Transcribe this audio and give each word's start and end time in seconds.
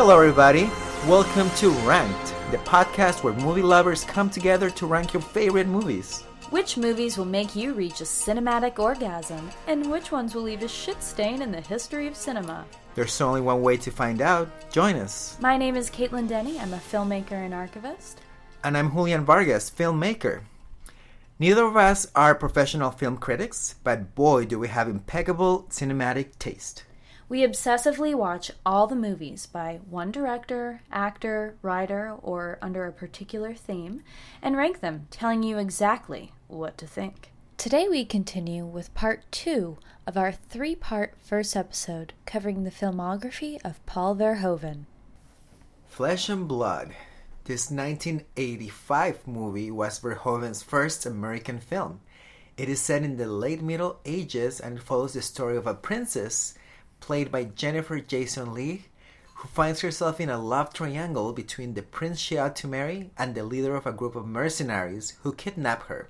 Hello, 0.00 0.16
everybody. 0.16 0.70
Welcome 1.08 1.50
to 1.56 1.70
Ranked, 1.84 2.32
the 2.52 2.58
podcast 2.58 3.24
where 3.24 3.34
movie 3.34 3.62
lovers 3.62 4.04
come 4.04 4.30
together 4.30 4.70
to 4.70 4.86
rank 4.86 5.12
your 5.12 5.20
favorite 5.20 5.66
movies. 5.66 6.22
Which 6.50 6.76
movies 6.76 7.18
will 7.18 7.24
make 7.24 7.56
you 7.56 7.74
reach 7.74 8.00
a 8.00 8.04
cinematic 8.04 8.78
orgasm, 8.78 9.50
and 9.66 9.90
which 9.90 10.12
ones 10.12 10.36
will 10.36 10.42
leave 10.42 10.62
a 10.62 10.68
shit 10.68 11.02
stain 11.02 11.42
in 11.42 11.50
the 11.50 11.60
history 11.60 12.06
of 12.06 12.14
cinema? 12.14 12.64
There's 12.94 13.20
only 13.20 13.40
one 13.40 13.60
way 13.60 13.76
to 13.78 13.90
find 13.90 14.22
out. 14.22 14.48
Join 14.70 14.94
us. 14.94 15.36
My 15.40 15.56
name 15.56 15.74
is 15.74 15.90
Caitlin 15.90 16.28
Denny. 16.28 16.60
I'm 16.60 16.74
a 16.74 16.76
filmmaker 16.76 17.32
and 17.32 17.52
archivist. 17.52 18.20
And 18.62 18.78
I'm 18.78 18.92
Julian 18.92 19.24
Vargas, 19.24 19.68
filmmaker. 19.68 20.42
Neither 21.40 21.64
of 21.64 21.76
us 21.76 22.06
are 22.14 22.36
professional 22.36 22.92
film 22.92 23.16
critics, 23.16 23.74
but 23.82 24.14
boy, 24.14 24.44
do 24.44 24.60
we 24.60 24.68
have 24.68 24.88
impeccable 24.88 25.66
cinematic 25.70 26.38
taste. 26.38 26.84
We 27.30 27.40
obsessively 27.40 28.14
watch 28.14 28.50
all 28.64 28.86
the 28.86 28.96
movies 28.96 29.44
by 29.44 29.80
one 29.90 30.10
director, 30.10 30.80
actor, 30.90 31.56
writer, 31.60 32.14
or 32.22 32.58
under 32.62 32.86
a 32.86 32.92
particular 32.92 33.52
theme, 33.52 34.02
and 34.40 34.56
rank 34.56 34.80
them, 34.80 35.08
telling 35.10 35.42
you 35.42 35.58
exactly 35.58 36.32
what 36.46 36.78
to 36.78 36.86
think. 36.86 37.32
Today 37.58 37.86
we 37.86 38.06
continue 38.06 38.64
with 38.64 38.94
part 38.94 39.30
two 39.30 39.76
of 40.06 40.16
our 40.16 40.32
three 40.32 40.74
part 40.74 41.16
first 41.18 41.54
episode 41.54 42.14
covering 42.24 42.64
the 42.64 42.70
filmography 42.70 43.58
of 43.62 43.84
Paul 43.84 44.16
Verhoeven. 44.16 44.86
Flesh 45.86 46.30
and 46.30 46.48
Blood. 46.48 46.94
This 47.44 47.70
1985 47.70 49.26
movie 49.26 49.70
was 49.70 50.00
Verhoeven's 50.00 50.62
first 50.62 51.04
American 51.04 51.60
film. 51.60 52.00
It 52.56 52.70
is 52.70 52.80
set 52.80 53.02
in 53.02 53.18
the 53.18 53.26
late 53.26 53.60
Middle 53.60 54.00
Ages 54.06 54.60
and 54.60 54.82
follows 54.82 55.12
the 55.12 55.20
story 55.20 55.58
of 55.58 55.66
a 55.66 55.74
princess 55.74 56.54
played 57.00 57.30
by 57.30 57.44
Jennifer 57.44 58.00
Jason 58.00 58.54
Leigh, 58.54 58.86
who 59.34 59.48
finds 59.48 59.80
herself 59.80 60.20
in 60.20 60.28
a 60.28 60.38
love 60.38 60.72
triangle 60.72 61.32
between 61.32 61.74
the 61.74 61.82
prince 61.82 62.18
she 62.18 62.36
ought 62.38 62.56
to 62.56 62.66
marry 62.66 63.10
and 63.16 63.34
the 63.34 63.44
leader 63.44 63.76
of 63.76 63.86
a 63.86 63.92
group 63.92 64.16
of 64.16 64.26
mercenaries 64.26 65.16
who 65.22 65.32
kidnap 65.32 65.84
her. 65.84 66.08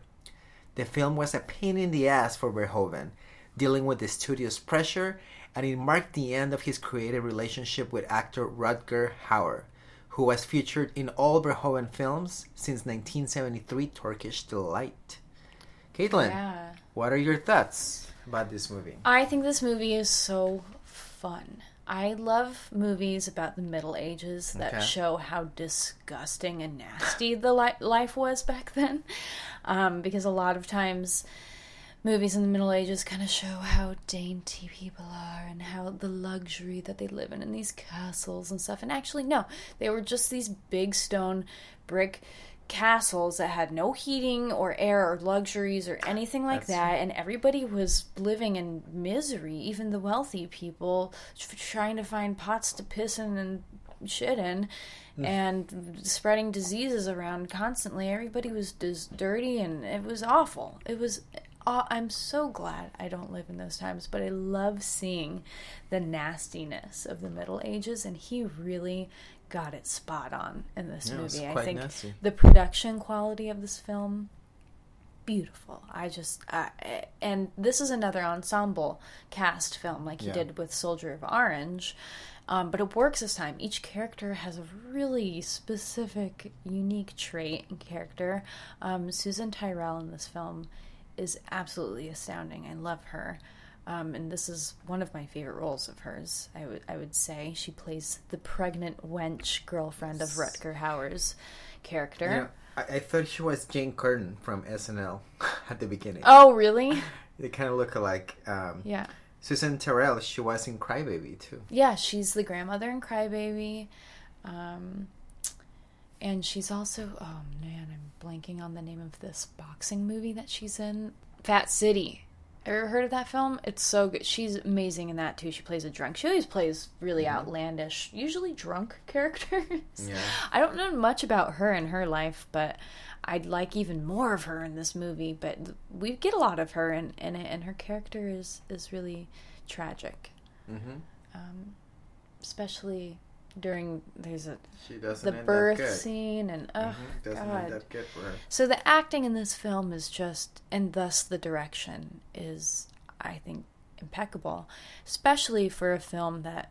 The 0.76 0.84
film 0.84 1.16
was 1.16 1.34
a 1.34 1.40
pain 1.40 1.76
in 1.76 1.90
the 1.90 2.08
ass 2.08 2.36
for 2.36 2.50
Verhoeven, 2.52 3.10
dealing 3.56 3.84
with 3.84 3.98
the 3.98 4.08
studio's 4.08 4.58
pressure, 4.58 5.20
and 5.54 5.66
it 5.66 5.76
marked 5.76 6.14
the 6.14 6.34
end 6.34 6.54
of 6.54 6.62
his 6.62 6.78
creative 6.78 7.24
relationship 7.24 7.92
with 7.92 8.10
actor 8.10 8.46
Rutger 8.46 9.10
Hauer, 9.28 9.64
who 10.10 10.22
was 10.24 10.44
featured 10.44 10.92
in 10.94 11.08
all 11.10 11.42
Verhoeven 11.42 11.90
films 11.92 12.46
since 12.54 12.86
1973 12.86 13.88
Turkish 13.88 14.44
Delight. 14.44 15.18
Caitlin, 15.94 16.30
Yeah. 16.30 16.72
what 16.94 17.12
are 17.12 17.16
your 17.16 17.36
thoughts 17.38 18.06
about 18.26 18.50
this 18.50 18.70
movie? 18.70 18.96
I 19.04 19.24
think 19.24 19.42
this 19.42 19.60
movie 19.62 19.94
is 19.94 20.08
so 20.08 20.62
fun. 21.20 21.62
I 21.86 22.12
love 22.12 22.68
movies 22.70 23.28
about 23.28 23.56
the 23.56 23.62
Middle 23.62 23.96
Ages 23.96 24.52
that 24.54 24.74
Okay. 24.74 24.84
show 24.84 25.16
how 25.16 25.44
disgusting 25.56 26.62
and 26.62 26.76
nasty 26.78 27.34
the 27.34 27.52
li- 27.54 27.72
life 27.80 28.16
was 28.16 28.42
back 28.42 28.72
then. 28.74 29.04
Um, 29.64 30.02
because 30.02 30.24
a 30.24 30.30
lot 30.30 30.56
of 30.56 30.66
times, 30.66 31.24
movies 32.04 32.36
in 32.36 32.42
the 32.42 32.48
Middle 32.48 32.72
Ages 32.72 33.04
kind 33.04 33.22
of 33.22 33.30
show 33.30 33.46
how 33.46 33.94
dainty 34.06 34.68
people 34.72 35.06
are 35.10 35.46
and 35.48 35.62
how 35.62 35.90
the 35.90 36.08
luxury 36.08 36.80
that 36.82 36.98
they 36.98 37.08
live 37.08 37.32
in 37.32 37.42
in 37.42 37.52
these 37.52 37.72
castles 37.72 38.50
and 38.50 38.60
stuff. 38.60 38.82
And 38.82 38.92
actually, 38.92 39.24
no, 39.24 39.46
they 39.78 39.88
were 39.90 40.00
just 40.02 40.30
these 40.30 40.48
big 40.48 40.94
stone 40.94 41.44
brick 41.86 42.20
castles 42.68 43.38
that 43.38 43.48
had 43.48 43.72
no 43.72 43.92
heating 43.92 44.52
or 44.52 44.76
air 44.78 45.10
or 45.10 45.18
luxuries 45.18 45.88
or 45.88 45.98
anything 46.06 46.44
like 46.44 46.66
That's- 46.66 46.78
that 46.78 47.00
and 47.00 47.10
everybody 47.12 47.64
was 47.64 48.04
living 48.18 48.56
in 48.56 48.82
misery 48.92 49.56
even 49.56 49.90
the 49.90 49.98
wealthy 49.98 50.46
people 50.46 51.12
trying 51.56 51.96
to 51.96 52.04
find 52.04 52.36
pots 52.36 52.72
to 52.74 52.82
piss 52.82 53.18
in 53.18 53.36
and 53.38 53.62
shit 54.06 54.38
in 54.38 54.68
and 55.20 55.98
spreading 56.04 56.52
diseases 56.52 57.08
around 57.08 57.50
constantly. 57.50 58.08
Everybody 58.08 58.52
was 58.52 58.70
just 58.70 59.16
dirty 59.16 59.58
and 59.58 59.84
it 59.84 60.04
was 60.04 60.22
awful. 60.22 60.80
It 60.86 60.98
was 61.00 61.22
I'm 61.66 62.08
so 62.08 62.48
glad 62.48 62.92
I 62.98 63.08
don't 63.08 63.32
live 63.32 63.46
in 63.50 63.58
those 63.58 63.76
times, 63.76 64.06
but 64.06 64.22
I 64.22 64.28
love 64.28 64.82
seeing 64.82 65.42
the 65.90 66.00
nastiness 66.00 67.04
of 67.04 67.20
the 67.20 67.28
Middle 67.28 67.60
Ages, 67.62 68.06
and 68.06 68.16
he 68.16 68.42
really 68.44 69.10
got 69.48 69.74
it 69.74 69.86
spot 69.86 70.32
on 70.32 70.64
in 70.76 70.88
this 70.88 71.08
Yeah, 71.10 71.16
movie. 71.16 71.46
I 71.46 71.64
think 71.64 71.80
nasty. 71.80 72.14
the 72.22 72.30
production 72.32 72.98
quality 73.00 73.48
of 73.48 73.60
this 73.60 73.78
film 73.78 74.28
beautiful 75.26 75.82
i 75.92 76.08
just 76.08 76.40
I 76.50 76.70
and 77.20 77.50
this 77.58 77.82
is 77.82 77.90
another 77.90 78.22
ensemble 78.22 78.98
cast 79.28 79.76
film 79.76 80.06
like 80.06 80.22
he 80.22 80.28
Yeah. 80.28 80.32
did 80.32 80.56
with 80.56 80.72
soldier 80.72 81.12
of 81.12 81.22
orange 81.22 81.94
um, 82.48 82.70
but 82.70 82.80
it 82.80 82.96
works 82.96 83.20
this 83.20 83.34
time 83.34 83.54
each 83.58 83.82
character 83.82 84.32
has 84.32 84.56
a 84.56 84.64
really 84.90 85.42
specific 85.42 86.50
unique 86.64 87.14
trait 87.14 87.66
and 87.68 87.78
character 87.78 88.42
um, 88.80 89.12
susan 89.12 89.50
tyrrell 89.50 89.98
in 89.98 90.10
this 90.10 90.26
film 90.26 90.66
is 91.18 91.38
absolutely 91.50 92.08
astounding 92.08 92.66
i 92.66 92.72
love 92.72 93.04
her 93.06 93.38
um, 93.88 94.14
and 94.14 94.30
this 94.30 94.50
is 94.50 94.74
one 94.86 95.00
of 95.00 95.14
my 95.14 95.24
favorite 95.24 95.54
roles 95.56 95.88
of 95.88 95.98
hers. 96.00 96.50
I 96.54 96.66
would 96.66 96.82
would 96.88 97.14
say 97.14 97.54
she 97.56 97.70
plays 97.70 98.20
the 98.28 98.36
pregnant 98.36 98.98
wench 99.10 99.64
girlfriend 99.64 100.20
of 100.20 100.28
Rutger 100.30 100.76
Hauer's 100.76 101.34
character. 101.82 102.50
Yeah, 102.76 102.84
I, 102.86 102.96
I 102.96 102.98
thought 102.98 103.26
she 103.26 103.40
was 103.40 103.64
Jane 103.64 103.92
Curtin 103.92 104.36
from 104.42 104.62
SNL 104.64 105.20
at 105.70 105.80
the 105.80 105.86
beginning. 105.86 106.22
Oh, 106.26 106.52
really? 106.52 107.02
They 107.40 107.48
kind 107.48 107.70
of 107.70 107.76
look 107.76 107.94
alike. 107.94 108.34
Um, 108.48 108.82
Yeah. 108.84 109.06
Susan 109.40 109.78
Tyrrell, 109.78 110.18
she 110.18 110.40
was 110.40 110.66
in 110.66 110.76
Crybaby 110.76 111.38
too. 111.38 111.62
Yeah, 111.70 111.94
she's 111.94 112.34
the 112.34 112.42
grandmother 112.42 112.90
in 112.90 113.00
Crybaby. 113.00 113.86
Um, 114.44 115.06
and 116.20 116.44
she's 116.44 116.72
also, 116.72 117.10
oh 117.20 117.40
man, 117.62 117.86
I'm 117.92 118.10
blanking 118.28 118.60
on 118.60 118.74
the 118.74 118.82
name 118.82 119.00
of 119.00 119.20
this 119.20 119.46
boxing 119.56 120.04
movie 120.04 120.32
that 120.32 120.50
she's 120.50 120.80
in 120.80 121.12
Fat 121.44 121.70
City. 121.70 122.24
Ever 122.66 122.88
heard 122.88 123.04
of 123.04 123.10
that 123.12 123.28
film? 123.28 123.58
It's 123.64 123.82
so 123.82 124.08
good. 124.08 124.26
She's 124.26 124.56
amazing 124.56 125.08
in 125.08 125.16
that 125.16 125.38
too. 125.38 125.50
She 125.50 125.62
plays 125.62 125.84
a 125.84 125.90
drunk. 125.90 126.16
She 126.18 126.26
always 126.28 126.44
plays 126.46 126.88
really 127.00 127.26
outlandish, 127.26 128.10
usually 128.12 128.52
drunk 128.52 128.96
characters. 129.06 129.62
Yeah. 129.96 130.16
I 130.52 130.60
don't 130.60 130.76
know 130.76 130.90
much 130.94 131.22
about 131.24 131.54
her 131.54 131.72
and 131.72 131.88
her 131.88 132.04
life, 132.06 132.46
but 132.52 132.76
I'd 133.24 133.46
like 133.46 133.74
even 133.76 134.04
more 134.04 134.34
of 134.34 134.44
her 134.44 134.62
in 134.64 134.74
this 134.74 134.94
movie. 134.94 135.32
But 135.38 135.58
we 135.90 136.12
get 136.12 136.34
a 136.34 136.38
lot 136.38 136.58
of 136.58 136.72
her 136.72 136.92
in, 136.92 137.14
in 137.16 137.36
it, 137.36 137.46
and 137.50 137.64
her 137.64 137.72
character 137.74 138.28
is 138.28 138.60
is 138.68 138.92
really 138.92 139.28
tragic, 139.66 140.30
Mm-hmm. 140.70 140.96
um, 141.34 141.74
especially 142.42 143.18
during 143.60 144.02
there's 144.16 144.46
a 144.46 144.56
She 144.86 144.94
doesn't 144.98 145.24
the 145.36 145.42
birth 145.42 145.78
scene 145.90 146.50
and 146.50 146.70
oh 146.74 146.80
Mhm, 146.80 147.22
Doesn't 147.24 147.48
god. 147.48 147.64
end 147.64 147.74
up 147.74 147.88
good 147.88 148.06
for 148.06 148.20
her. 148.20 148.34
So 148.48 148.66
the 148.66 148.86
acting 148.86 149.24
in 149.24 149.34
this 149.34 149.54
film 149.54 149.92
is 149.92 150.08
just, 150.08 150.62
and 150.70 150.92
thus 150.92 151.22
the 151.22 151.38
direction 151.38 152.20
is, 152.34 152.88
I 153.20 153.38
think, 153.44 153.64
impeccable, 153.98 154.68
especially 155.06 155.68
for 155.68 155.92
a 155.92 156.00
film 156.00 156.42
that 156.42 156.70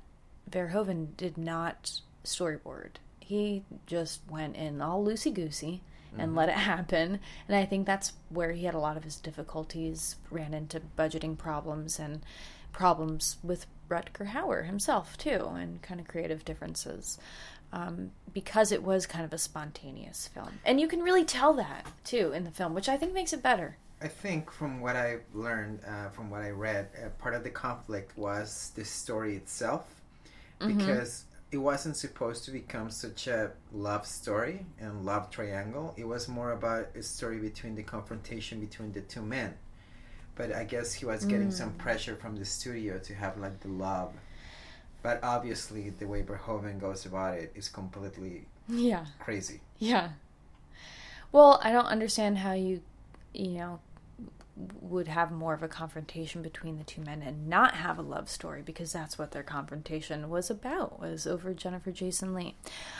Verhoeven 0.50 1.16
did 1.18 1.38
not 1.38 2.00
storyboard. 2.24 2.92
He 3.20 3.64
just 3.86 4.22
went 4.30 4.56
in 4.56 4.82
all 4.82 5.04
loosey 5.06 5.34
goosey 5.34 5.82
and 6.18 6.36
let 6.36 6.50
it 6.50 6.56
happen. 6.56 7.20
And 7.48 7.56
I 7.58 7.66
think 7.66 7.86
that's 7.86 8.14
where 8.30 8.54
he 8.54 8.64
had 8.66 8.74
a 8.74 8.80
lot 8.80 8.96
of 8.98 9.04
his 9.04 9.18
difficulties, 9.18 10.16
ran 10.32 10.54
into 10.54 10.80
budgeting 10.98 11.38
problems 11.38 12.00
and 12.00 12.22
problems 12.72 13.38
with 13.44 13.66
Rutger 13.90 14.28
Hauer 14.28 14.66
himself, 14.66 15.18
too, 15.18 15.48
and 15.56 15.82
kind 15.82 16.00
of 16.00 16.08
creative 16.08 16.44
differences. 16.46 17.18
Um, 17.74 18.12
because 18.34 18.72
it 18.72 18.82
was 18.82 19.06
kind 19.06 19.26
of 19.26 19.34
a 19.34 19.38
spontaneous 19.38 20.30
film. 20.30 20.60
And 20.64 20.80
you 20.80 20.88
can 20.88 21.02
really 21.02 21.26
tell 21.26 21.52
that, 21.56 21.86
too, 22.06 22.32
in 22.32 22.46
the 22.46 22.52
film, 22.52 22.74
which 22.74 22.88
I 22.88 22.96
think 22.96 23.14
makes 23.14 23.34
it 23.34 23.44
better. 23.44 23.76
I 24.02 24.08
think 24.08 24.52
from 24.52 24.80
what 24.80 24.96
I 24.96 25.18
learned, 25.34 25.82
uh, 25.86 26.10
from 26.10 26.30
what 26.30 26.42
I 26.44 26.52
read, 26.52 26.88
uh, 26.96 27.10
part 27.22 27.34
of 27.36 27.44
the 27.44 27.50
conflict 27.50 28.18
was 28.18 28.72
the 28.76 28.86
story 28.86 29.36
itself, 29.36 29.84
Mm-hmm. 30.62 30.78
because 30.78 31.26
it 31.52 31.58
wasn't 31.58 31.96
supposed 31.98 32.46
to 32.46 32.52
become 32.52 32.90
such 32.90 33.28
a 33.28 33.52
love 33.72 34.06
story 34.06 34.66
and 34.80 35.06
love 35.06 35.30
triangle. 35.30 35.94
It 35.98 36.08
was 36.08 36.28
more 36.28 36.52
about 36.52 36.88
a 36.96 37.04
story 37.04 37.38
between 37.38 37.76
the 37.76 37.84
confrontation 37.84 38.60
between 38.60 38.92
the 38.94 39.02
two 39.02 39.22
men. 39.22 39.54
But 40.38 40.54
I 40.54 40.64
guess 40.66 40.94
he 40.94 41.06
was 41.06 41.26
getting 41.26 41.52
some 41.52 41.72
Mm. 41.74 41.78
pressure 41.80 42.16
from 42.16 42.36
the 42.36 42.46
studio 42.46 43.00
to 43.00 43.16
have 43.16 43.38
like 43.38 43.60
the 43.62 43.70
love. 43.70 44.14
But 45.02 45.24
obviously, 45.24 45.90
the 45.90 46.06
way 46.08 46.22
Verhoeven 46.24 46.80
goes 46.80 47.06
about 47.06 47.38
it 47.40 47.52
is 47.56 47.70
completely 47.70 48.46
Yeah. 48.68 49.06
crazy. 49.20 49.62
Yeah. 49.80 50.12
Well, 51.32 51.60
I 51.64 51.72
don't 51.72 51.86
understand 51.86 52.38
how 52.40 52.54
you, 52.54 52.82
you 53.34 53.52
know, 53.58 53.80
would 54.82 55.08
have 55.08 55.32
more 55.32 55.54
of 55.54 55.62
a 55.62 55.68
confrontation 55.68 56.42
between 56.42 56.78
the 56.78 56.84
two 56.84 57.02
men 57.02 57.22
and 57.22 57.48
not 57.48 57.76
have 57.76 58.00
a 58.00 58.02
love 58.02 58.28
story 58.30 58.64
because 58.64 58.92
that's 58.92 59.18
what 59.18 59.32
their 59.32 59.44
confrontation 59.44 60.30
was 60.30 60.50
about 60.50 61.00
was 61.00 61.28
over 61.28 61.54
Jennifer 61.54 61.92
Jason 61.92 62.34
Leigh. 62.34 62.56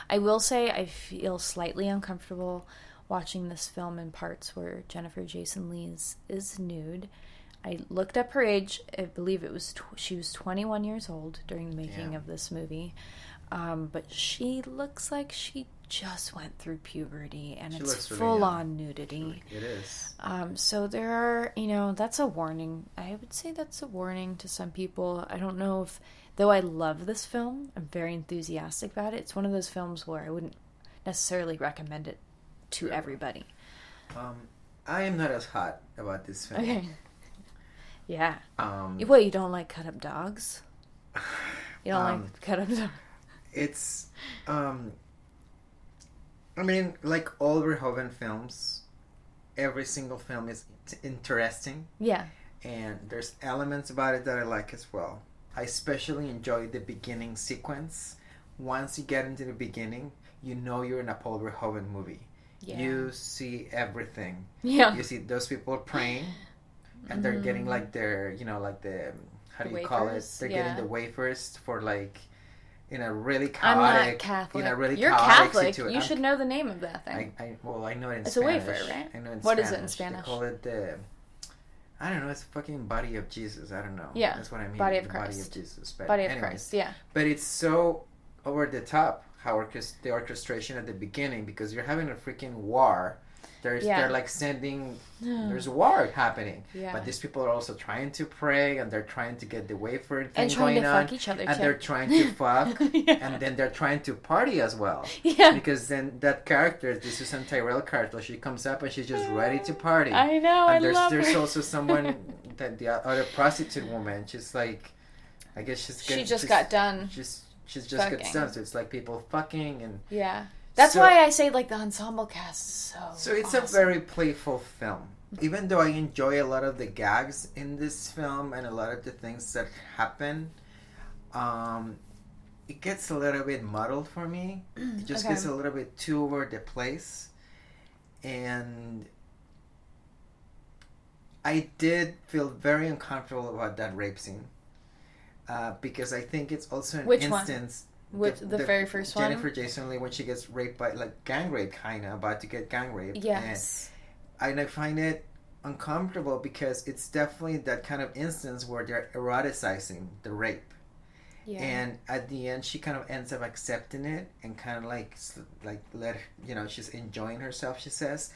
I 0.10 0.20
will 0.20 0.40
say 0.40 0.70
I 0.70 0.86
feel 0.86 1.40
slightly 1.40 1.88
uncomfortable 1.88 2.68
watching 3.10 3.50
this 3.50 3.68
film 3.68 3.98
in 3.98 4.12
parts 4.12 4.56
where 4.56 4.84
Jennifer 4.88 5.24
Jason 5.24 5.70
Leigh 5.70 5.94
is, 5.96 6.18
is 6.30 6.60
nude. 6.60 7.10
I 7.68 7.80
looked 7.90 8.18
up 8.18 8.32
her 8.32 8.42
age. 8.42 8.82
I 8.98 9.04
believe 9.04 9.44
it 9.44 9.52
was 9.52 9.74
tw- 9.74 9.84
she 9.98 10.16
was 10.16 10.32
21 10.34 10.84
years 10.86 11.10
old 11.10 11.40
during 11.48 11.70
the 11.72 11.76
making 11.76 12.12
Yeah. 12.14 12.18
of 12.18 12.26
this 12.28 12.50
movie. 12.52 12.94
Um, 13.52 13.88
but 13.92 14.12
she 14.12 14.62
looks 14.62 15.12
like 15.12 15.32
she 15.32 15.68
just 15.90 16.36
went 16.36 16.58
through 16.60 16.78
puberty 16.80 17.58
and 17.60 17.74
She 17.74 17.80
it's 17.80 18.08
full 18.08 18.44
on 18.44 18.76
nudity. 18.76 19.42
It 19.50 19.64
is. 19.64 20.14
Um, 20.20 20.56
so 20.58 20.88
there 20.88 21.12
are, 21.12 21.54
you 21.56 21.68
know, 21.68 21.94
that's 21.94 22.20
a 22.20 22.28
warning. 22.28 22.90
I 22.98 23.16
would 23.20 23.34
say 23.34 23.52
that's 23.52 23.82
a 23.82 23.88
warning 23.88 24.36
to 24.38 24.48
some 24.48 24.72
people. 24.72 25.26
I 25.30 25.38
don't 25.38 25.58
know 25.58 25.84
if, 25.84 26.00
though 26.36 26.52
I 26.52 26.60
love 26.60 27.06
this 27.06 27.26
film, 27.26 27.72
I'm 27.78 27.88
very 27.92 28.14
enthusiastic 28.14 28.92
about 28.92 29.14
it. 29.14 29.18
It's 29.22 29.36
one 29.36 29.46
of 29.46 29.52
those 29.54 29.70
films 29.70 30.06
where 30.08 30.24
I 30.26 30.30
wouldn't 30.30 30.56
necessarily 31.06 31.58
recommend 31.58 32.08
it 32.10 32.18
to 32.72 32.90
everybody. 32.92 33.46
Um, 34.16 34.36
I 34.86 35.04
am 35.04 35.16
not 35.18 35.32
as 35.32 35.46
hot 35.46 35.82
about 35.98 36.26
this 36.26 36.48
film. 36.48 36.62
Okay. 36.62 36.90
Yeah. 38.08 38.36
Um, 38.58 39.00
What, 39.06 39.24
you 39.26 39.32
don't 39.32 39.52
like 39.52 39.70
cut 39.70 39.86
up 39.86 40.00
dogs? 40.02 40.62
You 41.86 41.94
don't 41.94 42.06
Um, 42.06 42.24
like 42.24 42.42
cut 42.42 42.60
up 42.60 42.68
dogs? 42.68 42.92
it's, 43.54 44.08
um, 44.48 44.92
I 46.58 46.64
mean, 46.64 46.96
like 47.04 47.30
all 47.40 47.62
Verhoeven 47.62 48.12
films, 48.12 48.82
every 49.58 49.86
single 49.86 50.18
film 50.18 50.50
is 50.50 50.66
interesting, 51.04 51.88
Yeah. 52.00 52.26
and 52.64 53.00
there's 53.10 53.36
elements 53.42 53.90
about 53.90 54.16
it 54.16 54.26
that 54.26 54.38
I 54.38 54.44
like 54.44 54.74
as 54.74 54.92
well. 54.92 55.22
I 55.56 55.62
especially 55.64 56.30
enjoy 56.30 56.68
the 56.68 56.80
beginning 56.80 57.36
sequence. 57.36 58.18
Once 58.60 58.98
you 58.98 59.04
get 59.06 59.26
into 59.26 59.46
the 59.46 59.54
beginning, 59.54 60.12
you 60.44 60.56
know 60.56 60.82
you're 60.82 61.00
in 61.00 61.10
a 61.10 61.14
Paul 61.16 61.40
Verhoeven 61.40 61.90
movie. 61.90 62.20
Yeah. 62.62 62.80
You 62.80 63.12
see 63.12 63.68
everything. 63.72 64.46
yeah. 64.64 64.96
You 64.96 65.04
see 65.04 65.18
those 65.20 65.48
people 65.48 65.78
praying, 65.78 66.26
and 67.10 67.24
they're 67.24 67.40
getting 67.40 67.66
mm. 67.66 67.70
like 67.70 67.92
their, 67.92 68.34
you 68.38 68.46
know, 68.46 68.60
like 68.60 68.82
the 68.82 69.10
um, 69.10 69.16
how 69.58 69.64
do. 69.64 69.72
The 69.72 69.82
you 69.82 69.88
call 69.88 70.08
it? 70.10 70.24
They're 70.40 70.50
Yeah. 70.50 70.64
getting 70.64 70.84
the 70.84 70.90
wafers 70.90 71.58
for 71.66 71.82
like 71.82 72.20
in 72.90 73.02
a 73.02 73.14
really 73.14 73.50
chaotic. 73.50 73.64
I'm 73.64 74.12
not 74.12 74.20
Catholic. 74.20 74.66
in 74.66 74.72
a 74.72 74.76
really 74.76 75.00
You're 75.00 75.12
chaotic 75.12 75.52
Catholic. 75.52 75.76
situa- 75.76 75.94
You 75.94 76.02
should 76.02 76.20
know 76.20 76.38
the 76.38 76.46
name 76.46 76.70
of 76.70 76.80
that 76.82 77.06
thing. 77.06 77.34
I 77.40 77.58
well, 77.64 77.86
I 77.86 77.94
know 77.94 78.12
it 78.12 78.20
in 78.20 78.22
It's 78.22 78.38
a 78.38 78.42
wafer, 78.42 78.72
right? 78.90 79.10
I 79.14 79.20
know 79.20 79.32
in 79.32 79.40
What 79.42 79.60
is 79.60 79.68
Spanish. 79.68 79.80
it 79.80 79.84
in 79.84 79.88
Spanish? 79.90 80.26
They 80.26 80.32
call 80.32 80.44
it 80.44 80.62
the. 80.62 80.98
I 82.00 82.12
don't 82.12 82.24
know. 82.24 82.30
It's 82.30 82.44
fucking 82.44 82.86
body 82.86 83.16
of 83.16 83.28
Jesus. 83.30 83.72
I 83.72 83.82
don't 83.82 83.96
know. 83.96 84.10
Yeah, 84.14 84.36
that's 84.36 84.52
what 84.52 84.62
I 84.62 84.68
mean. 84.68 84.78
body 84.78 84.98
of 84.98 85.08
the 85.08 85.14
Body 85.14 85.40
of 85.40 85.52
Jesus. 85.52 85.94
But 85.98 86.08
Body 86.08 86.26
of 86.26 86.32
anyways, 86.32 86.50
Christ. 86.50 86.74
Yeah. 86.74 86.92
But 87.14 87.26
it's 87.26 87.44
so 87.44 88.04
over 88.46 88.68
the 88.68 88.82
top 88.82 89.26
how 89.40 89.56
orchest- 89.56 90.02
the 90.04 90.12
orchestration 90.12 90.78
at 90.78 90.86
the 90.86 90.94
beginning 90.94 91.46
because 91.46 91.74
you're 91.74 91.84
having 91.84 92.10
a 92.10 92.16
freaking 92.16 92.54
war. 92.54 93.18
There's 93.64 93.84
Yeah. 93.86 94.02
they're 94.02 94.10
like 94.12 94.30
sending 94.30 94.98
there's 95.22 95.68
war 95.68 96.06
happening. 96.14 96.64
Yeah. 96.74 96.94
But 96.94 97.06
these 97.06 97.18
people 97.20 97.42
are 97.44 97.50
also 97.50 97.74
trying 97.74 98.12
to 98.12 98.26
pray 98.26 98.78
and 98.78 98.92
they're 98.92 99.02
trying 99.18 99.36
to 99.38 99.46
get 99.46 99.68
the 99.68 99.76
wafer 99.76 100.24
thing 100.26 100.32
And 100.36 100.52
trying 100.52 100.76
going 100.76 100.84
to 100.84 100.90
on. 100.90 101.04
fuck 101.06 101.14
each 101.14 101.28
other, 101.28 101.42
and 101.44 101.56
too. 101.56 101.62
they're 101.62 101.78
trying 101.78 102.10
to 102.10 102.32
fuck 102.42 102.80
Yeah. 102.94 103.18
and 103.22 103.40
then 103.42 103.56
they're 103.56 103.72
trying 103.72 104.02
to 104.02 104.14
party 104.14 104.62
as 104.62 104.76
well. 104.76 105.06
Yeah. 105.24 105.52
Because 105.54 105.88
then 105.88 106.18
that 106.20 106.46
character, 106.46 106.94
this 106.96 107.06
is 107.20 107.30
Susan 107.30 107.46
Tyrrell 107.46 107.82
character, 107.82 108.22
she 108.22 108.38
comes 108.38 108.66
up 108.66 108.84
and 108.84 108.92
she's 108.92 109.08
just 109.08 109.28
ready 109.32 109.60
to 109.60 109.74
party. 109.74 110.12
I 110.12 110.38
know. 110.38 110.68
I 110.68 110.76
and 110.76 110.84
there's 110.86 110.96
love 110.96 111.12
there's 111.12 111.32
her. 111.34 111.40
also 111.40 111.62
someone 111.62 112.16
that 112.58 112.78
the 112.78 112.88
other 112.90 113.26
prostitute 113.36 113.88
woman. 113.90 114.26
She's 114.28 114.54
like, 114.54 114.92
I 115.56 115.64
guess 115.64 115.84
she's 115.86 116.04
she 116.04 116.24
just 116.24 116.44
she's- 116.44 116.46
got 116.46 116.70
done. 116.70 117.10
She's 117.12 117.42
she's 117.66 117.88
just 117.88 118.10
got 118.12 118.20
done. 118.32 118.54
So 118.54 118.62
it's 118.62 118.76
like 118.76 118.90
people 118.92 119.24
fucking 119.30 119.82
and 119.82 120.00
Yeah. 120.12 120.46
That's 120.78 120.94
So- 120.94 121.02
why 121.02 121.20
I 121.26 121.30
say 121.32 121.50
like 121.50 121.68
the 121.70 121.76
ensemble 121.76 122.28
cast 122.28 122.70
is 122.70 122.76
so. 122.94 123.00
so 123.18 123.32
it's 123.34 123.54
awesome. 123.54 123.66
a 123.66 123.68
very 123.68 124.00
playful 124.00 124.60
film. 124.60 125.10
Even 125.42 125.68
though 125.68 125.82
I 125.82 125.90
enjoy 125.90 126.42
a 126.42 126.46
lot 126.48 126.64
of 126.64 126.78
the 126.78 126.86
gags 126.86 127.50
in 127.56 127.78
this 127.78 128.10
film 128.12 128.54
and 128.54 128.66
a 128.66 128.72
lot 128.72 128.94
of 128.94 129.04
the 129.04 129.12
things 129.12 129.52
that 129.54 129.68
happen, 129.98 130.52
um, 131.34 131.98
it 132.70 132.80
gets 132.80 133.10
a 133.10 133.18
little 133.18 133.44
bit 133.44 133.64
muddled 133.64 134.08
for 134.08 134.28
me. 134.28 134.64
It 134.78 135.06
just 135.06 135.26
Okay. 135.26 135.34
gets 135.34 135.46
a 135.46 135.54
little 135.54 135.72
bit 135.74 135.98
too 135.98 136.24
over 136.24 136.46
the 136.46 136.60
place, 136.60 137.30
and 138.24 139.06
I 141.44 141.70
did 141.78 142.16
feel 142.28 142.50
very 142.50 142.88
uncomfortable 142.88 143.50
about 143.50 143.78
that 143.78 143.96
rape 143.96 144.20
scene 144.20 144.46
uh, 145.50 145.74
because 145.82 146.14
I 146.14 146.22
think 146.22 146.52
it's 146.52 146.68
also 146.72 147.00
an 147.00 147.06
Which 147.06 147.28
one? 147.28 147.46
Which- 148.12 148.40
the 148.40 148.58
very 148.58 148.86
first 148.86 149.16
one? 149.16 149.30
Jennifer 149.30 149.50
Jason 149.50 149.90
Leigh 149.90 149.98
when 149.98 150.12
she 150.12 150.24
gets 150.24 150.50
raped 150.50 150.78
by 150.78 150.92
like 150.94 151.24
gang 151.26 151.52
rape, 151.52 151.72
kind 151.74 152.06
of 152.06 152.14
about 152.14 152.42
to 152.42 152.48
get 152.48 152.70
gang 152.70 152.94
raped. 152.94 153.18
Yes. 153.18 153.90
and, 154.40 154.60
I 154.60 154.66
find 154.66 154.98
it 155.00 155.26
uncomfortable 155.64 156.38
because 156.40 156.88
it's 156.88 157.10
definitely 157.10 157.58
that 157.58 157.84
kind 157.84 158.02
of 158.02 158.16
instance 158.16 158.66
where 158.68 158.86
they're 158.86 159.10
eroticizing 159.14 160.08
the 160.24 160.32
rape. 160.32 160.62
Yeah. 161.46 161.62
And 161.62 161.98
at 162.08 162.28
the 162.30 162.48
end, 162.50 162.66
she 162.66 162.78
kind 162.78 162.98
of 162.98 163.10
ends 163.10 163.32
up 163.34 163.42
accepting 163.42 164.06
it 164.06 164.30
and 164.44 164.58
kind 164.58 164.78
of 164.78 164.84
like, 164.86 165.18
like 165.64 165.82
let 165.94 166.16
her, 166.16 166.22
you 166.46 166.56
know, 166.56 166.68
she's 166.68 166.90
enjoying 166.90 167.40
herself. 167.40 167.80
She 167.80 167.90
says, 167.90 168.34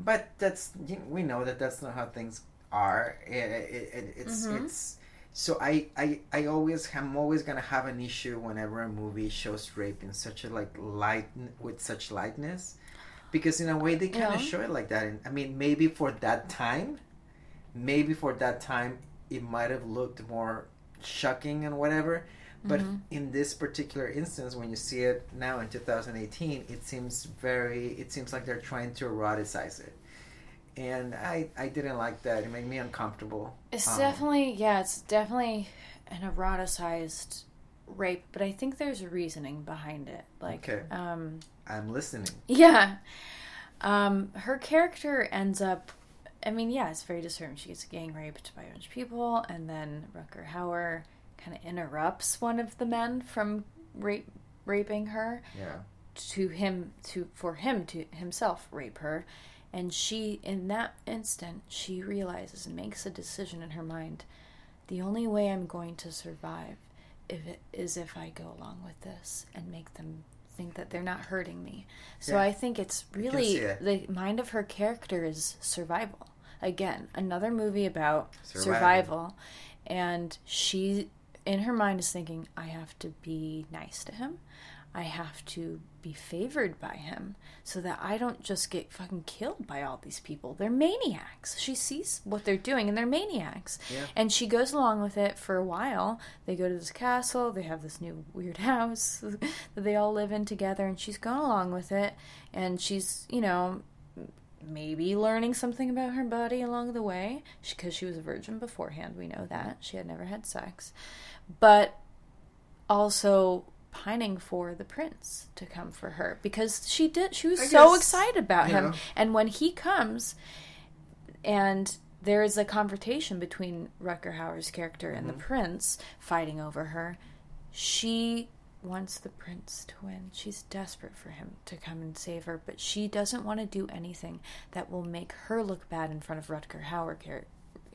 but 0.00 0.28
that's 0.38 0.72
we 1.08 1.22
know 1.22 1.44
that 1.44 1.58
that's 1.58 1.82
not 1.82 1.94
how 1.94 2.06
things 2.06 2.40
are. 2.72 3.16
It, 3.26 3.32
it, 3.34 3.90
it, 3.94 4.14
it's 4.16 4.46
Mhm. 4.46 4.64
it's 4.64 4.96
so 5.34 5.58
I, 5.60 5.88
I 5.96 6.20
I 6.32 6.46
always 6.46 6.88
I'm 6.94 7.16
always 7.16 7.42
gonna 7.42 7.60
have 7.60 7.86
an 7.86 8.00
issue 8.00 8.38
whenever 8.38 8.82
a 8.82 8.88
movie 8.88 9.28
shows 9.28 9.72
rape 9.76 10.02
in 10.04 10.12
such 10.14 10.44
a 10.44 10.48
like 10.48 10.74
light 10.78 11.28
with 11.60 11.80
such 11.82 12.10
lightness, 12.12 12.76
because 13.32 13.60
in 13.60 13.68
a 13.68 13.76
way 13.76 13.96
they 13.96 14.08
kind 14.08 14.34
of 14.34 14.40
Yeah. 14.40 14.46
show 14.50 14.60
it 14.62 14.70
like 14.70 14.88
that. 14.90 15.04
And 15.06 15.20
I 15.26 15.30
mean, 15.30 15.58
maybe 15.58 15.88
for 15.88 16.12
that 16.26 16.48
time, 16.48 16.98
maybe 17.74 18.14
for 18.14 18.32
that 18.34 18.60
time 18.60 18.98
it 19.30 19.42
might 19.42 19.70
have 19.70 19.86
looked 19.86 20.26
more 20.28 20.66
shocking 21.02 21.64
and 21.66 21.78
whatever. 21.78 22.26
But 22.66 22.80
Mhm. 22.80 23.00
in 23.10 23.32
this 23.32 23.54
particular 23.54 24.08
instance, 24.08 24.56
when 24.56 24.70
you 24.70 24.76
see 24.76 25.02
it 25.04 25.28
now 25.32 25.60
in 25.60 25.68
2018, 25.68 26.64
it 26.68 26.84
seems 26.84 27.24
very. 27.24 27.88
It 28.02 28.12
seems 28.12 28.32
like 28.32 28.46
they're 28.46 28.60
trying 28.72 28.94
to 28.94 29.06
eroticize 29.06 29.80
it, 29.80 29.92
and 30.76 31.14
I 31.14 31.48
I 31.56 31.68
didn't 31.68 31.96
like 31.98 32.22
that. 32.22 32.44
It 32.44 32.50
made 32.50 32.66
me 32.66 32.78
uncomfortable. 32.78 33.54
It's 33.72 33.88
Um, 33.88 33.98
definitely 33.98 34.52
yeah, 34.52 34.80
it's 34.80 35.00
definitely 35.02 35.68
an 36.08 36.22
eroticized 36.22 37.42
rape, 37.86 38.24
but 38.32 38.42
I 38.42 38.52
think 38.52 38.78
there's 38.78 39.00
a 39.02 39.08
reasoning 39.08 39.62
behind 39.62 40.08
it. 40.08 40.24
Like 40.40 40.68
Okay. 40.68 40.82
um 40.90 41.40
I'm 41.66 41.90
listening. 41.92 42.28
yeah. 42.48 42.96
Um 43.80 44.32
her 44.34 44.58
character 44.58 45.28
ends 45.30 45.60
up 45.60 45.92
I 46.46 46.50
mean, 46.50 46.70
yeah, 46.70 46.90
it's 46.90 47.02
very 47.02 47.22
disturbing. 47.22 47.56
She 47.56 47.68
gets 47.68 47.84
gang 47.84 48.12
raped 48.12 48.54
by 48.54 48.64
a 48.64 48.70
bunch 48.70 48.86
of 48.86 48.92
people 48.92 49.44
and 49.48 49.68
then 49.68 50.06
Rutger 50.14 50.46
Hauer 50.48 51.02
kind 51.38 51.56
of 51.56 51.64
interrupts 51.64 52.40
one 52.40 52.60
of 52.60 52.76
the 52.78 52.86
men 52.86 53.22
from 53.22 53.64
rape 53.94 54.28
raping 54.66 55.06
her 55.06 55.42
Yeah. 55.58 55.76
to 56.14 56.48
him 56.48 56.92
to 57.04 57.28
for 57.34 57.54
him 57.54 57.86
to 57.86 58.04
himself 58.12 58.66
rape 58.70 58.98
her 58.98 59.24
and 59.74 59.92
she 59.92 60.38
in 60.44 60.68
that 60.68 60.94
instant 61.06 61.62
she 61.68 62.00
realizes 62.02 62.64
and 62.66 62.76
makes 62.76 63.04
a 63.04 63.10
decision 63.10 63.60
in 63.62 63.70
her 63.70 63.82
mind. 63.82 64.24
The 64.86 65.00
only 65.02 65.26
way 65.26 65.48
i'm 65.50 65.66
going 65.66 65.96
to 65.96 66.12
survive 66.12 66.76
if 67.28 67.46
it 67.46 67.58
is 67.72 67.96
if 67.96 68.16
i 68.16 68.30
go 68.34 68.54
along 68.58 68.78
with 68.84 69.00
this 69.02 69.46
and 69.54 69.70
make 69.72 69.92
them 69.94 70.24
think 70.56 70.74
that 70.74 70.90
they're 70.90 71.02
not 71.02 71.20
hurting 71.32 71.64
me. 71.64 71.86
So 72.20 72.34
Yeah. 72.34 72.42
i 72.42 72.52
think 72.52 72.78
it's 72.78 73.04
really 73.12 73.58
the 73.80 74.06
mind 74.08 74.38
of 74.40 74.50
her 74.50 74.62
character 74.62 75.24
is 75.24 75.56
survival. 75.60 76.28
Again 76.62 77.08
another 77.14 77.50
movie 77.50 77.86
about 77.86 78.32
Survival. 78.44 78.62
survival. 78.74 79.36
And 79.86 80.38
she 80.44 81.08
in 81.44 81.60
her 81.60 81.72
mind 81.72 82.00
is 82.00 82.10
thinking 82.12 82.46
i 82.56 82.66
have 82.66 82.98
to 83.00 83.08
be 83.22 83.66
nice 83.72 84.04
to 84.04 84.12
him 84.12 84.38
I 84.94 85.02
have 85.02 85.44
to 85.46 85.80
be 86.02 86.12
favored 86.12 86.78
by 86.78 86.94
him 86.94 87.34
so 87.64 87.80
that 87.80 87.98
I 88.00 88.16
don't 88.16 88.42
just 88.44 88.70
get 88.70 88.92
fucking 88.92 89.24
killed 89.24 89.66
by 89.66 89.82
all 89.82 89.98
these 90.02 90.20
people. 90.20 90.54
They're 90.54 90.70
maniacs. 90.70 91.58
She 91.58 91.74
sees 91.74 92.20
what 92.24 92.44
they're 92.44 92.56
doing 92.56 92.88
and 92.88 92.96
they're 92.96 93.06
maniacs. 93.06 93.78
Yeah. 93.92 94.06
And 94.14 94.30
she 94.30 94.46
goes 94.46 94.72
along 94.72 95.02
with 95.02 95.16
it 95.16 95.36
for 95.36 95.56
a 95.56 95.64
while. 95.64 96.20
They 96.46 96.54
go 96.54 96.68
to 96.68 96.74
this 96.74 96.92
castle, 96.92 97.50
they 97.50 97.62
have 97.62 97.82
this 97.82 98.00
new 98.00 98.24
weird 98.32 98.56
house 98.58 99.18
that 99.22 99.40
they 99.74 99.96
all 99.96 100.12
live 100.12 100.30
in 100.30 100.44
together, 100.44 100.86
and 100.86 101.00
she's 101.00 101.18
going 101.18 101.38
along 101.38 101.72
with 101.72 101.90
it. 101.90 102.14
And 102.52 102.80
she's, 102.80 103.26
you 103.28 103.40
know, 103.40 103.82
maybe 104.62 105.16
learning 105.16 105.54
something 105.54 105.90
about 105.90 106.14
her 106.14 106.24
body 106.24 106.62
along 106.62 106.92
the 106.92 107.02
way 107.02 107.42
because 107.68 107.94
she 107.94 108.04
was 108.06 108.16
a 108.16 108.22
virgin 108.22 108.58
beforehand. 108.58 109.16
We 109.16 109.26
know 109.26 109.46
that. 109.48 109.78
She 109.80 109.96
had 109.96 110.06
never 110.06 110.24
had 110.24 110.46
sex. 110.46 110.92
But 111.60 111.98
also 112.88 113.64
pining 113.94 114.36
for 114.36 114.74
the 114.74 114.84
prince 114.84 115.46
to 115.54 115.64
come 115.64 115.90
for 115.92 116.10
her 116.10 116.38
because 116.42 116.88
she 116.90 117.06
did 117.08 117.34
she 117.34 117.46
was 117.48 117.60
I 117.60 117.66
so 117.66 117.88
guess, 117.90 117.98
excited 118.00 118.36
about 118.36 118.68
him 118.68 118.90
know. 118.90 118.92
and 119.14 119.32
when 119.32 119.46
he 119.46 119.70
comes 119.72 120.34
and 121.44 121.96
there 122.20 122.42
is 122.42 122.58
a 122.58 122.64
confrontation 122.64 123.38
between 123.38 123.88
Rutger 124.02 124.36
Hauer's 124.38 124.70
character 124.70 125.10
and 125.10 125.28
the 125.28 125.32
Mm-hmm. 125.32 125.40
prince 125.42 125.98
fighting 126.18 126.60
over 126.60 126.86
her 126.86 127.16
she 127.70 128.48
wants 128.82 129.18
the 129.18 129.28
prince 129.30 129.84
to 129.88 129.94
win 130.02 130.30
she's 130.32 130.62
desperate 130.64 131.16
for 131.16 131.30
him 131.30 131.52
to 131.64 131.76
come 131.76 132.02
and 132.02 132.18
save 132.18 132.44
her 132.44 132.60
but 132.66 132.78
she 132.80 133.08
doesn't 133.08 133.44
want 133.44 133.60
to 133.60 133.66
do 133.66 133.86
anything 133.92 134.40
that 134.72 134.90
will 134.90 135.04
make 135.04 135.32
her 135.46 135.62
look 135.62 135.88
bad 135.88 136.10
in 136.10 136.20
front 136.20 136.38
of 136.40 136.48
Rutger 136.48 136.84
Hauer 136.84 137.18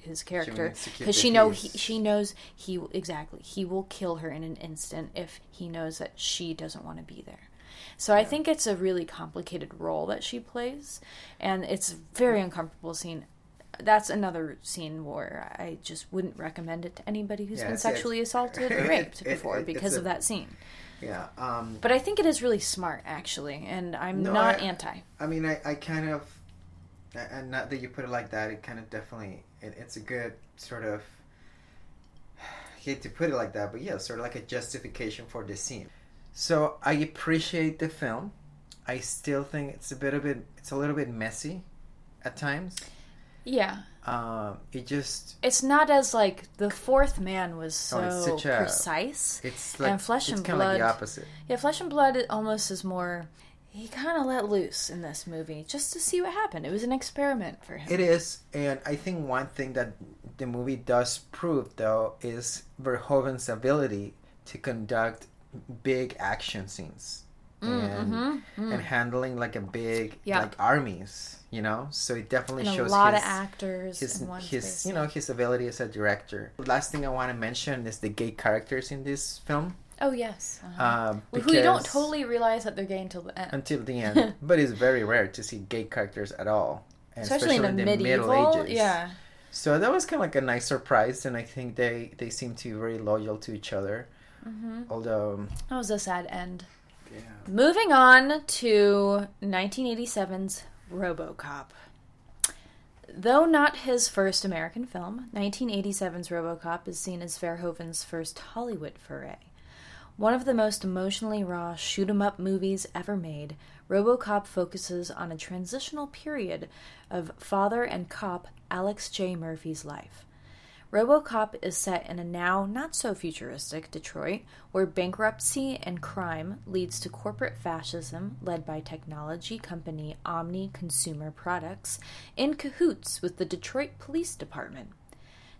his 0.01 0.23
character 0.23 0.67
needs 0.67 0.83
to 0.83 0.89
keep 0.89 0.99
because 0.99 1.15
the 1.15 1.21
she 1.21 1.29
know 1.29 1.49
he, 1.49 1.69
she 1.69 1.99
knows 1.99 2.35
he 2.55 2.79
exactly 2.91 3.41
he 3.43 3.65
will 3.65 3.83
kill 3.83 4.17
her 4.17 4.29
in 4.29 4.43
an 4.43 4.55
instant 4.57 5.11
if 5.15 5.39
he 5.51 5.67
knows 5.67 5.97
that 5.99 6.11
she 6.15 6.53
doesn't 6.53 6.83
want 6.85 6.97
to 6.97 7.03
be 7.03 7.21
there. 7.25 7.49
So 7.97 8.15
I 8.15 8.23
think 8.23 8.47
it's 8.47 8.65
a 8.67 8.75
really 8.75 9.03
complicated 9.05 9.71
role 9.77 10.05
that 10.07 10.23
she 10.23 10.39
plays, 10.39 11.01
and 11.39 11.63
it's 11.65 11.91
a 11.93 11.95
very 12.15 12.39
uncomfortable 12.41 12.93
scene. 12.93 13.25
That's 13.81 14.09
another 14.09 14.57
scene 14.61 15.05
where 15.05 15.53
I 15.57 15.77
just 15.83 16.05
wouldn't 16.11 16.37
recommend 16.37 16.85
it 16.85 16.95
to 16.97 17.07
anybody 17.07 17.45
who's 17.45 17.59
Yeah, 17.59 17.67
been 17.67 17.77
sexually 17.77 18.19
assaulted 18.21 18.71
or 18.71 18.83
raped 18.89 19.21
it- 19.21 19.25
before 19.25 19.59
it- 19.59 19.65
because 19.65 19.95
a- 19.95 19.99
of 19.99 20.03
that 20.05 20.23
scene. 20.23 20.55
Yeah. 21.01 21.27
Um, 21.37 21.77
But 21.79 21.91
I 21.93 21.99
think 21.99 22.19
it 22.19 22.25
is 22.25 22.41
really 22.41 22.59
smart, 22.59 23.01
actually, 23.05 23.63
and 23.67 23.95
I'm 23.95 24.23
No, 24.23 24.33
not 24.33 24.55
I- 24.55 24.63
anti. 24.63 24.99
I 25.19 25.27
mean, 25.27 25.45
I, 25.45 25.61
I 25.63 25.75
kind 25.75 26.09
of, 26.09 26.23
and 27.15 27.49
not 27.51 27.69
that 27.69 27.77
you 27.81 27.87
put 27.89 28.03
it 28.03 28.09
like 28.09 28.31
that, 28.31 28.51
it 28.51 28.61
kind 28.63 28.79
of 28.79 28.89
definitely, 28.89 29.43
it, 29.61 29.75
it's 29.77 29.95
a 29.97 29.99
good 29.99 30.33
sort 30.57 30.83
of, 30.85 31.01
I 32.39 32.79
hate 32.81 33.01
to 33.03 33.09
put 33.09 33.29
it 33.29 33.35
like 33.35 33.53
that, 33.53 33.71
but 33.71 33.81
yeah, 33.81 33.97
sort 33.97 34.19
of 34.19 34.23
like 34.23 34.35
a 34.35 34.41
justification 34.41 35.25
for 35.27 35.43
the 35.43 35.55
scene. 35.55 35.89
So 36.33 36.77
I 36.83 36.93
appreciate 36.93 37.79
the 37.79 37.89
film. 37.89 38.31
I 38.87 38.99
still 38.99 39.43
think 39.43 39.73
it's 39.75 39.91
a 39.91 39.95
bit 39.95 40.13
of 40.13 40.25
it, 40.25 40.45
it's 40.57 40.71
a 40.71 40.75
little 40.75 40.95
bit 40.95 41.09
messy 41.09 41.61
at 42.23 42.35
times. 42.37 42.75
Yeah, 43.45 43.79
Um, 44.05 44.57
it 44.73 44.85
just, 44.85 45.35
it's 45.41 45.63
not 45.63 45.89
as 45.89 46.13
like 46.13 46.43
the 46.57 46.69
fourth 46.69 47.19
man 47.19 47.57
was 47.57 47.73
so 47.75 47.99
Oh, 47.99 48.33
it's 48.35 48.45
a- 48.45 48.57
precise. 48.57 49.41
it's 49.43 49.79
like, 49.79 49.91
And 49.91 50.01
Flesh 50.01 50.29
it's 50.29 50.37
and 50.39 50.45
kind 50.45 50.61
of 50.61 50.67
like 50.67 50.73
the 50.77 50.79
Blood- 50.79 50.89
opposite. 50.95 51.25
Yeah, 51.47 51.55
Flesh 51.55 51.81
and 51.81 51.89
Blood 51.89 52.17
almost 52.29 52.69
is 52.71 52.83
more. 52.83 53.27
He 53.71 53.87
kind 53.87 54.17
of 54.17 54.25
let 54.25 54.49
loose 54.49 54.89
in 54.89 55.01
this 55.01 55.27
movie 55.27 55.63
just 55.67 55.93
to 55.93 55.99
see 55.99 56.21
what 56.21 56.33
happened. 56.33 56.65
It 56.65 56.71
was 56.71 56.83
an 56.83 56.91
experiment 56.91 57.63
for 57.63 57.77
him. 57.77 57.87
It 57.91 57.99
is, 57.99 58.39
and 58.53 58.79
I 58.85 58.95
think 58.95 59.27
one 59.27 59.47
thing 59.47 59.73
that 59.73 59.93
the 60.37 60.47
movie 60.47 60.75
does 60.75 61.19
prove, 61.31 61.75
though, 61.75 62.15
is 62.21 62.63
Verhoeven's 62.81 63.47
ability 63.47 64.15
to 64.45 64.57
conduct 64.57 65.27
big 65.83 66.15
action 66.19 66.67
scenes 66.67 67.23
and 67.61 68.13
mhm, 68.13 68.41
mm. 68.57 68.73
and 68.73 68.81
handling 68.81 69.35
like 69.37 69.55
a 69.55 69.61
big 69.61 70.17
Yeah. 70.23 70.39
like 70.41 70.55
armies, 70.59 71.39
you 71.51 71.61
know. 71.61 71.87
So 71.91 72.15
it 72.15 72.29
definitely 72.29 72.67
And 72.67 72.79
a 72.79 72.83
lot 72.85 73.13
his, 73.13 73.21
of 73.23 73.27
actors 73.27 73.99
his 73.99 74.23
his 74.49 74.63
space. 74.63 74.85
you 74.85 74.93
know 74.93 75.05
his 75.07 75.29
ability 75.29 75.67
as 75.67 75.79
a 75.81 75.87
director. 75.87 76.53
Last 76.57 76.91
thing 76.91 77.05
I 77.05 77.09
want 77.09 77.31
to 77.31 77.37
mention 77.37 77.85
is 77.85 77.99
the 77.99 78.09
gay 78.09 78.31
characters 78.31 78.91
in 78.91 79.03
this 79.03 79.39
film. 79.39 79.75
Oh 80.01 80.11
yes, 80.11 80.61
uh-huh. 80.63 80.83
Um, 81.11 81.21
Well, 81.31 81.41
who 81.41 81.53
you 81.53 81.61
don't 81.61 81.85
totally 81.85 82.23
realize 82.23 82.63
that 82.63 82.75
they're 82.75 82.85
gay 82.85 83.01
until 83.01 83.21
the 83.23 83.37
end. 83.37 83.49
until 83.53 83.79
the 83.83 83.99
end, 84.01 84.35
but 84.41 84.59
it's 84.59 84.71
very 84.71 85.03
rare 85.03 85.27
to 85.27 85.43
see 85.43 85.59
gay 85.69 85.83
characters 85.83 86.31
at 86.33 86.47
all, 86.47 86.85
and 87.15 87.23
especially, 87.25 87.57
in 87.57 87.63
the 87.63 87.71
medieval. 87.85 88.65
Yeah, 88.67 89.09
So 89.51 89.77
that 89.79 89.91
was 89.91 90.05
kind 90.05 90.21
of 90.21 90.27
like 90.27 90.35
a 90.35 90.41
nice 90.41 90.65
surprise, 90.65 91.25
and 91.25 91.35
I 91.35 91.43
think 91.43 91.75
they 91.75 92.11
they 92.17 92.29
seem 92.29 92.55
to 92.55 92.69
be 92.69 92.79
very 92.79 92.97
loyal 92.97 93.37
to 93.39 93.53
each 93.53 93.73
other. 93.73 94.07
hmm 94.43 94.83
Although, 94.89 95.47
that 95.69 95.75
was 95.75 95.89
a 95.91 95.99
sad 95.99 96.27
end. 96.29 96.63
yeah, 97.11 97.19
Moving 97.47 97.91
on 97.91 98.43
to 98.45 99.27
1987's 99.43 100.63
RoboCop. 100.93 101.65
Though 103.11 103.45
not 103.45 103.77
his 103.77 104.07
first 104.07 104.45
American 104.45 104.85
film, 104.85 105.29
1987's 105.35 106.29
RoboCop 106.29 106.87
is 106.87 106.99
seen 106.99 107.21
as 107.21 107.37
Verhoeven's 107.37 108.03
first 108.03 108.39
Hollywood 108.39 108.93
foray. 108.97 109.35
One 110.19 110.33
of 110.33 110.43
the 110.43 110.53
most 110.53 110.83
emotionally 110.83 111.45
raw 111.45 111.75
shoot 111.75 112.09
'em 112.09 112.21
up 112.21 112.39
movies 112.39 112.85
ever 112.93 113.15
made, 113.15 113.55
RoboCop 113.87 114.45
focuses 114.47 115.09
on 115.09 115.31
a 115.31 115.37
transitional 115.37 116.07
period 116.07 116.67
of 117.09 117.31
father 117.37 117.85
and 117.85 118.09
cop 118.09 118.49
Alex 118.69 119.09
J. 119.09 119.37
Murphy's 119.37 119.85
life. 119.85 120.25
RoboCop 120.91 121.55
is 121.61 121.77
set 121.77 122.05
in 122.09 122.19
a 122.19 122.25
now 122.25 122.65
not 122.65 122.95
so 122.95 123.15
futuristic 123.15 123.91
Detroit 123.91 124.41
where 124.73 124.85
bankruptcy 124.85 125.77
and 125.77 126.01
crime 126.01 126.59
leads 126.67 126.99
to 126.99 127.07
corporate 127.07 127.57
fascism 127.57 128.35
led 128.41 128.65
by 128.65 128.81
technology 128.81 129.57
company 129.57 130.17
Omni 130.25 130.71
Consumer 130.73 131.31
Products 131.31 131.97
in 132.35 132.55
cahoots 132.55 133.21
with 133.21 133.37
the 133.37 133.45
Detroit 133.45 133.91
Police 133.99 134.35
Department. 134.35 134.89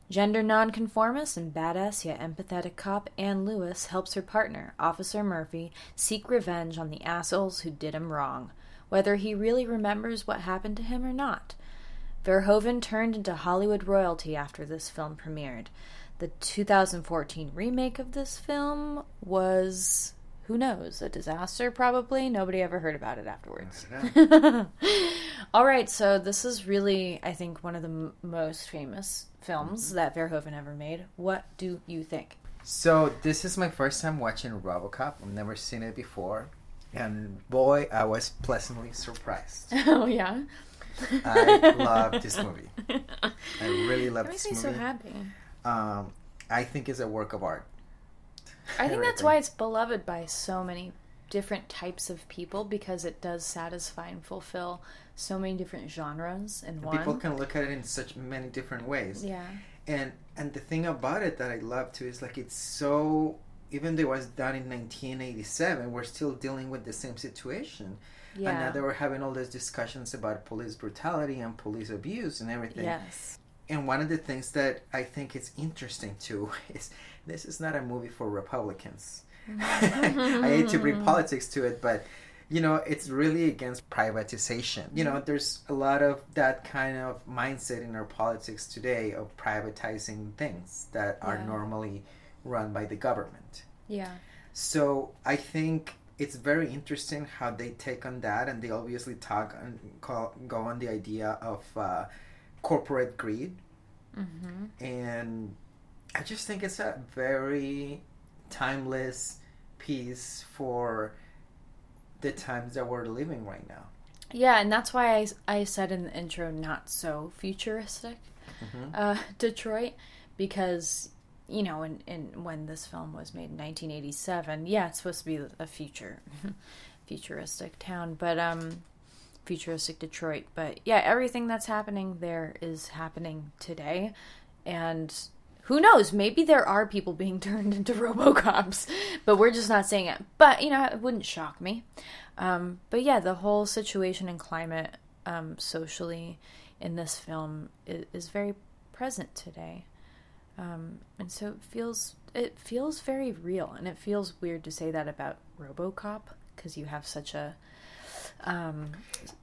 Gender 0.10 0.42
nonconformist 0.42 1.38
and 1.38 1.54
badass 1.54 2.04
yet 2.04 2.20
empathetic 2.20 2.76
cop 2.76 3.12
Ann 3.16 3.46
Lewis 3.46 3.88
helps 3.88 4.16
her 4.16 4.24
partner, 4.24 4.74
Officer 4.80 5.24
Murphy, 5.24 5.72
seek 5.96 6.30
revenge 6.30 6.80
on 6.80 6.90
the 6.90 7.04
assholes 7.04 7.60
who 7.60 7.70
did 7.70 7.94
him 7.94 8.12
wrong, 8.12 8.50
whether 8.90 9.18
he 9.18 9.36
really 9.36 9.68
remembers 9.68 10.26
what 10.26 10.42
happened 10.42 10.78
to 10.78 10.84
him 10.84 11.06
or 11.06 11.14
not. 11.14 11.54
Verhoeven 12.26 12.82
turned 12.82 13.16
into 13.16 13.36
Hollywood 13.36 13.84
royalty 13.84 14.36
after 14.36 14.66
this 14.66 14.90
film 14.90 15.16
premiered. 15.16 15.68
The 16.18 16.30
2014 16.40 17.52
remake 17.54 18.00
of 18.00 18.14
this 18.14 18.40
film 18.40 19.04
was, 19.22 20.14
who 20.50 20.58
knows, 20.58 21.00
a 21.04 21.10
disaster 21.10 21.70
probably. 21.70 22.28
Nobody 22.28 22.60
ever 22.64 22.80
heard 22.80 22.96
about 22.96 23.20
it 23.20 23.28
afterwards. 23.28 23.86
All 25.54 25.64
right, 25.64 25.88
so 25.88 26.18
this 26.18 26.44
is 26.44 26.66
really, 26.68 27.20
I 27.22 27.34
think, 27.34 27.64
one 27.64 27.76
of 27.76 27.84
the 27.84 27.88
m- 27.88 28.14
most 28.24 28.68
famous 28.68 29.28
films 29.42 29.94
that 29.94 30.16
Verhoeven 30.16 30.54
ever 30.58 30.74
made. 30.74 31.06
What 31.18 31.46
do 31.58 31.80
you 31.88 32.04
think? 32.04 32.36
so 32.64 33.14
this 33.22 33.46
is 33.46 33.58
my 33.58 33.70
first 33.70 34.02
time 34.02 34.20
watching 34.20 34.52
RoboCop. 34.60 35.14
I've 35.22 35.28
never 35.34 35.56
seen 35.56 35.84
it 35.84 35.96
before, 35.96 36.50
and 36.96 37.48
boy, 37.50 37.88
I 37.92 38.06
was 38.06 38.30
pleasantly 38.42 38.92
surprised. 38.92 39.68
oh, 39.88 40.08
yeah? 40.08 40.42
I 41.24 41.76
love 41.78 42.22
this 42.24 42.38
movie. 42.44 42.70
I 42.90 43.68
really 43.68 44.10
love 44.10 44.26
That 44.26 44.32
makes 44.32 44.44
this 44.44 44.52
me 44.52 44.58
so 44.58 44.68
movie. 44.70 44.80
happy. 44.80 45.14
Um, 45.64 46.12
I 46.50 46.64
think 46.64 46.90
it's 46.90 47.00
a 47.00 47.08
work 47.08 47.34
of 47.34 47.44
art. 47.44 47.66
I 48.78 48.88
think 48.88 49.02
that's 49.02 49.24
why 49.24 49.38
it's 49.38 49.50
beloved 49.50 50.06
by 50.06 50.26
so 50.26 50.64
many 50.64 50.92
different 51.30 51.70
types 51.70 52.10
of 52.10 52.28
people 52.28 52.64
because 52.64 53.06
it 53.06 53.22
does 53.22 53.46
satisfy 53.46 54.08
and 54.10 54.24
fulfill 54.26 54.82
so 55.16 55.38
many 55.38 55.54
different 55.56 55.90
genres 55.92 56.64
in 56.68 56.82
one. 56.82 56.98
People 56.98 57.16
can 57.16 57.38
look 57.38 57.56
at 57.56 57.64
it 57.64 57.70
in 57.72 57.84
such 57.84 58.16
many 58.16 58.48
different 58.48 58.88
ways. 58.88 59.24
yeah. 59.24 59.46
and 59.88 60.12
and 60.38 60.54
the 60.54 60.60
thing 60.60 60.86
about 60.86 61.22
it 61.24 61.38
that 61.38 61.52
I 61.52 61.58
love 61.58 61.92
too 61.92 62.06
is 62.08 62.22
like 62.22 62.38
it's 62.38 62.56
so 62.56 63.36
even 63.72 63.96
though 63.96 64.02
it 64.04 64.08
was 64.10 64.26
done 64.28 64.56
in 64.56 64.68
1987 64.70 65.92
we're 65.92 66.04
still 66.04 66.32
dealing 66.32 66.70
with 66.70 66.86
the 66.86 66.94
same 66.94 67.18
situation 67.18 67.98
Yeah. 68.36 68.50
and 68.52 68.60
now 68.60 68.72
that 68.72 68.82
we're 68.82 68.94
having 68.94 69.22
all 69.24 69.32
these 69.32 69.50
discussions 69.50 70.14
about 70.14 70.46
police 70.46 70.76
brutality 70.76 71.40
and 71.42 71.58
police 71.58 71.90
abuse 71.90 72.42
and 72.42 72.50
everything 72.50 72.86
Yes. 72.86 73.38
and 73.68 73.88
one 73.88 74.02
of 74.02 74.10
the 74.10 74.18
things 74.18 74.52
that 74.54 74.82
I 74.94 75.04
think 75.04 75.36
is 75.36 75.52
interesting 75.58 76.16
too 76.20 76.52
is 76.74 76.90
this 77.28 77.46
is 77.46 77.60
not 77.60 77.76
a 77.76 77.82
movie 77.82 78.08
for 78.08 78.30
Republicans 78.30 79.24
I 79.60 80.50
hate 80.56 80.70
to 80.70 80.80
bring 80.80 81.04
politics 81.04 81.48
to 81.50 81.66
it 81.66 81.82
but 81.82 82.06
you 82.50 82.62
know 82.62 82.76
it's 82.76 83.10
really 83.10 83.46
against 83.46 83.90
privatization 83.90 84.86
you 84.94 85.04
know 85.04 85.22
there's 85.26 85.60
a 85.70 85.74
lot 85.74 86.02
of 86.02 86.22
that 86.34 86.64
kind 86.64 86.98
of 86.98 87.26
mindset 87.28 87.82
in 87.84 87.96
our 87.96 88.06
politics 88.06 88.66
today 88.68 89.14
of 89.14 89.36
privatizing 89.38 90.34
things 90.34 90.88
that 90.94 91.18
are 91.22 91.36
Yeah. 91.36 91.46
normally 91.46 92.04
run 92.44 92.74
by 92.74 92.86
the 92.86 92.96
government 92.96 93.64
Yeah. 93.88 94.12
so 94.54 95.12
i 95.26 95.36
think 95.36 95.94
it's 96.18 96.36
very 96.36 96.68
interesting 96.74 97.26
how 97.40 97.50
they 97.52 97.70
take 97.72 98.06
on 98.06 98.20
that 98.22 98.50
and 98.50 98.62
they 98.62 98.72
obviously 98.72 99.16
talk 99.16 99.56
and 99.62 99.80
call, 100.02 100.34
go 100.48 100.58
on 100.58 100.80
the 100.80 100.90
idea 100.90 101.38
of 101.42 101.64
uh, 101.78 102.06
corporate 102.62 103.18
greed 103.18 103.56
Mm-hmm. 104.18 104.84
and 104.84 105.56
I 106.16 106.24
just 106.24 106.48
think 106.48 106.64
it's 106.64 106.80
a 106.80 107.02
very 107.14 108.02
timeless 108.50 109.38
piece 109.78 110.44
for 110.54 111.14
the 112.22 112.32
times 112.32 112.74
that 112.74 112.88
we're 112.88 113.06
living 113.06 113.46
right 113.46 113.68
now. 113.70 113.84
Yeah, 114.32 114.60
and 114.60 114.72
that's 114.72 114.94
why 114.94 115.16
I, 115.16 115.28
I 115.48 115.64
said 115.64 115.92
in 115.92 116.04
the 116.04 116.14
intro, 116.14 116.52
not 116.52 116.90
so 116.90 117.32
futuristic 117.38 118.18
Mhm. 118.62 118.92
uh, 118.94 119.16
Detroit, 119.38 119.94
because 120.38 121.10
you 121.48 121.64
know, 121.64 121.82
in, 121.82 122.02
in 122.06 122.44
when 122.44 122.68
this 122.68 122.86
film 122.86 123.14
was 123.14 123.34
made 123.34 123.50
in 123.50 123.58
1987, 123.58 124.68
yeah, 124.68 124.88
it's 124.88 125.00
supposed 125.00 125.20
to 125.20 125.26
be 125.26 125.40
a 125.58 125.66
future, 125.66 126.20
futuristic 127.08 127.80
town, 127.80 128.14
but 128.14 128.38
um, 128.38 128.84
futuristic 129.46 129.98
Detroit. 129.98 130.44
But 130.54 130.80
yeah, 130.86 131.02
everything 131.04 131.48
that's 131.48 131.66
happening 131.66 132.18
there 132.20 132.56
is 132.62 132.90
happening 132.90 133.52
today, 133.60 134.14
and 134.66 135.12
who 135.70 135.80
knows? 135.80 136.12
Maybe 136.12 136.44
there 136.44 136.68
are 136.68 136.88
people 136.88 137.14
being 137.14 137.40
turned 137.40 137.76
into 137.76 137.94
RoboCops, 137.94 138.88
but 139.24 139.38
we're 139.38 139.52
just 139.52 139.70
not 139.70 139.86
saying 139.86 140.08
it. 140.08 140.24
But 140.40 140.64
you 140.64 140.72
know, 140.72 140.84
it 140.86 141.00
wouldn't 141.00 141.26
shock 141.26 141.62
me. 141.62 141.84
Um, 142.40 142.80
but 142.90 143.04
yeah, 143.04 143.20
the 143.20 143.36
whole 143.36 143.68
situation 143.68 144.28
and 144.28 144.40
climate 144.40 144.98
um, 145.28 145.60
socially 145.60 146.40
in 146.82 146.96
this 146.96 147.20
film 147.20 147.70
is, 147.86 148.06
is 148.14 148.30
very 148.30 148.56
present 148.94 149.36
today, 149.36 149.86
um, 150.58 151.00
and 151.20 151.32
so 151.32 151.50
it 151.50 151.62
feels 151.62 152.16
it 152.34 152.58
feels 152.58 153.02
very 153.02 153.32
real, 153.32 153.76
and 153.78 153.88
it 153.88 154.00
feels 154.00 154.34
weird 154.42 154.64
to 154.64 154.72
say 154.72 154.90
that 154.90 155.08
about 155.08 155.38
RoboCop 155.62 156.22
because 156.56 156.78
you 156.78 156.86
have 156.86 157.06
such 157.06 157.36
a 157.36 157.56
um, 158.46 158.92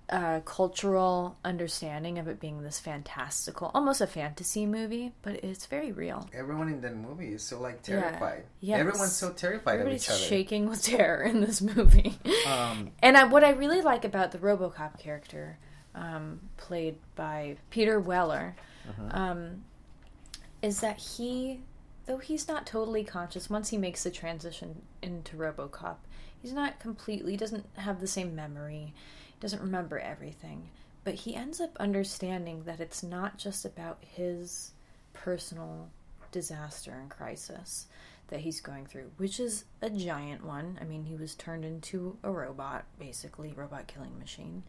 uh, 0.09 0.41
cultural 0.41 1.37
understanding 1.45 2.19
of 2.19 2.29
it 2.29 2.39
being 2.41 2.63
this 2.63 2.79
fantastical, 2.79 3.71
almost 3.75 4.01
a 4.01 4.07
fantasy 4.07 4.65
movie, 4.67 5.13
but 5.23 5.35
it's 5.45 5.67
very 5.67 5.93
real. 5.93 6.29
Everyone 6.33 6.69
in 6.69 6.81
that 6.83 6.97
movie 6.97 7.33
is 7.33 7.43
so 7.43 7.61
like 7.61 7.83
terrified. 7.83 8.45
Yes. 8.61 8.79
Everyone's 8.81 9.13
so 9.17 9.33
terrified 9.33 9.75
of 9.75 9.81
Everybody's 9.81 10.05
each 10.05 10.11
other. 10.11 10.19
shaking 10.21 10.69
with 10.69 10.83
terror 10.83 11.23
in 11.23 11.41
this 11.41 11.61
movie. 11.61 12.19
Um, 12.47 12.93
and 13.03 13.17
I, 13.17 13.25
what 13.25 13.43
I 13.45 13.51
really 13.51 13.83
like 13.83 14.05
about 14.05 14.31
the 14.33 14.39
RoboCop 14.39 14.99
character, 14.99 15.59
um, 15.95 16.41
played 16.57 16.97
by 17.15 17.57
Peter 17.71 17.99
Weller, 18.01 18.55
Mm-hmm. 18.89 19.19
um, 19.19 19.65
is 20.63 20.79
that 20.81 20.97
he, 20.99 21.61
though 22.07 22.19
he's 22.19 22.47
not 22.47 22.67
totally 22.67 23.03
conscious, 23.03 23.51
once 23.51 23.71
he 23.71 23.77
makes 23.77 24.05
the 24.05 24.13
transition 24.13 24.83
into 25.03 25.37
RoboCop, 25.37 25.97
he's 26.47 26.55
not 26.55 26.79
completely 26.79 27.37
doesn't 27.37 27.67
have 27.75 27.99
the 27.99 28.07
same 28.07 28.37
memory, 28.37 28.95
doesn't 29.41 29.61
remember 29.61 29.99
everything, 29.99 30.69
but 31.03 31.15
he 31.15 31.35
ends 31.35 31.61
up 31.61 31.77
understanding 31.81 32.63
that 32.63 32.79
it's 32.79 33.03
not 33.03 33.37
just 33.37 33.65
about 33.65 33.99
his 34.01 34.71
personal 35.13 35.89
disaster 36.31 36.93
and 36.93 37.11
crisis 37.11 37.89
that 38.29 38.39
he's 38.39 38.61
going 38.61 38.87
through, 38.87 39.11
which 39.17 39.41
is 39.41 39.65
a 39.83 39.91
giant 39.91 40.45
one. 40.45 40.79
I 40.81 40.85
mean, 40.85 41.03
he 41.03 41.17
was 41.17 41.35
turned 41.35 41.65
into 41.65 42.17
a 42.23 42.31
robot, 42.31 42.85
basically, 42.97 43.53
robot 43.53 43.89
killing 43.89 44.17
machine. 44.17 44.63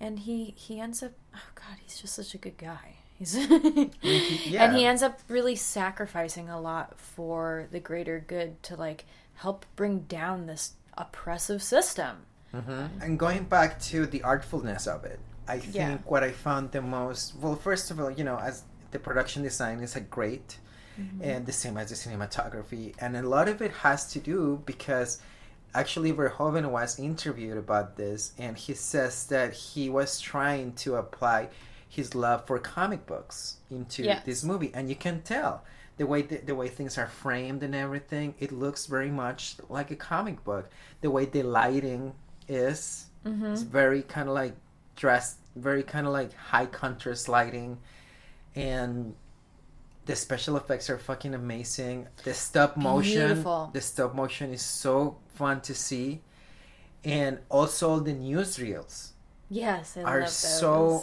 And 0.00 0.20
he 0.20 0.54
he 0.56 0.80
ends 0.80 1.02
up 1.02 1.12
oh 1.36 1.50
god, 1.54 1.76
he's 1.82 2.00
just 2.00 2.14
such 2.14 2.34
a 2.34 2.38
good 2.38 2.56
guy. 2.56 2.96
He's 3.18 3.36
yeah. 4.02 4.64
and 4.64 4.74
he 4.74 4.86
ends 4.86 5.02
up 5.02 5.20
really 5.28 5.56
sacrificing 5.56 6.48
a 6.48 6.58
lot 6.58 6.98
for 6.98 7.68
the 7.70 7.80
greater 7.80 8.18
good 8.18 8.62
to 8.62 8.76
like 8.76 9.04
help 9.34 9.66
bring 9.76 10.00
down 10.00 10.46
this 10.46 10.72
oppressive 10.96 11.62
system. 11.62 12.26
Mm-hmm. 12.54 13.00
And 13.02 13.18
going 13.18 13.44
back 13.44 13.80
to 13.92 14.06
the 14.06 14.20
artfulness 14.20 14.86
of 14.86 15.04
it, 15.04 15.20
I 15.48 15.58
think 15.58 15.74
Yeah. 15.74 15.98
what 16.04 16.22
I 16.22 16.30
found 16.32 16.72
the 16.72 16.82
most 16.82 17.34
well, 17.36 17.56
first 17.56 17.90
of 17.90 17.98
all, 18.00 18.10
you 18.10 18.24
know, 18.24 18.38
as 18.38 18.62
the 18.90 18.98
production 18.98 19.42
design 19.42 19.80
is 19.80 19.96
a 19.96 20.00
great, 20.00 20.58
mm-hmm. 21.00 21.22
and 21.22 21.46
the 21.46 21.52
same 21.52 21.76
as 21.78 21.88
the 21.88 21.94
cinematography, 21.96 22.94
and 22.98 23.16
a 23.16 23.22
lot 23.22 23.48
of 23.48 23.62
it 23.62 23.70
has 23.82 24.10
to 24.12 24.18
do 24.20 24.62
because 24.66 25.18
actually 25.74 26.12
Verhoeven 26.12 26.70
was 26.70 26.98
interviewed 26.98 27.56
about 27.56 27.96
this, 27.96 28.32
and 28.38 28.56
he 28.58 28.74
says 28.74 29.26
that 29.28 29.54
he 29.54 29.88
was 29.88 30.20
trying 30.20 30.74
to 30.74 30.96
apply 30.96 31.48
his 31.88 32.14
love 32.14 32.46
for 32.46 32.58
comic 32.58 33.06
books 33.06 33.56
into 33.70 34.02
Yes. 34.02 34.24
this 34.26 34.44
movie, 34.44 34.70
and 34.74 34.88
you 34.90 34.96
can 34.96 35.22
tell 35.22 35.64
the 35.96 36.06
way 36.06 36.22
the, 36.22 36.38
the 36.38 36.54
way 36.54 36.68
things 36.68 36.98
are 36.98 37.06
framed 37.06 37.62
and 37.62 37.74
everything. 37.74 38.34
It 38.38 38.52
looks 38.52 38.86
very 38.86 39.10
much 39.10 39.56
like 39.68 39.90
a 39.90 39.96
comic 39.96 40.44
book. 40.44 40.70
The 41.00 41.10
way 41.10 41.24
the 41.26 41.42
lighting 41.42 42.14
is, 42.48 43.06
mm-hmm. 43.24 43.46
it's 43.46 43.62
very 43.62 44.02
kind 44.02 44.28
of 44.28 44.34
like 44.34 44.54
dressed, 44.96 45.38
very 45.56 45.82
kind 45.82 46.06
of 46.06 46.12
like 46.12 46.32
high 46.34 46.66
contrast 46.66 47.28
lighting, 47.28 47.78
and 48.54 49.14
the 50.04 50.16
special 50.16 50.56
effects 50.56 50.90
are 50.90 50.98
fucking 50.98 51.34
amazing. 51.34 52.08
The 52.24 52.34
stop 52.34 52.76
motion, 52.76 53.26
Beautiful. 53.28 53.70
the 53.72 53.80
stop 53.80 54.14
motion 54.14 54.52
is 54.52 54.62
so 54.62 55.18
fun 55.34 55.60
to 55.62 55.74
see, 55.74 56.22
and 57.04 57.38
also 57.48 58.00
the 58.00 58.12
newsreels 58.12 59.12
Yes, 59.52 59.98
I 59.98 60.02
are 60.02 60.26
so 60.26 61.02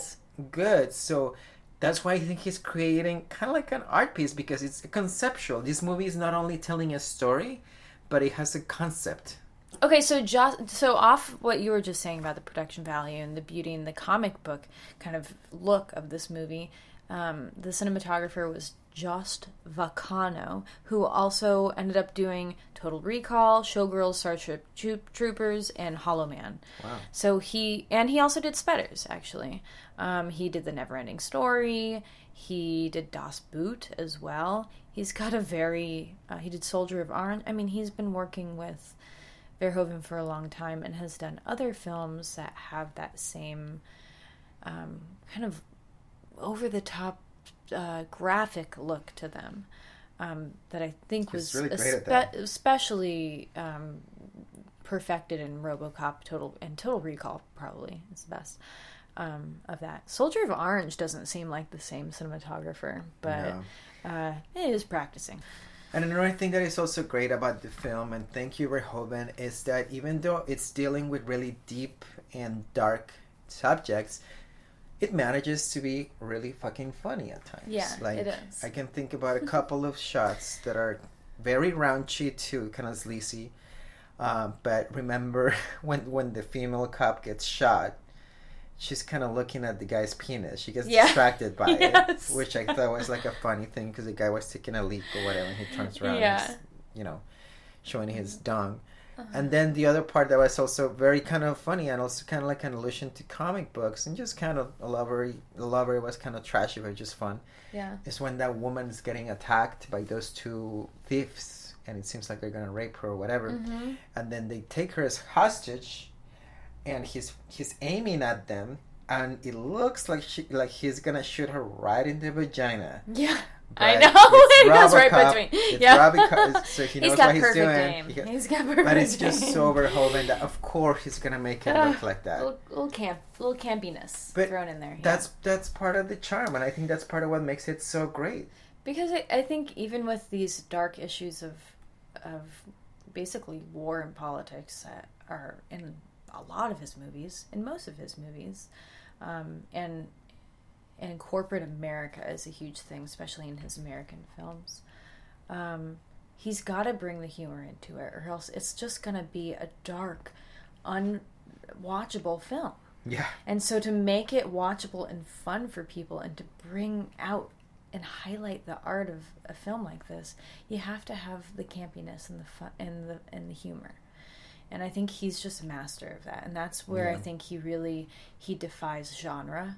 good. 0.49 0.91
So 0.91 1.35
that's 1.79 2.03
why 2.03 2.13
I 2.13 2.19
think 2.19 2.39
he's 2.39 2.57
creating 2.57 3.25
kind 3.29 3.49
of 3.49 3.55
like 3.55 3.71
an 3.71 3.83
art 3.89 4.13
piece 4.13 4.33
because 4.33 4.61
it's 4.61 4.81
conceptual. 4.81 5.61
This 5.61 5.81
movie 5.81 6.05
is 6.05 6.15
not 6.15 6.33
only 6.33 6.57
telling 6.57 6.93
a 6.93 6.99
story, 6.99 7.61
but 8.09 8.21
it 8.21 8.33
has 8.33 8.55
a 8.55 8.59
concept. 8.59 9.37
Okay, 9.81 10.01
so 10.01 10.21
just 10.21 10.69
so 10.69 10.95
off 10.95 11.37
what 11.41 11.61
you 11.61 11.71
were 11.71 11.81
just 11.81 12.01
saying 12.01 12.19
about 12.19 12.35
the 12.35 12.41
production 12.41 12.83
value 12.83 13.23
and 13.23 13.37
the 13.37 13.41
beauty 13.41 13.73
and 13.73 13.87
the 13.87 13.93
comic 13.93 14.43
book 14.43 14.67
kind 14.99 15.15
of 15.15 15.33
look 15.51 15.93
of 15.93 16.09
this 16.09 16.29
movie, 16.29 16.69
um, 17.09 17.51
the 17.55 17.69
cinematographer 17.69 18.51
was 18.51 18.73
Jost 18.93 19.47
Vacano, 19.67 20.63
who 20.83 21.05
also 21.05 21.69
ended 21.69 21.95
up 21.95 22.13
doing 22.13 22.55
Total 22.73 22.99
Recall, 22.99 23.63
Showgirls, 23.63 24.15
Starship 24.15 24.65
Troop- 24.75 25.11
Troopers, 25.13 25.69
and 25.71 25.97
Hollow 25.97 26.25
Man. 26.25 26.59
Wow. 26.83 26.97
So 27.11 27.39
he 27.39 27.87
and 27.89 28.09
he 28.09 28.19
also 28.19 28.39
did 28.41 28.55
Spetters 28.55 29.07
actually. 29.09 29.63
Um, 29.97 30.29
he 30.29 30.49
did 30.49 30.65
the 30.65 30.71
Neverending 30.71 31.21
Story. 31.21 32.03
He 32.31 32.89
did 32.89 33.11
Das 33.11 33.39
Boot 33.39 33.89
as 33.97 34.21
well. 34.21 34.69
He's 34.91 35.11
got 35.11 35.33
a 35.33 35.41
very 35.41 36.15
uh, 36.29 36.37
he 36.37 36.49
did 36.49 36.63
Soldier 36.63 37.01
of 37.01 37.11
Orange. 37.11 37.43
I 37.45 37.51
mean, 37.51 37.69
he's 37.69 37.89
been 37.89 38.13
working 38.13 38.57
with 38.57 38.95
Verhoeven 39.61 40.03
for 40.03 40.17
a 40.17 40.25
long 40.25 40.49
time 40.49 40.83
and 40.83 40.95
has 40.95 41.17
done 41.17 41.41
other 41.45 41.73
films 41.73 42.35
that 42.35 42.53
have 42.69 42.95
that 42.95 43.19
same 43.19 43.81
um, 44.63 45.01
kind 45.33 45.45
of 45.45 45.61
over 46.37 46.69
the 46.69 46.81
top 46.81 47.19
uh, 47.75 48.03
graphic 48.11 48.77
look 48.77 49.13
to 49.15 49.27
them. 49.27 49.65
Um, 50.21 50.51
that 50.71 50.81
I 50.81 50.93
think 51.07 51.31
was 51.31 51.55
really 51.55 51.69
espe- 51.69 52.33
especially 52.33 53.47
um, 53.55 54.01
perfected 54.83 55.39
in 55.39 55.61
RoboCop, 55.61 56.25
Total 56.25 56.57
and 56.61 56.77
Total 56.77 56.99
Recall. 56.99 57.41
Probably 57.55 58.01
is 58.13 58.23
the 58.23 58.35
best 58.35 58.59
um, 59.15 59.61
of 59.69 59.79
that. 59.79 60.09
Soldier 60.09 60.43
of 60.43 60.51
Orange 60.51 60.97
doesn't 60.97 61.27
seem 61.27 61.49
like 61.49 61.69
the 61.69 61.79
same 61.79 62.09
cinematographer, 62.09 63.03
but 63.21 63.55
uh, 64.03 64.33
it 64.55 64.69
is 64.69 64.83
practicing. 64.83 65.41
And 65.93 66.05
another 66.05 66.31
thing 66.31 66.51
that 66.51 66.61
is 66.61 66.77
also 66.77 67.01
great 67.01 67.31
about 67.31 67.61
the 67.61 67.67
film, 67.67 68.13
and 68.13 68.29
thank 68.31 68.59
you, 68.59 68.69
Verhoeven, 68.69 69.31
is 69.39 69.63
that 69.63 69.91
even 69.91 70.21
though 70.21 70.43
it's 70.47 70.69
dealing 70.71 71.09
with 71.09 71.27
really 71.27 71.55
deep 71.65 72.05
and 72.33 72.63
dark 72.73 73.11
subjects, 73.47 74.21
it 74.99 75.13
manages 75.13 75.71
to 75.71 75.81
be 75.81 76.09
really 76.19 76.51
fucking 76.51 76.91
funny 76.91 77.31
at 77.31 77.43
times. 77.45 77.63
Yeah, 77.67 77.89
like, 78.01 78.17
it 78.19 78.27
is. 78.27 78.63
I 78.63 78.69
can 78.69 78.87
think 78.87 79.13
about 79.13 79.37
a 79.37 79.39
couple 79.55 79.85
of 79.85 79.97
shots 79.97 80.57
that 80.65 80.75
are 80.75 80.99
very 81.41 81.71
raunchy 81.71 82.35
too, 82.35 82.69
kind 82.73 82.87
of 82.89 82.97
sleazy. 82.97 83.51
Um, 84.19 84.55
but 84.63 84.93
remember 84.93 85.55
when 85.81 86.09
when 86.11 86.33
the 86.33 86.43
female 86.43 86.85
cop 86.87 87.23
gets 87.23 87.45
shot, 87.45 87.95
she's 88.77 89.01
kind 89.01 89.23
of 89.23 89.33
looking 89.33 89.63
at 89.63 89.79
the 89.79 89.85
guy's 89.85 90.13
penis. 90.13 90.59
She 90.59 90.71
gets 90.73 90.87
Yeah. 90.87 91.03
distracted 91.05 91.55
by 91.55 91.69
Yes. 91.79 92.29
it, 92.29 92.35
which 92.35 92.55
I 92.57 92.65
thought 92.65 92.91
was 92.91 93.07
like 93.09 93.23
a 93.25 93.31
funny 93.41 93.65
thing 93.65 93.91
because 93.91 94.05
the 94.05 94.11
guy 94.11 94.29
was 94.29 94.49
taking 94.51 94.75
a 94.75 94.83
leak 94.83 95.03
or 95.15 95.23
whatever, 95.23 95.47
and 95.47 95.55
he 95.57 95.73
turns 95.75 96.01
around, 96.01 96.19
Yeah. 96.19 96.41
and 96.41 96.47
he's, 96.49 96.57
you 96.95 97.03
know, 97.05 97.21
showing 97.83 98.09
his 98.09 98.35
dong. 98.35 98.81
Uh-huh. 99.19 99.27
And 99.37 99.51
then 99.51 99.73
the 99.73 99.85
other 99.85 100.01
part 100.01 100.29
that 100.29 100.37
was 100.37 100.57
also 100.59 100.89
very 100.89 101.19
kind 101.19 101.43
of 101.43 101.57
funny 101.57 101.89
and 101.89 102.01
also 102.01 102.25
kind 102.25 102.41
of 102.41 102.47
like 102.47 102.63
an 102.63 102.73
allusion 102.73 103.11
to 103.11 103.23
comic 103.23 103.73
books 103.73 104.07
and 104.07 104.15
just 104.17 104.37
kind 104.37 104.57
of 104.57 104.71
a 104.81 104.87
lover, 104.87 105.33
a 105.57 105.65
lover 105.65 105.99
was 106.01 106.15
kind 106.17 106.35
of 106.35 106.43
trashy 106.43 106.79
but 106.81 106.95
just 106.95 107.15
fun 107.15 107.39
Yeah. 107.73 107.97
is 108.05 108.19
when 108.21 108.37
that 108.37 108.55
woman 108.55 108.89
is 108.89 109.01
getting 109.01 109.29
attacked 109.29 109.89
by 109.91 110.01
those 110.03 110.29
two 110.29 110.89
thieves 111.07 111.73
and 111.85 111.97
it 111.97 112.05
seems 112.05 112.29
like 112.29 112.39
they're 112.39 112.49
gonna 112.49 112.71
rape 112.71 112.95
her 112.97 113.09
or 113.09 113.17
whatever 113.17 113.49
Mm-hmm. 113.51 113.93
and 114.15 114.31
then 114.31 114.47
they 114.47 114.61
take 114.69 114.91
her 114.93 115.03
as 115.03 115.17
hostage 115.17 116.11
and 116.85 117.05
he's 117.05 117.33
he's 117.49 117.75
aiming 117.81 118.21
at 118.23 118.47
them 118.47 118.77
and 119.09 119.43
it 119.45 119.55
looks 119.55 120.07
like 120.07 120.21
she 120.21 120.45
like 120.49 120.69
he's 120.69 120.99
gonna 120.99 121.23
shoot 121.23 121.49
her 121.49 121.63
right 121.63 122.05
in 122.07 122.19
the 122.19 122.31
vagina 122.31 123.01
Yeah. 123.07 123.37
I 123.77 123.95
know. 123.95 124.11
it 124.15 124.67
goes 124.73 124.93
right 124.93 125.11
between. 125.11 125.49
It's 125.51 125.81
yeah. 125.81 126.61
So 126.65 126.85
he 126.85 126.99
knows 126.99 127.09
He's 127.11 127.17
got 127.17 127.25
what 127.27 127.35
he's 127.35 127.43
perfect 127.43 127.55
doing. 127.55 127.93
aim. 127.93 128.07
He 128.07 128.13
got- 128.13 128.27
He's 128.27 128.47
got 128.47 128.65
perfect 128.65 128.85
but 128.87 128.97
it's 128.97 129.15
just 129.15 129.43
aim. 129.43 129.53
so 129.53 129.73
Verhoeven 129.73 130.27
that 130.27 130.41
of 130.41 130.61
course 130.61 131.03
he's 131.03 131.19
gonna 131.19 131.39
make 131.39 131.65
it 131.65 131.73
look 131.75 132.01
like 132.03 132.23
that 132.23 132.39
Little, 132.39 132.59
little 132.69 132.89
camp, 132.89 133.19
little 133.39 133.55
campiness 133.55 134.33
But 134.33 134.49
thrown 134.49 134.67
in 134.67 134.79
there. 134.79 134.95
yeah. 134.95 135.03
that's 135.03 135.27
that's 135.43 135.69
part 135.69 135.95
of 135.95 136.09
the 136.09 136.15
charm 136.17 136.55
and 136.55 136.63
i 136.63 136.69
think 136.69 136.87
that's 136.87 137.03
part 137.03 137.23
of 137.23 137.29
what 137.29 137.41
makes 137.41 137.67
it 137.67 137.81
so 137.81 138.05
great 138.07 138.49
because 138.83 139.11
I, 139.11 139.25
I 139.31 139.41
think 139.43 139.77
even 139.77 140.05
with 140.05 140.29
these 140.29 140.61
dark 140.61 140.99
issues 140.99 141.41
of 141.43 141.53
of 142.25 142.41
basically 143.13 143.59
war 143.73 144.01
and 144.01 144.13
politics 144.15 144.83
that 144.83 145.07
are 145.29 145.55
in 145.71 145.95
a 146.33 146.41
lot 146.43 146.71
of 146.71 146.79
his 146.79 146.95
movies, 146.97 147.45
in 147.51 147.63
most 147.63 147.87
of 147.87 147.97
his 147.97 148.17
movies, 148.17 148.67
um, 149.21 149.63
and 149.73 150.07
and 151.01 151.19
corporate 151.19 151.63
America 151.63 152.27
is 152.29 152.45
a 152.45 152.49
huge 152.49 152.79
thing, 152.79 153.03
especially 153.03 153.47
in 153.47 153.57
his 153.57 153.77
American 153.77 154.25
films. 154.35 154.81
Um, 155.49 155.97
he's 156.35 156.61
got 156.61 156.83
to 156.83 156.93
bring 156.93 157.21
the 157.21 157.27
humor 157.27 157.63
into 157.63 157.97
it, 157.99 158.13
or 158.13 158.25
else 158.29 158.49
it's 158.49 158.73
just 158.73 159.01
gonna 159.03 159.23
be 159.23 159.53
a 159.53 159.69
dark, 159.83 160.31
unwatchable 160.85 162.41
film. 162.41 162.73
yeah 163.05 163.27
And 163.47 163.61
so 163.63 163.79
to 163.79 163.91
make 163.91 164.33
it 164.33 164.51
watchable 164.51 165.09
and 165.09 165.25
fun 165.25 165.67
for 165.67 165.83
people 165.83 166.19
and 166.19 166.35
to 166.37 166.43
bring 166.67 167.11
out 167.19 167.51
and 167.91 168.03
highlight 168.05 168.65
the 168.65 168.77
art 168.85 169.09
of 169.09 169.21
a 169.45 169.53
film 169.53 169.83
like 169.83 170.07
this, 170.07 170.35
you 170.67 170.77
have 170.77 171.03
to 171.05 171.15
have 171.15 171.55
the 171.55 171.63
campiness 171.63 172.29
and 172.29 172.39
the 172.39 172.45
fun 172.45 172.69
and 172.77 173.09
the 173.09 173.19
and 173.31 173.49
the 173.49 173.53
humor. 173.53 173.95
And 174.71 174.83
I 174.83 174.89
think 174.89 175.09
he's 175.09 175.39
just 175.39 175.63
a 175.63 175.65
master 175.65 176.07
of 176.07 176.25
that. 176.25 176.43
And 176.45 176.55
that's 176.55 176.87
where 176.87 177.09
I 177.09 177.15
think 177.15 177.41
he 177.41 177.57
really 177.57 178.07
he 178.37 178.53
defies 178.53 179.17
genre 179.17 179.77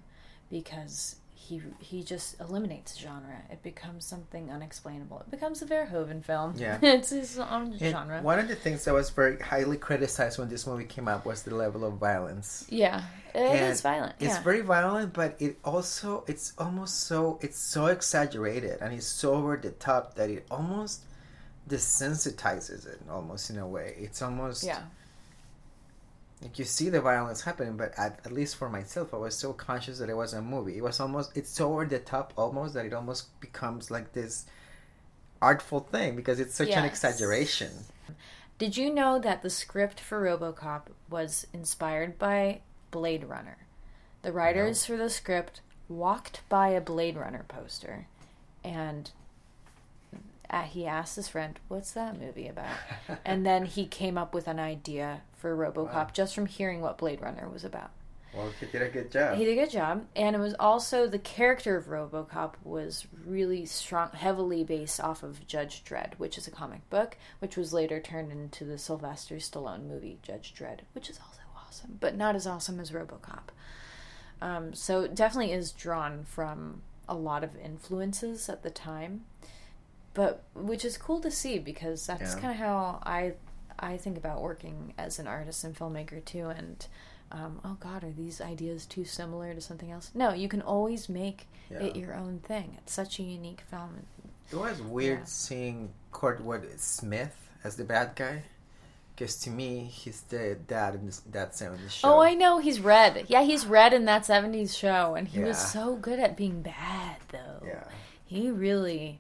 because 0.51 1.15
he 1.33 1.61
he 1.79 2.03
just 2.03 2.39
eliminates 2.39 2.97
genre. 2.97 3.41
It 3.49 3.63
becomes 3.63 4.05
something 4.05 4.51
unexplainable. 4.51 5.21
It 5.21 5.31
becomes 5.31 5.61
a 5.61 5.65
Verhoeven 5.65 6.23
film. 6.23 6.53
Yeah. 6.55 6.77
it's 6.83 7.09
his 7.09 7.39
own 7.39 7.77
genre. 7.79 8.21
One 8.21 8.37
of 8.37 8.47
the 8.47 8.55
things 8.55 8.85
that 8.85 8.93
was 8.93 9.09
very 9.09 9.39
highly 9.39 9.77
criticized 9.77 10.37
when 10.37 10.49
this 10.49 10.67
movie 10.67 10.85
came 10.85 11.07
out 11.07 11.25
was 11.25 11.41
the 11.43 11.55
level 11.55 11.83
of 11.83 11.95
violence. 11.95 12.67
yeah, 12.69 13.03
it 13.33 13.39
And 13.39 13.71
is 13.71 13.81
violent. 13.81 14.15
It's 14.19 14.35
yeah. 14.35 14.43
very 14.43 14.61
violent, 14.61 15.13
but 15.13 15.35
it 15.39 15.57
also 15.65 16.23
it's 16.27 16.53
almost 16.59 17.01
so 17.07 17.39
it's 17.41 17.57
so 17.57 17.87
exaggerated 17.87 18.77
and 18.81 18.93
it's 18.93 19.07
so 19.07 19.33
over 19.33 19.57
the 19.57 19.71
top 19.71 20.15
that 20.15 20.29
it 20.29 20.45
almost 20.51 21.05
desensitizes 21.67 22.85
it 22.85 22.99
almost 23.09 23.49
in 23.49 23.57
a 23.57 23.67
way. 23.67 23.95
It's 23.97 24.21
almost 24.21 24.63
yeah. 24.63 24.83
Like 26.41 26.57
you 26.57 26.65
see 26.65 26.89
the 26.89 27.01
violence 27.01 27.41
happening, 27.41 27.77
but 27.77 27.93
at, 27.97 28.19
at 28.25 28.31
least 28.31 28.55
for 28.55 28.69
myself, 28.69 29.13
I 29.13 29.17
was 29.17 29.37
so 29.37 29.53
conscious 29.53 29.99
that 29.99 30.09
it 30.09 30.15
was 30.15 30.33
a 30.33 30.41
movie. 30.41 30.77
It 30.77 30.83
was 30.83 30.99
almost 30.99 31.37
it's 31.37 31.51
so 31.51 31.73
over 31.73 31.85
the 31.85 31.99
top 31.99 32.33
almost 32.35 32.73
that 32.73 32.85
it 32.85 32.93
almost 32.93 33.39
becomes 33.39 33.91
like 33.91 34.13
this 34.13 34.45
artful 35.41 35.81
thing 35.81 36.15
because 36.15 36.39
it's 36.39 36.55
such 36.55 36.69
an 36.69 36.85
exaggeration. 36.85 37.71
Did 38.57 38.77
you 38.77 38.93
know 38.93 39.17
that 39.19 39.41
the 39.41 39.49
script 39.49 39.99
for 39.99 40.21
RoboCop 40.21 40.83
was 41.09 41.47
inspired 41.51 42.19
by 42.19 42.61
Blade 42.91 43.23
Runner? 43.23 43.57
The 44.21 44.31
writers 44.31 44.85
for 44.85 44.97
the 44.97 45.09
script 45.09 45.61
walked 45.89 46.41
by 46.47 46.69
a 46.69 46.81
Blade 46.81 47.17
Runner 47.17 47.43
poster, 47.47 48.07
and 48.63 49.09
uh, 50.51 50.63
he 50.63 50.85
asked 50.85 51.15
his 51.15 51.27
friend, 51.27 51.59
"What's 51.67 51.93
that 51.93 52.19
movie 52.19 52.47
about?" 52.47 52.75
and 53.25 53.43
then 53.45 53.65
he 53.65 53.87
came 53.87 54.17
up 54.17 54.33
with 54.33 54.47
an 54.47 54.59
idea 54.59 55.21
for 55.33 55.55
RoboCop 55.55 55.93
Wow. 55.93 56.09
just 56.13 56.35
from 56.35 56.45
hearing 56.45 56.81
what 56.81 56.97
Blade 56.99 57.21
Runner 57.21 57.49
was 57.49 57.63
about. 57.63 57.89
Well, 58.33 58.49
he 58.59 58.65
did 58.67 58.81
a 58.81 58.87
good 58.87 59.11
job. 59.11 59.37
He 59.37 59.43
did 59.43 59.57
a 59.57 59.61
good 59.63 59.71
job, 59.71 60.05
and 60.15 60.35
it 60.35 60.39
was 60.39 60.53
also 60.57 61.05
the 61.05 61.19
character 61.19 61.75
of 61.75 61.87
RoboCop 61.87 62.53
was 62.63 63.05
really 63.25 63.65
strong, 63.65 64.11
heavily 64.13 64.63
based 64.63 65.01
off 65.01 65.21
of 65.23 65.45
Judge 65.47 65.83
Dredd, 65.83 66.13
which 66.17 66.37
is 66.37 66.47
a 66.47 66.51
comic 66.51 66.89
book, 66.89 67.17
which 67.39 67.57
was 67.57 67.73
later 67.73 67.99
turned 67.99 68.31
into 68.31 68.63
the 68.63 68.77
Sylvester 68.77 69.35
Stallone 69.35 69.85
movie 69.85 70.17
Judge 70.23 70.53
Dredd, 70.57 70.81
which 70.93 71.09
is 71.09 71.19
also 71.19 71.41
awesome, 71.57 71.97
but 71.99 72.15
not 72.15 72.35
as 72.35 72.47
awesome 72.47 72.79
as 72.79 72.91
RoboCop. 72.91 73.49
Um, 74.41 74.73
so 74.73 75.01
it 75.01 75.13
definitely 75.13 75.51
is 75.51 75.71
drawn 75.73 76.23
from 76.23 76.83
a 77.09 77.13
lot 77.15 77.43
of 77.43 77.55
influences 77.57 78.47
at 78.47 78.63
the 78.63 78.69
time, 78.69 79.25
but 80.13 80.43
which 80.55 80.83
is 80.85 80.97
cool 80.97 81.19
to 81.21 81.31
see 81.31 81.59
because 81.59 82.05
that's 82.07 82.35
Yeah. 82.35 82.41
kind 82.41 82.51
of 82.53 82.57
how 82.57 82.99
I 83.03 83.33
I 83.79 83.97
think 83.97 84.17
about 84.17 84.41
working 84.41 84.93
as 84.97 85.17
an 85.19 85.27
artist 85.27 85.63
and 85.63 85.75
filmmaker 85.75 86.23
too, 86.23 86.49
and 86.49 86.85
um, 87.31 87.59
oh 87.63 87.77
god, 87.79 88.03
are 88.03 88.11
these 88.11 88.39
ideas 88.41 88.85
too 88.85 89.05
similar 89.05 89.53
to 89.53 89.61
something 89.61 89.89
else? 89.91 90.11
No, 90.13 90.33
you 90.33 90.47
can 90.49 90.61
always 90.61 91.07
make 91.09 91.47
it 91.69 91.95
your 91.95 92.13
own 92.13 92.39
thing. 92.39 92.75
It's 92.79 92.91
such 92.93 93.17
a 93.19 93.23
unique 93.23 93.61
film. 93.61 94.05
It 94.51 94.55
was 94.57 94.81
weird 94.81 95.19
Yeah. 95.19 95.25
seeing 95.25 95.93
Kurtwood 96.11 96.77
Smith 96.79 97.49
as 97.63 97.77
the 97.77 97.85
bad 97.85 98.15
guy. 98.15 98.43
Because 99.15 99.37
to 99.41 99.49
me, 99.49 99.83
he's 99.85 100.21
the 100.23 100.55
dad 100.67 100.95
in 100.95 101.05
this, 101.05 101.19
that 101.31 101.53
70s 101.53 101.91
show. 101.91 102.15
Oh, 102.15 102.21
I 102.21 102.33
know 102.33 102.57
he's 102.59 102.79
red. 102.79 103.25
Yeah, 103.29 103.43
he's 103.43 103.65
red 103.67 103.93
in 103.93 104.05
that 104.05 104.23
'70s 104.25 104.75
show, 104.77 105.15
and 105.15 105.27
he 105.27 105.39
was 105.39 105.57
so 105.57 105.95
good 105.95 106.19
at 106.19 106.35
being 106.35 106.61
bad, 106.61 107.17
though. 107.31 107.61
Yeah. 107.65 107.83
he 108.25 108.49
really. 108.51 109.19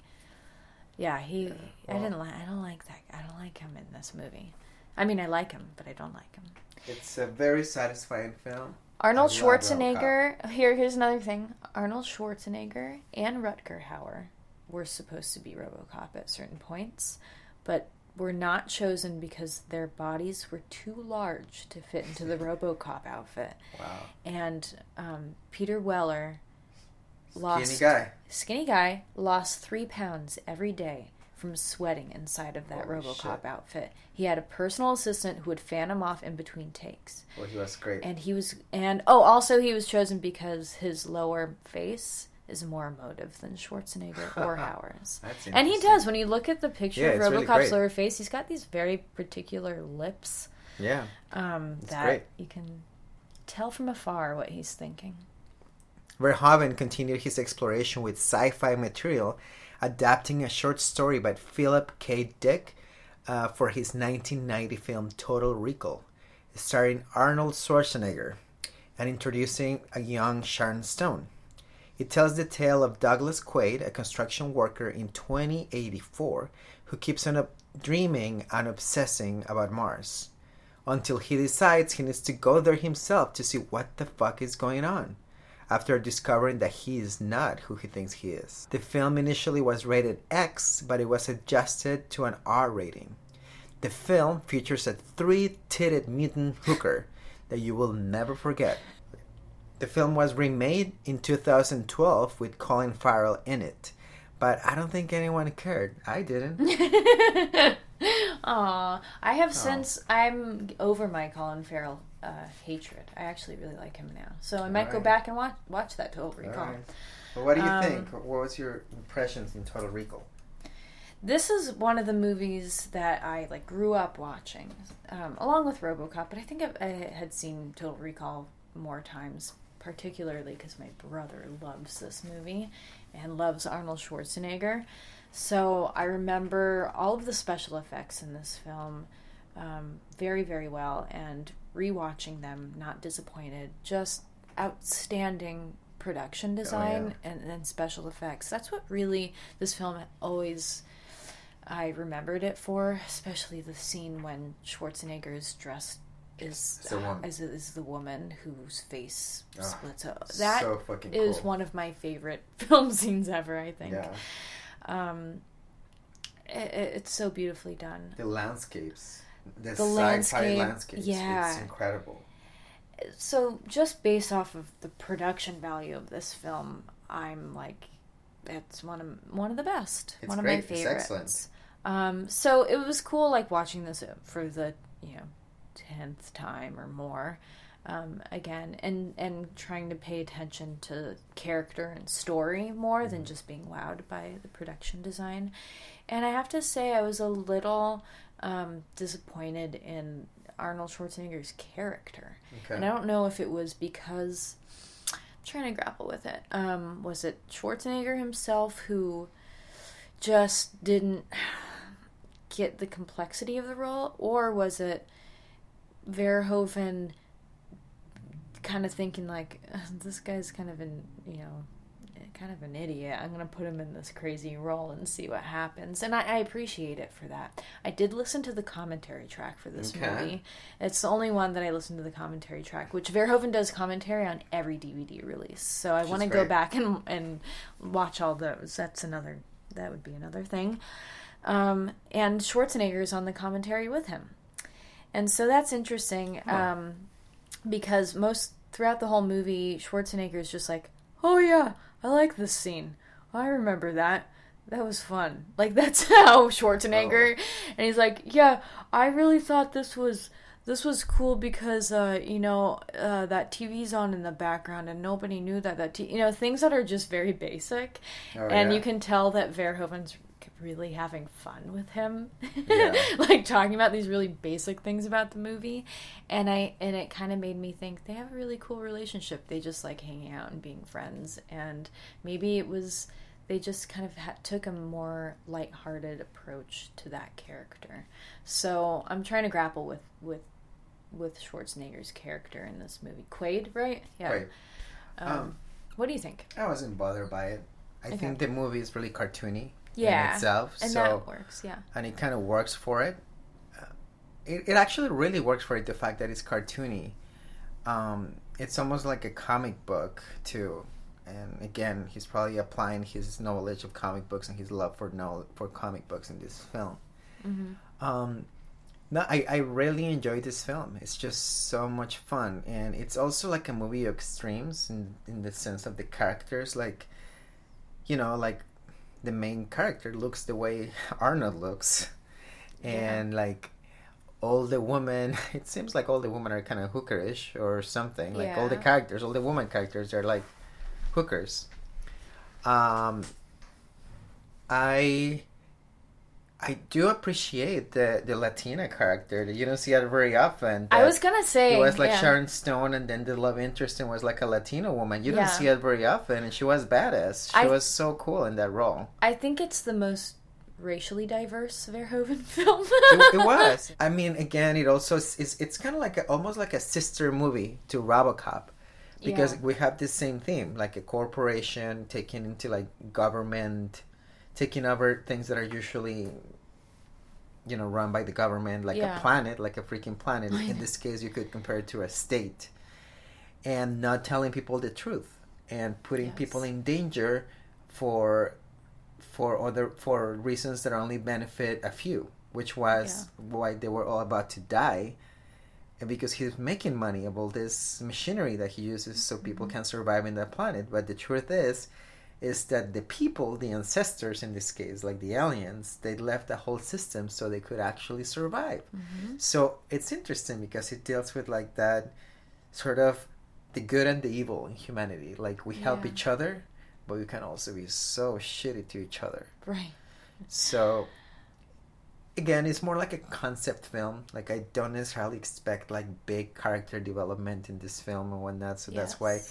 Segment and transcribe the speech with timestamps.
[0.97, 1.47] Yeah, he.
[1.87, 2.33] I well- didn't like.
[2.33, 2.99] I don't like that.
[3.13, 4.53] I don't like him in this movie.
[4.97, 6.43] I mean, I like him, but I don't like him.
[6.87, 8.75] It's a very satisfying film.
[8.99, 10.49] Arnold Schwarzenegger.
[10.51, 11.53] Here, here's another thing.
[11.73, 14.27] Arnold Schwarzenegger and Rutger Hauer
[14.69, 17.17] were supposed to be RoboCop at certain points,
[17.63, 23.05] but were not chosen because their bodies were too large to fit into the RoboCop
[23.05, 23.53] outfit.
[23.79, 23.99] Wow.
[24.25, 26.39] And um, Peter Weller
[27.35, 28.11] lost Skinny guy.
[28.29, 33.45] skinny guy lost three pounds every day from sweating inside of that Holy RoboCop shit.
[33.45, 33.91] outfit.
[34.13, 37.57] He had a personal assistant who would fan him off in between takes Well, he
[37.57, 38.01] was great.
[38.03, 42.87] and he was and oh also he was chosen because his lower face is more
[42.87, 45.19] emotive than Schwarzenegger or Hauer's.
[45.23, 47.71] That's And he does when you look at the picture Yeah, of it's really RoboCop's
[47.71, 51.05] lower face, he's got these very particular lips Yeah.
[51.33, 52.23] um, that great.
[52.37, 52.83] you can
[53.47, 55.15] tell from afar what he's thinking.
[56.21, 59.39] Verhoeven continued his exploration with sci-fi material,
[59.81, 62.35] adapting a short story by Philip K.
[62.39, 62.75] Dick
[63.27, 66.03] uh, for his 1990 film Total Recall,
[66.53, 68.35] starring Arnold Schwarzenegger
[68.99, 71.25] and introducing a young Sharon Stone.
[71.97, 76.51] It tells the tale of Douglas Quaid, a construction worker in 2084,
[76.85, 77.47] who keeps on
[77.81, 80.29] dreaming and obsessing about Mars
[80.85, 84.55] until he decides he needs to go there himself to see what the fuck is
[84.55, 85.15] going on
[85.71, 88.67] after discovering that he is not who he thinks he is.
[88.71, 93.15] The film initially was rated X, but it was adjusted to an R rating.
[93.79, 97.07] The film features a three titted mutant hooker
[97.47, 98.79] that you will never forget.
[99.79, 103.93] The film was remade in 2012 with Colin Farrell in it,
[104.39, 105.95] but I don't think anyone cared.
[106.05, 106.59] I didn't.
[108.43, 109.53] Aw, I have oh.
[109.53, 113.03] since I'm over my Colin Farrell uh, hatred.
[113.17, 116.13] I actually really like him now, so I might go back and watch watch that
[116.13, 116.63] Total Recall.
[116.63, 116.83] Alright.
[117.35, 118.13] Well, what do you Um, think?
[118.13, 120.23] What was your impressions in Total Recall?
[121.23, 124.71] This is one of the movies that I like grew up watching,
[125.09, 126.27] um, along with RoboCop.
[126.29, 131.47] But I think I've, I had seen Total Recall more times, particularly because my brother
[131.61, 132.69] loves this movie
[133.13, 134.85] and loves Arnold Schwarzenegger.
[135.31, 139.07] So I remember all of the special effects in this film
[139.55, 143.69] um, very, very well, and rewatching them, not disappointed.
[143.83, 144.23] Just
[144.59, 148.49] outstanding production design and, and special effects.
[148.49, 150.83] That's what really this film always
[151.67, 155.99] I remembered it for, especially the scene when Schwarzenegger is dressed
[156.39, 157.23] is As a woman.
[157.23, 160.27] as, is the woman whose face Ah, splits out.
[160.39, 161.47] That so fucking is cool.
[161.49, 163.59] one of my favorite film scenes ever.
[163.59, 163.93] I think.
[163.93, 164.09] Yeah,
[164.87, 165.41] Um,
[166.47, 168.15] it, it's so beautifully done.
[168.17, 169.21] the landscapes,
[169.61, 171.51] the, The sci-fi landscape, yeah.
[171.51, 172.21] it's incredible.
[173.17, 177.85] So just based off of the production value of this film, I'm like,
[178.47, 180.17] it's one of one of the best.
[180.21, 180.57] It's one of great.
[180.57, 181.03] my It's favorites.
[181.03, 181.47] excellent.
[181.85, 185.23] Um, so it was cool, like watching this for the you know
[185.75, 187.39] tenth time or more.
[187.87, 193.47] um, again, and and trying to pay attention to character and story more than just
[193.47, 195.51] being wowed by the production design.
[196.07, 198.03] And I have to say, I was a little
[198.43, 200.27] um, disappointed in
[200.59, 202.75] Arnold Schwarzenegger's character, Okay.
[202.75, 204.55] and I don't know if it was because
[205.13, 206.41] I'm trying to grapple with it.
[206.51, 209.27] Um, was it Schwarzenegger himself who
[210.19, 211.25] just didn't
[212.55, 215.07] get the complexity of the role, or was it
[216.09, 217.11] Verhoeven
[218.63, 219.59] kind of thinking like
[220.03, 221.63] this guy's kind of in you know
[222.41, 223.19] kind of an idiot.
[223.21, 226.01] I'm gonna put him in this crazy role and see what happens.
[226.01, 227.61] And I, I appreciate it for that.
[227.85, 230.09] I did listen to the commentary track for this Okay.
[230.09, 230.43] movie.
[230.79, 234.25] It's the only one that I listened to the commentary track, which Verhoeven does commentary
[234.25, 235.61] on every DVD release.
[235.61, 237.41] So I want to go back and and
[237.79, 238.75] watch all those.
[238.75, 239.37] That's another.
[239.75, 240.79] That would be another thing.
[241.45, 244.31] Um, and Schwarzenegger's on the commentary with him,
[245.13, 246.41] and so that's interesting.
[246.47, 246.93] Um,
[247.69, 250.89] because most throughout the whole movie, Schwarzenegger is just like,
[251.23, 252.95] "Oh yeah, I like this scene.
[253.33, 254.27] I remember that.
[254.67, 257.37] That was fun." Like that's how Schwarzenegger,
[257.77, 258.61] and he's like, "Yeah,
[258.93, 260.29] I really thought this was."
[260.63, 265.01] This was cool because uh, you know uh, that TV's on in the background and
[265.01, 267.99] nobody knew that that t- you know things that are just very basic,
[268.37, 268.75] Oh, and yeah.
[268.75, 270.17] you can tell that Verhoeven's
[270.61, 272.29] really having fun with him.
[272.55, 272.93] Yeah.
[273.17, 275.85] like talking about these really basic things about the movie.
[276.29, 279.47] And i and it kind of made me think they have a really cool relationship.
[279.47, 281.39] They just like hanging out and being friends.
[281.49, 281.89] And
[282.23, 283.07] maybe it was
[283.47, 288.05] they just kind of ha- took a more lighthearted approach to that character.
[288.45, 290.41] So i'm trying to grapple with with
[291.11, 293.25] with schwarzenegger's character in this movie.
[293.29, 294.03] Quaid right?
[294.19, 294.31] Yeah.
[294.31, 294.47] Right.
[295.17, 295.55] um, Um,
[295.97, 296.45] what do you think?
[296.57, 297.61] I wasn't bothered by it.
[298.03, 298.17] I Okay.
[298.17, 300.77] think the movie is really cartoony yeah in itself.
[300.81, 303.17] and so that works yeah and it kind of works for it.
[303.79, 303.85] Uh,
[304.45, 305.85] It, it actually really works for it.
[305.85, 307.11] The fact that it's cartoony,
[307.85, 310.85] um, it's almost like a comic book too.
[311.27, 315.45] And again, he's probably applying his knowledge of comic books and his love for know
[315.55, 316.97] for comic books in this film.
[317.43, 318.45] hmm Um,
[319.11, 320.97] no, I, I really enjoyed this film.
[321.01, 325.41] It's just so much fun, and it's also like a movie of extremes in in
[325.43, 326.75] the sense of the characters.
[326.75, 327.07] Like,
[328.05, 328.61] you know, like
[329.23, 332.09] the main character looks the way Arnold looks,
[332.83, 333.69] and like
[334.41, 335.37] all the women.
[335.53, 338.33] It seems like all the women are kind of hookerish or something.
[338.33, 340.43] Like all the characters, all the woman characters are like
[341.13, 341.67] hookers.
[342.65, 343.23] Um,
[344.69, 345.43] I
[346.61, 349.43] I do appreciate the the Latina character.
[349.43, 350.87] You don't see that very often.
[350.91, 352.19] i was gonna say it was like yeah.
[352.21, 355.23] Sharon Stone, and then the love interest was like a Latino woman.
[355.23, 357.51] You don't see it very often, and she was badass.
[357.51, 359.09] She I- was so cool in that role.
[359.21, 360.35] I think it's the most
[360.79, 362.85] racially diverse Verhoeven film.
[362.85, 363.91] It, it was.
[363.99, 365.35] I mean, again, it also is.
[365.39, 368.65] It's, it's kind of like a, almost like a sister movie to RoboCop,
[369.23, 369.61] because Yeah.
[369.61, 374.03] we have the same theme, like a corporation taken into like government,
[374.55, 376.29] taking over things that are usually,
[377.65, 379.17] you know, run by the government, like Yeah.
[379.17, 380.51] a planet, like a freaking planet.
[380.67, 382.69] In this case, you could compare it to a state,
[383.63, 385.37] and not telling people the truth
[385.69, 386.35] and putting Yes.
[386.35, 387.45] people in danger
[387.87, 388.55] for
[389.19, 394.19] for other for reasons that only benefit a few, which was why they were all
[394.19, 395.13] about to die,
[395.99, 399.75] and because he's making money of all this machinery that he uses so people Mm-hmm.
[399.77, 400.87] can survive in that planet.
[400.91, 401.87] But the truth is,
[402.41, 406.55] is that the people, the ancestors in this case, like the aliens, they left the
[406.55, 408.81] whole system so they could actually survive.
[408.95, 409.39] Mhm.
[409.39, 412.13] So it's interesting because it deals with like that
[412.71, 413.27] sort of
[413.73, 415.35] the good and the evil in humanity.
[415.35, 416.11] Like we help Yeah.
[416.11, 416.63] each other,
[417.07, 419.45] but we can also be so shitty to each other.
[419.67, 419.93] Right.
[420.47, 421.07] So
[422.37, 424.25] again, it's more like a concept film.
[424.33, 428.79] Like I don't necessarily expect like big character development in this film and whatnot.
[428.79, 429.41] So that's why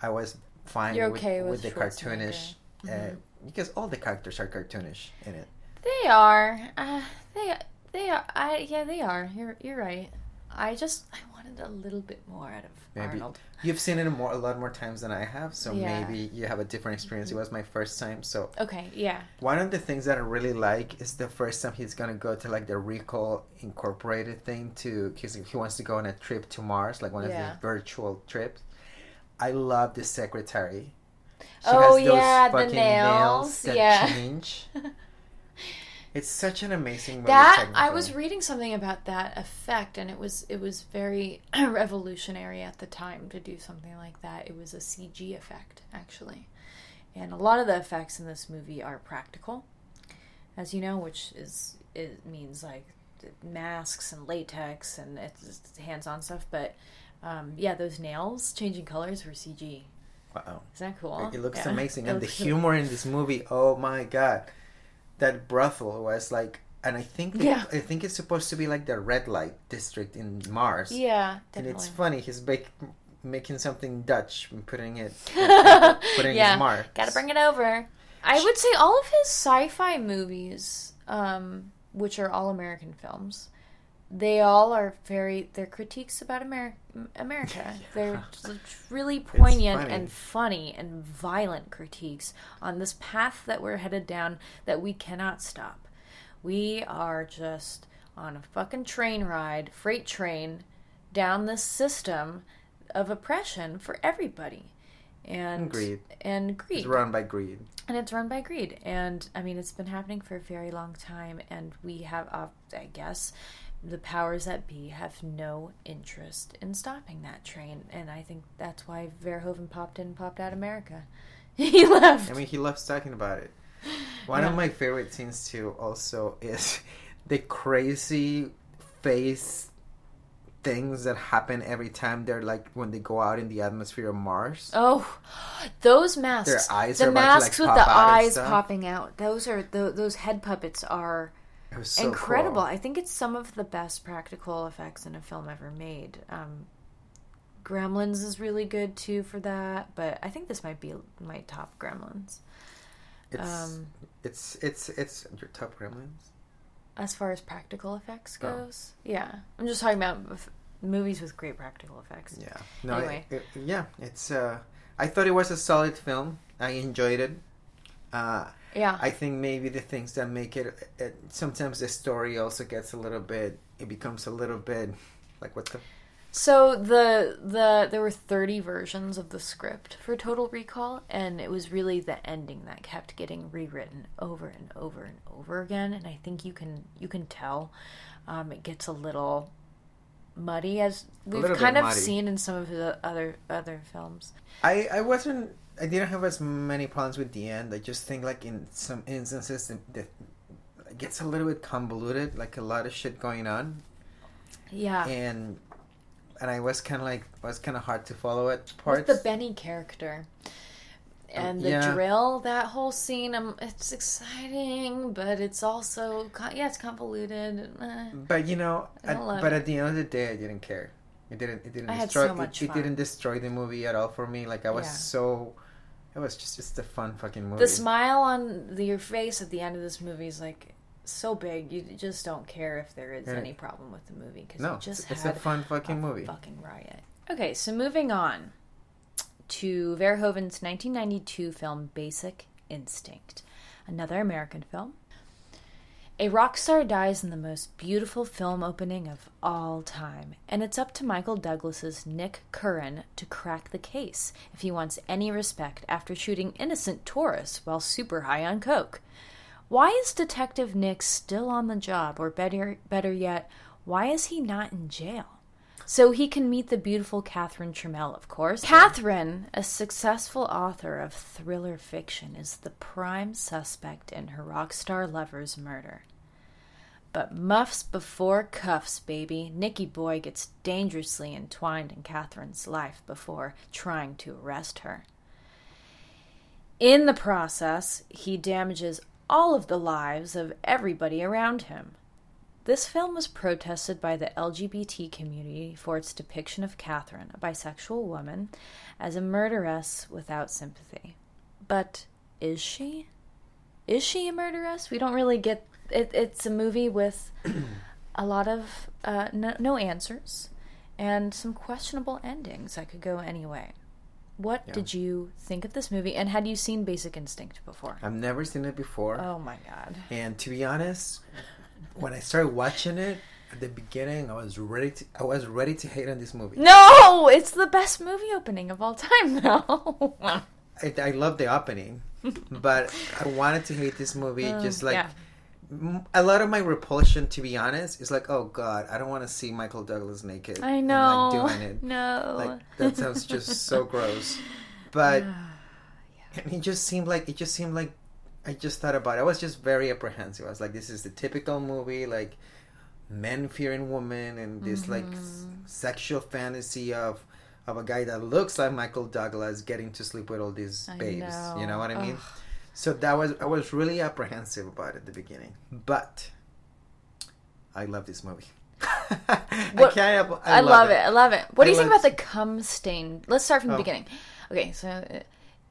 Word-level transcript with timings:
I 0.00 0.08
was 0.08 0.36
fine 0.64 0.94
You're 0.94 1.10
with, 1.10 1.20
okay 1.20 1.42
with 1.42 1.62
the 1.62 1.70
cartoonish. 1.70 2.54
Schwarzenegger. 2.84 3.12
Uh, 3.12 3.16
because 3.46 3.70
all 3.76 3.88
the 3.88 3.96
characters 3.96 4.38
are 4.40 4.46
cartoonish 4.46 5.08
in 5.26 5.34
it. 5.34 5.48
They 5.82 6.08
are. 6.08 6.60
Uh, 6.76 7.02
they 7.34 7.54
they 7.92 8.08
are. 8.08 8.24
I 8.34 8.66
yeah, 8.68 8.84
they 8.84 9.00
are. 9.00 9.30
You're 9.36 9.56
you're 9.60 9.76
right. 9.76 10.10
I 10.54 10.74
just 10.76 11.04
I 11.12 11.18
wanted 11.34 11.60
a 11.60 11.68
little 11.68 12.00
bit 12.02 12.20
more 12.28 12.50
out 12.50 12.64
of 12.64 12.70
Maybe 12.94 13.12
Arnold. 13.14 13.38
you've 13.62 13.80
seen 13.80 13.98
it 13.98 14.04
more, 14.10 14.32
a 14.32 14.36
lot 14.36 14.58
more 14.60 14.68
times 14.68 15.00
than 15.00 15.10
I 15.10 15.24
have, 15.24 15.54
so 15.54 15.72
Yeah. 15.72 16.04
maybe 16.04 16.28
you 16.34 16.46
have 16.46 16.58
a 16.60 16.64
different 16.64 16.94
experience. 16.96 17.30
It 17.32 17.36
was 17.36 17.50
my 17.50 17.62
first 17.62 17.98
time, 17.98 18.22
so 18.22 18.50
Okay. 18.60 18.90
Yeah. 18.94 19.22
One 19.40 19.58
of 19.58 19.70
the 19.70 19.78
things 19.78 20.04
that 20.04 20.18
I 20.18 20.20
really 20.20 20.52
like 20.52 21.00
is 21.00 21.14
the 21.14 21.26
first 21.28 21.62
time 21.62 21.72
he's 21.72 21.94
gonna 21.94 22.12
go 22.14 22.34
to 22.36 22.48
like 22.50 22.66
the 22.66 22.76
Recall 22.76 23.46
Incorporated 23.60 24.44
thing 24.44 24.72
to 24.76 25.08
because 25.10 25.34
he 25.34 25.56
wants 25.56 25.76
to 25.78 25.82
go 25.82 25.96
on 25.96 26.04
a 26.06 26.12
trip 26.12 26.48
to 26.50 26.60
Mars, 26.62 27.00
like 27.00 27.12
one 27.12 27.24
of 27.24 27.30
Yeah. 27.30 27.52
these 27.52 27.60
virtual 27.62 28.22
trips. 28.26 28.60
I 29.40 29.50
love 29.50 29.94
the 29.94 30.04
secretary. 30.04 30.92
She 31.40 31.46
Oh, 31.66 31.96
has 31.96 32.04
those 32.04 32.14
yeah, 32.16 32.48
the 32.48 32.66
nails, 32.66 33.62
that 33.62 33.76
yeah. 33.76 34.06
change. 34.08 34.66
It's 36.14 36.28
such 36.28 36.62
an 36.62 36.72
amazing 36.72 37.16
movie. 37.20 37.28
that 37.28 37.70
I 37.74 37.88
was 37.88 38.12
reading 38.12 38.42
something 38.42 38.74
about 38.74 39.06
that 39.06 39.38
effect, 39.38 39.96
and 39.96 40.10
it 40.10 40.18
was 40.18 40.44
it 40.50 40.60
was 40.60 40.82
very 40.82 41.40
revolutionary 41.58 42.60
at 42.60 42.78
the 42.78 42.86
time 42.86 43.30
to 43.30 43.40
do 43.40 43.58
something 43.58 43.96
like 43.96 44.20
that. 44.20 44.46
It 44.46 44.54
was 44.56 44.74
a 44.74 44.78
CG 44.78 45.34
effect 45.34 45.80
actually, 45.92 46.48
and 47.14 47.32
a 47.32 47.36
lot 47.36 47.60
of 47.60 47.66
the 47.66 47.76
effects 47.76 48.20
in 48.20 48.26
this 48.26 48.50
movie 48.50 48.82
are 48.82 48.98
practical, 48.98 49.64
as 50.54 50.74
you 50.74 50.82
know, 50.82 50.98
which 50.98 51.32
is 51.34 51.76
it 51.94 52.26
means 52.26 52.62
like 52.62 52.84
masks 53.42 54.12
and 54.12 54.28
latex 54.28 54.98
and 54.98 55.18
it's 55.18 55.62
hands 55.78 56.06
on 56.06 56.20
stuff. 56.20 56.44
But 56.50 56.74
Um, 57.22 57.52
yeah, 57.56 57.74
those 57.74 57.98
nails 57.98 58.52
changing 58.52 58.84
colors 58.84 59.24
were 59.24 59.32
CG. 59.32 59.82
Wow. 60.34 60.62
Isn't 60.74 60.90
that 60.92 61.00
cool? 61.00 61.28
It, 61.28 61.36
it 61.36 61.40
looks 61.42 61.58
Yeah. 61.64 61.70
amazing, 61.72 62.06
It 62.06 62.10
and 62.10 62.20
the 62.20 62.26
humor 62.26 62.74
in 62.74 62.88
this 62.88 63.04
movie. 63.06 63.44
Oh 63.50 63.76
my 63.76 64.04
god, 64.04 64.44
that 65.18 65.46
brothel 65.46 66.02
was 66.02 66.32
like, 66.32 66.60
and 66.82 66.96
I 66.96 67.02
think 67.02 67.34
they- 67.38 67.44
Yeah. 67.46 67.64
I 67.72 67.78
think 67.78 68.02
it's 68.02 68.14
supposed 68.16 68.48
to 68.50 68.56
be 68.56 68.66
like 68.66 68.86
the 68.86 68.98
red 68.98 69.28
light 69.28 69.54
district 69.68 70.16
in 70.16 70.42
Mars. 70.50 70.90
Yeah, 70.90 71.38
Definitely. 71.52 71.70
and 71.70 71.78
it's 71.78 71.88
funny. 71.88 72.20
He's 72.20 72.40
bake, 72.40 72.66
making 73.22 73.58
something 73.58 74.02
Dutch 74.02 74.48
and 74.50 74.66
putting 74.66 74.96
it, 74.96 75.12
putting 76.16 76.34
yeah, 76.34 76.52
his 76.52 76.58
mark. 76.58 76.92
gotta 76.94 77.12
bring 77.12 77.28
it 77.28 77.36
over. 77.36 77.86
I 78.24 78.42
would 78.42 78.56
say 78.58 78.68
all 78.78 78.98
of 78.98 79.06
his 79.06 79.28
sci-fi 79.28 79.98
movies, 79.98 80.92
um, 81.08 81.72
which 81.92 82.18
are 82.18 82.30
all 82.30 82.50
American 82.50 82.92
films, 82.94 83.48
they 84.14 84.40
all 84.40 84.74
are 84.74 84.94
very. 85.06 85.48
They're 85.54 85.66
critiques 85.66 86.20
about 86.20 86.42
America. 86.42 86.76
America. 87.16 87.74
They're 87.94 88.22
really 88.90 89.20
poignant 89.20 89.82
funny. 89.82 89.94
and 89.94 90.12
funny 90.12 90.74
and 90.76 91.04
violent 91.04 91.70
critiques 91.70 92.34
on 92.60 92.78
this 92.78 92.96
path 93.00 93.42
that 93.46 93.62
we're 93.62 93.78
headed 93.78 94.06
down 94.06 94.38
that 94.66 94.82
we 94.82 94.92
cannot 94.92 95.40
stop. 95.42 95.88
We 96.42 96.84
are 96.86 97.24
just 97.24 97.86
on 98.16 98.36
a 98.36 98.42
fucking 98.52 98.84
train 98.84 99.24
ride, 99.24 99.70
freight 99.72 100.06
train, 100.06 100.64
down 101.14 101.46
this 101.46 101.62
system 101.62 102.42
of 102.94 103.08
oppression 103.08 103.78
for 103.78 103.96
everybody. 104.02 104.64
And 105.24 105.62
And 105.62 105.70
greed. 105.70 106.00
And 106.20 106.58
greed. 106.58 106.80
It's 106.80 106.88
run 106.88 107.10
by 107.10 107.22
greed. 107.22 107.60
And 107.88 107.96
it's 107.96 108.12
run 108.12 108.28
by 108.28 108.40
greed. 108.40 108.78
And 108.84 109.26
I 109.34 109.42
mean, 109.42 109.56
it's 109.56 109.72
been 109.72 109.86
happening 109.86 110.20
for 110.20 110.36
a 110.36 110.40
very 110.40 110.70
long 110.70 110.94
time. 110.98 111.40
And 111.48 111.72
we 111.82 111.98
have, 112.02 112.28
uh, 112.30 112.48
I 112.76 112.88
guess, 112.92 113.32
the 113.82 113.98
powers 113.98 114.44
that 114.44 114.66
be 114.66 114.88
have 114.88 115.22
no 115.22 115.72
interest 115.84 116.56
in 116.60 116.72
stopping 116.74 117.22
that 117.22 117.44
train. 117.44 117.84
And 117.90 118.10
I 118.10 118.22
think 118.22 118.44
that's 118.58 118.86
why 118.86 119.10
Verhoeven 119.24 119.68
popped 119.68 119.98
in 119.98 120.08
and 120.08 120.16
popped 120.16 120.38
out 120.40 120.52
America. 120.52 121.02
he 121.54 121.84
left. 121.86 122.30
I 122.30 122.34
mean, 122.34 122.46
he 122.46 122.58
loves 122.58 122.86
talking 122.86 123.12
about 123.12 123.38
it. 123.38 123.50
One 124.26 124.42
Yeah. 124.42 124.50
of 124.50 124.54
my 124.54 124.68
favorite 124.68 125.12
scenes 125.12 125.48
too, 125.48 125.74
also, 125.78 126.36
is 126.40 126.80
the 127.26 127.38
crazy 127.38 128.50
face 129.02 129.68
things 130.62 131.02
that 131.02 131.16
happen 131.16 131.60
every 131.64 131.88
time 131.88 132.24
they're 132.24 132.40
like 132.40 132.70
when 132.74 132.92
they 132.92 133.00
go 133.00 133.20
out 133.20 133.40
in 133.40 133.48
the 133.48 133.62
atmosphere 133.62 134.10
of 134.10 134.14
Mars. 134.14 134.70
Oh, 134.74 135.18
those 135.80 136.16
masks! 136.16 136.48
Their 136.68 136.76
eyes 136.78 136.98
the 136.98 137.06
to, 137.06 137.10
like, 137.10 137.14
masks 137.14 137.58
with 137.58 137.74
the 137.74 137.90
eyes 137.90 138.38
popping 138.38 138.86
out. 138.86 139.16
Those 139.16 139.48
are 139.48 139.62
th- 139.64 139.94
those 139.96 140.14
head 140.14 140.40
puppets 140.40 140.84
are 140.84 141.32
It 141.72 141.78
was 141.78 141.90
so 141.90 142.04
incredible. 142.08 142.54
cool. 142.56 142.62
I 142.62 142.76
think 142.76 142.98
it's 142.98 143.10
some 143.10 143.34
of 143.34 143.54
the 143.54 143.64
best 143.64 144.04
practical 144.04 144.66
effects 144.66 145.06
in 145.06 145.14
a 145.14 145.20
film 145.20 145.48
ever 145.48 145.70
made. 145.70 146.18
Um, 146.28 146.66
Gremlins 147.64 148.22
is 148.24 148.38
really 148.40 148.64
good 148.64 148.96
too 148.96 149.22
for 149.22 149.40
that, 149.40 149.94
but 149.94 150.18
I 150.22 150.28
think 150.28 150.48
this 150.48 150.62
might 150.64 150.80
be 150.80 150.94
my 151.20 151.38
top 151.46 151.78
Gremlins 151.78 152.38
It's, 153.30 153.48
um, 153.48 153.86
it's 154.24 154.56
it's 154.56 154.88
it's 154.90 155.26
your 155.40 155.48
top 155.52 155.78
gremlins. 155.78 156.30
as 156.96 157.14
far 157.14 157.30
as 157.32 157.40
practical 157.40 157.94
effects 157.94 158.36
Oh. 158.42 158.48
goes. 158.64 158.92
Yeah, 159.04 159.36
I'm 159.58 159.66
just 159.66 159.80
talking 159.80 159.96
about 159.96 160.18
f- 160.32 160.50
movies 160.82 161.20
with 161.22 161.36
great 161.36 161.56
practical 161.56 162.00
effects. 162.00 162.36
Yeah. 162.40 162.56
No. 162.82 162.96
Anyway. 162.98 163.24
it- 163.30 163.42
it- 163.54 163.62
yeah. 163.64 163.84
It's. 163.98 164.30
uh 164.30 164.58
I 164.98 165.06
thought 165.06 165.26
it 165.26 165.30
was 165.34 165.50
a 165.50 165.56
solid 165.56 165.96
film. 165.96 166.38
I 166.60 166.70
enjoyed 166.72 167.18
it. 167.20 167.30
Uh, 168.12 168.46
Yeah, 168.74 168.98
I 169.00 169.10
think 169.10 169.34
maybe 169.34 169.68
the 169.68 169.80
things 169.80 170.14
that 170.14 170.28
make 170.28 170.56
it, 170.56 170.88
it 170.98 171.16
sometimes 171.28 171.80
the 171.80 171.88
story 171.88 172.38
also 172.38 172.64
gets 172.64 172.92
a 172.92 172.96
little 172.96 173.20
bit 173.20 173.58
it 173.78 173.88
becomes 173.88 174.26
a 174.26 174.30
little 174.30 174.58
bit 174.58 174.94
like 175.40 175.54
what 175.54 175.66
the 175.66 175.80
So 176.30 176.76
the 176.76 177.38
the 177.42 177.88
there 177.90 178.00
were 178.00 178.10
30 178.10 178.60
versions 178.60 179.18
of 179.18 179.28
the 179.30 179.40
script 179.40 179.98
for 180.02 180.16
Total 180.16 180.48
Recall 180.48 181.02
and 181.10 181.40
it 181.40 181.50
was 181.50 181.70
really 181.70 182.00
the 182.00 182.24
ending 182.26 182.62
that 182.64 182.82
kept 182.82 183.16
getting 183.16 183.50
rewritten 183.50 184.06
over 184.18 184.46
and 184.46 184.70
over 184.74 185.04
and 185.04 185.18
over 185.36 185.60
again 185.60 185.92
and 185.92 186.06
I 186.06 186.18
think 186.22 186.44
you 186.44 186.52
can 186.52 186.84
you 186.98 187.08
can 187.08 187.26
tell 187.26 187.70
um, 188.26 188.52
it 188.52 188.62
gets 188.62 188.86
a 188.86 188.92
little 188.92 189.50
muddy 190.34 190.80
as 190.80 191.04
we've 191.26 191.42
kind 191.58 191.76
of 191.76 191.84
muddy. 191.84 192.00
seen 192.00 192.28
in 192.28 192.38
some 192.38 192.54
of 192.54 192.68
the 192.70 192.98
other 193.04 193.36
other 193.50 193.82
films. 193.92 194.32
I 194.62 194.88
I 194.90 195.00
wasn't 195.02 195.50
I 195.80 195.86
didn't 195.86 196.08
have 196.08 196.22
as 196.24 196.40
many 196.40 196.86
problems 196.86 197.18
with 197.18 197.32
the 197.32 197.48
end. 197.48 197.72
I 197.74 197.78
just 197.78 198.04
think 198.04 198.24
like 198.24 198.44
in 198.44 198.66
some 198.70 199.02
instances 199.06 199.72
the 199.92 200.00
it 200.00 200.98
gets 200.98 201.20
a 201.20 201.24
little 201.24 201.46
bit 201.46 201.62
convoluted, 201.62 202.36
like 202.36 202.56
a 202.58 202.60
lot 202.62 202.86
of 202.86 202.92
shit 202.92 203.18
going 203.18 203.46
on, 203.46 203.82
Yeah. 204.70 205.06
and 205.06 205.58
and 206.40 206.50
I 206.50 206.60
was 206.60 206.80
kind 206.80 207.00
of 207.00 207.06
like 207.06 207.24
was 207.42 207.58
kind 207.58 207.76
of 207.76 207.84
hard 207.84 208.04
to 208.06 208.14
follow 208.14 208.46
With 208.46 208.76
parts. 208.76 209.06
the 209.06 209.20
Benny 209.22 209.54
character. 209.54 210.26
And 211.34 211.62
the 211.62 211.70
yeah. 211.70 211.92
drill, 211.94 212.40
that 212.40 212.66
whole 212.66 212.92
scene, 212.92 213.34
um, 213.34 213.56
it's 213.62 213.90
exciting, 213.90 215.14
but 215.14 215.40
it's 215.40 215.62
also, 215.62 216.28
con- 216.28 216.54
yeah, 216.54 216.66
it's 216.66 216.76
convoluted. 216.76 217.70
eh. 217.80 218.10
But 218.28 218.46
you 218.46 218.56
know, 218.56 218.88
at, 219.02 219.16
but 219.18 219.50
it. 219.50 219.56
at 219.56 219.64
the 219.64 219.78
end 219.78 219.88
of 219.88 219.94
the 219.94 220.04
day, 220.04 220.28
I 220.28 220.36
didn't 220.36 220.60
care. 220.60 220.90
It 221.30 221.38
didn't. 221.38 221.64
It 221.64 221.72
didn't 221.72 221.88
I 221.88 221.94
had 221.94 222.08
destroy. 222.10 222.26
so 222.26 222.34
much 222.34 222.60
it, 222.60 222.66
it 222.68 222.74
didn't 222.74 222.96
destroy 222.96 223.38
the 223.38 223.48
movie 223.48 223.86
at 223.86 223.94
all 223.94 224.08
for 224.08 224.26
me. 224.26 224.44
Like 224.44 224.66
I 224.66 224.70
was 224.70 224.84
Yeah. 224.84 224.90
so. 224.92 225.54
It 226.14 226.18
was 226.18 226.36
just 226.36 226.56
just 226.56 226.78
a 226.78 226.82
fun 226.82 227.14
fucking 227.14 227.44
movie. 227.48 227.60
The 227.60 227.68
smile 227.68 228.20
on 228.20 228.74
the, 228.74 228.84
your 228.84 228.98
face 228.98 229.40
at 229.40 229.50
the 229.50 229.60
end 229.60 229.76
of 229.76 229.82
this 229.82 230.00
movie 230.00 230.26
is 230.26 230.40
like 230.40 230.74
so 231.04 231.34
big, 231.34 231.72
you 231.72 231.82
just 231.96 232.24
don't 232.24 232.46
care 232.46 232.78
if 232.78 232.94
there 232.94 233.12
is 233.14 233.26
Yeah. 233.26 233.34
any 233.34 233.52
problem 233.52 233.90
with 233.92 234.06
the 234.06 234.12
movie 234.12 234.44
because 234.46 234.60
no, 234.60 234.74
you 234.74 234.78
just 234.80 235.10
it's, 235.10 235.24
it's 235.24 235.24
a 235.24 235.32
fun 235.40 235.64
fucking 235.64 235.98
a 235.98 236.00
movie. 236.00 236.24
fucking 236.26 236.60
riot. 236.62 237.00
Okay, 237.30 237.54
so 237.54 237.72
moving 237.72 238.12
on 238.12 238.52
to 239.48 239.96
Verhoeven's 239.96 240.62
1992 240.62 241.52
film 241.52 241.90
Basic 241.94 242.46
Instinct, 242.68 243.42
another 243.86 244.20
American 244.20 244.62
film. 244.62 244.92
A 246.18 246.28
rock 246.28 246.56
star 246.56 246.84
dies 246.84 247.24
in 247.24 247.30
the 247.30 247.36
most 247.36 247.76
beautiful 247.78 248.24
film 248.24 248.62
opening 248.62 249.08
of 249.08 249.30
all 249.42 249.82
time, 249.82 250.34
and 250.46 250.62
it's 250.62 250.78
up 250.78 250.92
to 250.94 251.06
Michael 251.06 251.36
Douglas's 251.36 252.04
Nick 252.04 252.42
Curran 252.52 253.04
to 253.16 253.26
crack 253.26 253.70
the 253.70 253.78
case 253.78 254.32
if 254.52 254.60
he 254.60 254.70
wants 254.70 255.00
any 255.08 255.30
respect 255.30 255.84
after 255.88 256.14
shooting 256.14 256.52
innocent 256.58 257.06
tourists 257.06 257.64
while 257.64 257.80
super 257.80 258.20
high 258.22 258.44
on 258.44 258.60
coke. 258.60 259.00
Why 259.68 259.88
is 260.04 260.12
Detective 260.12 260.74
Nick 260.76 261.02
still 261.02 261.48
on 261.48 261.66
the 261.66 261.76
job, 261.76 262.20
or 262.20 262.28
better, 262.30 262.76
better 262.88 263.12
yet, 263.12 263.50
why 263.84 264.06
is 264.06 264.26
he 264.26 264.40
not 264.40 264.70
in 264.70 264.90
jail? 264.90 265.24
So 265.92 266.10
he 266.12 266.26
can 266.26 266.48
meet 266.48 266.70
the 266.70 266.78
beautiful 266.78 267.20
Catherine 267.20 267.74
Trammell, 267.74 268.16
of 268.16 268.26
course. 268.26 268.62
Catherine, 268.62 269.48
a 269.52 269.62
successful 269.62 270.44
author 270.44 270.98
of 270.98 271.12
thriller 271.12 271.76
fiction, 271.76 272.34
is 272.34 272.56
the 272.56 272.70
prime 272.70 273.34
suspect 273.34 274.10
in 274.10 274.28
her 274.28 274.42
rock 274.42 274.72
star 274.72 275.06
lover's 275.06 275.58
murder. 275.58 276.04
But 277.12 277.34
muffs 277.34 277.82
before 277.82 278.44
cuffs, 278.44 279.00
baby. 279.00 279.52
Nicky 279.54 279.84
Boy 279.84 280.18
gets 280.18 280.48
dangerously 280.62 281.34
entwined 281.34 281.92
in 281.92 282.02
Catherine's 282.02 282.66
life 282.66 283.02
before 283.06 283.54
trying 283.70 284.14
to 284.14 284.38
arrest 284.42 284.78
her. 284.78 285.04
In 286.80 287.04
the 287.04 287.12
process, 287.12 288.02
he 288.08 288.38
damages 288.38 289.02
all 289.28 289.54
of 289.54 289.66
the 289.66 289.78
lives 289.78 290.36
of 290.36 290.54
everybody 290.64 291.22
around 291.22 291.64
him. 291.64 291.96
This 292.64 292.86
film 292.86 293.14
was 293.14 293.26
protested 293.26 294.00
by 294.00 294.16
the 294.16 294.30
LGBT 294.36 295.10
community 295.10 295.74
for 295.74 295.96
its 295.96 296.12
depiction 296.12 296.62
of 296.62 296.76
Catherine, 296.78 297.30
a 297.34 297.38
bisexual 297.38 298.04
woman, 298.04 298.50
as 299.00 299.16
a 299.16 299.20
murderess 299.20 300.06
without 300.10 300.50
sympathy. 300.50 301.16
But 301.66 302.06
is 302.40 302.60
she? 302.60 303.06
Is 303.88 304.04
she 304.04 304.28
a 304.28 304.32
murderess? 304.32 304.90
We 304.90 304.98
don't 304.98 305.14
really 305.14 305.38
get. 305.38 305.66
It, 305.90 306.10
it's 306.14 306.46
a 306.46 306.50
movie 306.50 306.88
with 306.88 307.32
a 308.14 308.24
lot 308.24 308.46
of 308.46 308.88
uh, 309.04 309.28
no, 309.32 309.56
no 309.58 309.76
answers 309.76 310.48
and 310.98 311.34
some 311.34 311.52
questionable 311.52 312.20
endings 312.22 312.76
that 312.76 312.88
could 312.88 313.00
go 313.00 313.18
anyway. 313.18 313.72
What 314.36 314.62
Yeah. 314.68 314.74
did 314.74 314.94
you 314.94 315.32
think 315.38 315.64
of 315.64 315.72
this 315.72 315.90
movie? 315.90 316.14
And 316.14 316.28
had 316.28 316.46
you 316.46 316.54
seen 316.54 316.84
Basic 316.84 317.16
Instinct 317.16 317.60
before? 317.64 317.98
I've 318.02 318.12
never 318.12 318.44
seen 318.44 318.64
it 318.64 318.76
before, 318.76 319.20
Oh 319.20 319.38
my 319.38 319.56
god. 319.68 319.96
and 320.10 320.38
to 320.38 320.50
be 320.50 320.64
honest, 320.64 321.20
when 321.94 322.12
I 322.12 322.20
started 322.20 322.48
watching 322.48 322.98
it 322.98 323.18
at 323.52 323.60
the 323.60 323.68
beginning, 323.68 324.30
I 324.30 324.34
was 324.34 324.58
ready 324.58 324.90
to. 324.90 325.04
I 325.18 325.24
was 325.24 325.46
ready 325.46 325.74
to 325.74 325.88
hate 325.88 326.08
on 326.08 326.18
this 326.18 326.34
movie. 326.34 326.56
No, 326.58 327.28
it's 327.28 327.50
the 327.50 327.66
best 327.66 328.00
movie 328.00 328.32
opening 328.34 328.70
of 328.70 328.80
all 328.80 328.94
time, 328.94 329.34
though. 329.40 330.14
I, 330.82 330.94
I 330.98 331.10
love 331.10 331.38
the 331.38 331.54
opening, 331.54 332.02
but 332.50 332.94
I 333.20 333.28
wanted 333.28 333.66
to 333.66 333.74
hate 333.74 333.98
this 333.98 334.14
movie. 334.14 334.46
Uh, 334.46 334.62
just 334.62 334.82
like 334.82 334.94
yeah. 334.94 336.00
a 336.14 336.22
lot 336.22 336.40
of 336.40 336.48
my 336.48 336.58
repulsion, 336.58 337.26
to 337.28 337.42
be 337.42 337.56
honest, 337.56 338.00
is 338.00 338.10
like, 338.10 338.30
oh 338.30 338.44
god, 338.44 338.86
I 338.90 338.98
don't 338.98 339.10
want 339.10 339.22
to 339.22 339.28
see 339.28 339.52
Michael 339.52 339.84
Douglas 339.84 340.24
naked. 340.24 340.60
I 340.62 340.76
and, 340.76 340.88
know. 340.88 341.30
like, 341.32 341.58
doing 341.58 341.70
it. 341.70 341.82
No. 341.82 342.34
Like 342.38 342.60
that 342.78 342.96
sounds 342.96 343.26
just 343.26 343.66
so 343.66 343.84
gross. 343.92 344.38
But 344.92 345.24
and 346.36 346.52
it 346.52 346.60
just 346.60 346.84
seemed 346.84 347.06
like 347.06 347.28
it 347.28 347.36
just 347.36 347.54
seemed 347.54 347.74
like 347.74 347.92
I 348.46 348.54
just 348.54 348.80
thought 348.80 348.94
about 348.96 349.18
it. 349.18 349.20
I 349.20 349.24
was 349.24 349.38
just 349.40 349.62
very 349.62 349.90
apprehensive. 349.90 350.46
I 350.46 350.50
was 350.50 350.60
like, 350.60 350.72
this 350.72 350.90
is 350.90 351.02
the 351.02 351.10
typical 351.10 351.60
movie, 351.60 352.06
like 352.06 352.36
men 353.08 353.48
fearing 353.48 353.90
women 353.92 354.38
and 354.38 354.62
this 354.64 354.88
like 354.88 355.04
Mm-hmm. 355.04 355.14
s- 355.18 355.46
sexual 355.66 356.20
fantasy 356.20 356.92
of 356.94 357.24
of 357.68 357.76
a 357.76 357.84
guy 357.84 358.02
that 358.04 358.24
looks 358.24 358.58
like 358.58 358.72
Michael 358.72 359.06
Douglas 359.06 359.62
getting 359.62 359.92
to 359.92 360.02
sleep 360.02 360.28
with 360.30 360.40
all 360.40 360.50
these 360.50 360.88
I 360.88 360.96
babes. 360.96 361.34
You 361.56 361.66
know 361.66 361.74
know. 361.74 361.78
what 361.78 361.90
I 361.92 362.00
mean? 362.02 362.14
Ugh. 362.14 362.22
So 362.74 362.92
that 362.94 363.12
was 363.12 363.34
I 363.40 363.44
was 363.44 363.72
really 363.72 364.00
apprehensive 364.00 364.66
about 364.66 364.94
it 364.94 364.96
at 364.96 365.06
the 365.06 365.12
beginning, 365.12 365.54
but 365.70 366.30
I 367.74 367.84
love 367.84 368.06
this 368.06 368.24
movie. 368.24 368.46
I 368.80 369.70
What- 369.74 369.94
can't. 369.94 370.26
help- 370.26 370.42
I, 370.44 370.60
love 370.60 370.90
it. 370.90 370.94
I 370.98 371.08
love 371.10 371.32
it. 371.32 371.44
What 371.54 371.64
do 371.64 371.70
you 371.70 371.76
think 371.76 371.90
love- 371.90 372.00
about 372.00 372.10
the 372.10 372.16
cum 372.22 372.60
stain? 372.62 373.22
Let's 373.28 373.44
start 373.44 373.62
from 373.62 373.70
the 373.70 373.76
Oh. 373.76 373.78
beginning. 373.78 374.06
Okay, 374.50 374.72
so 374.72 374.88
uh, 374.88 375.20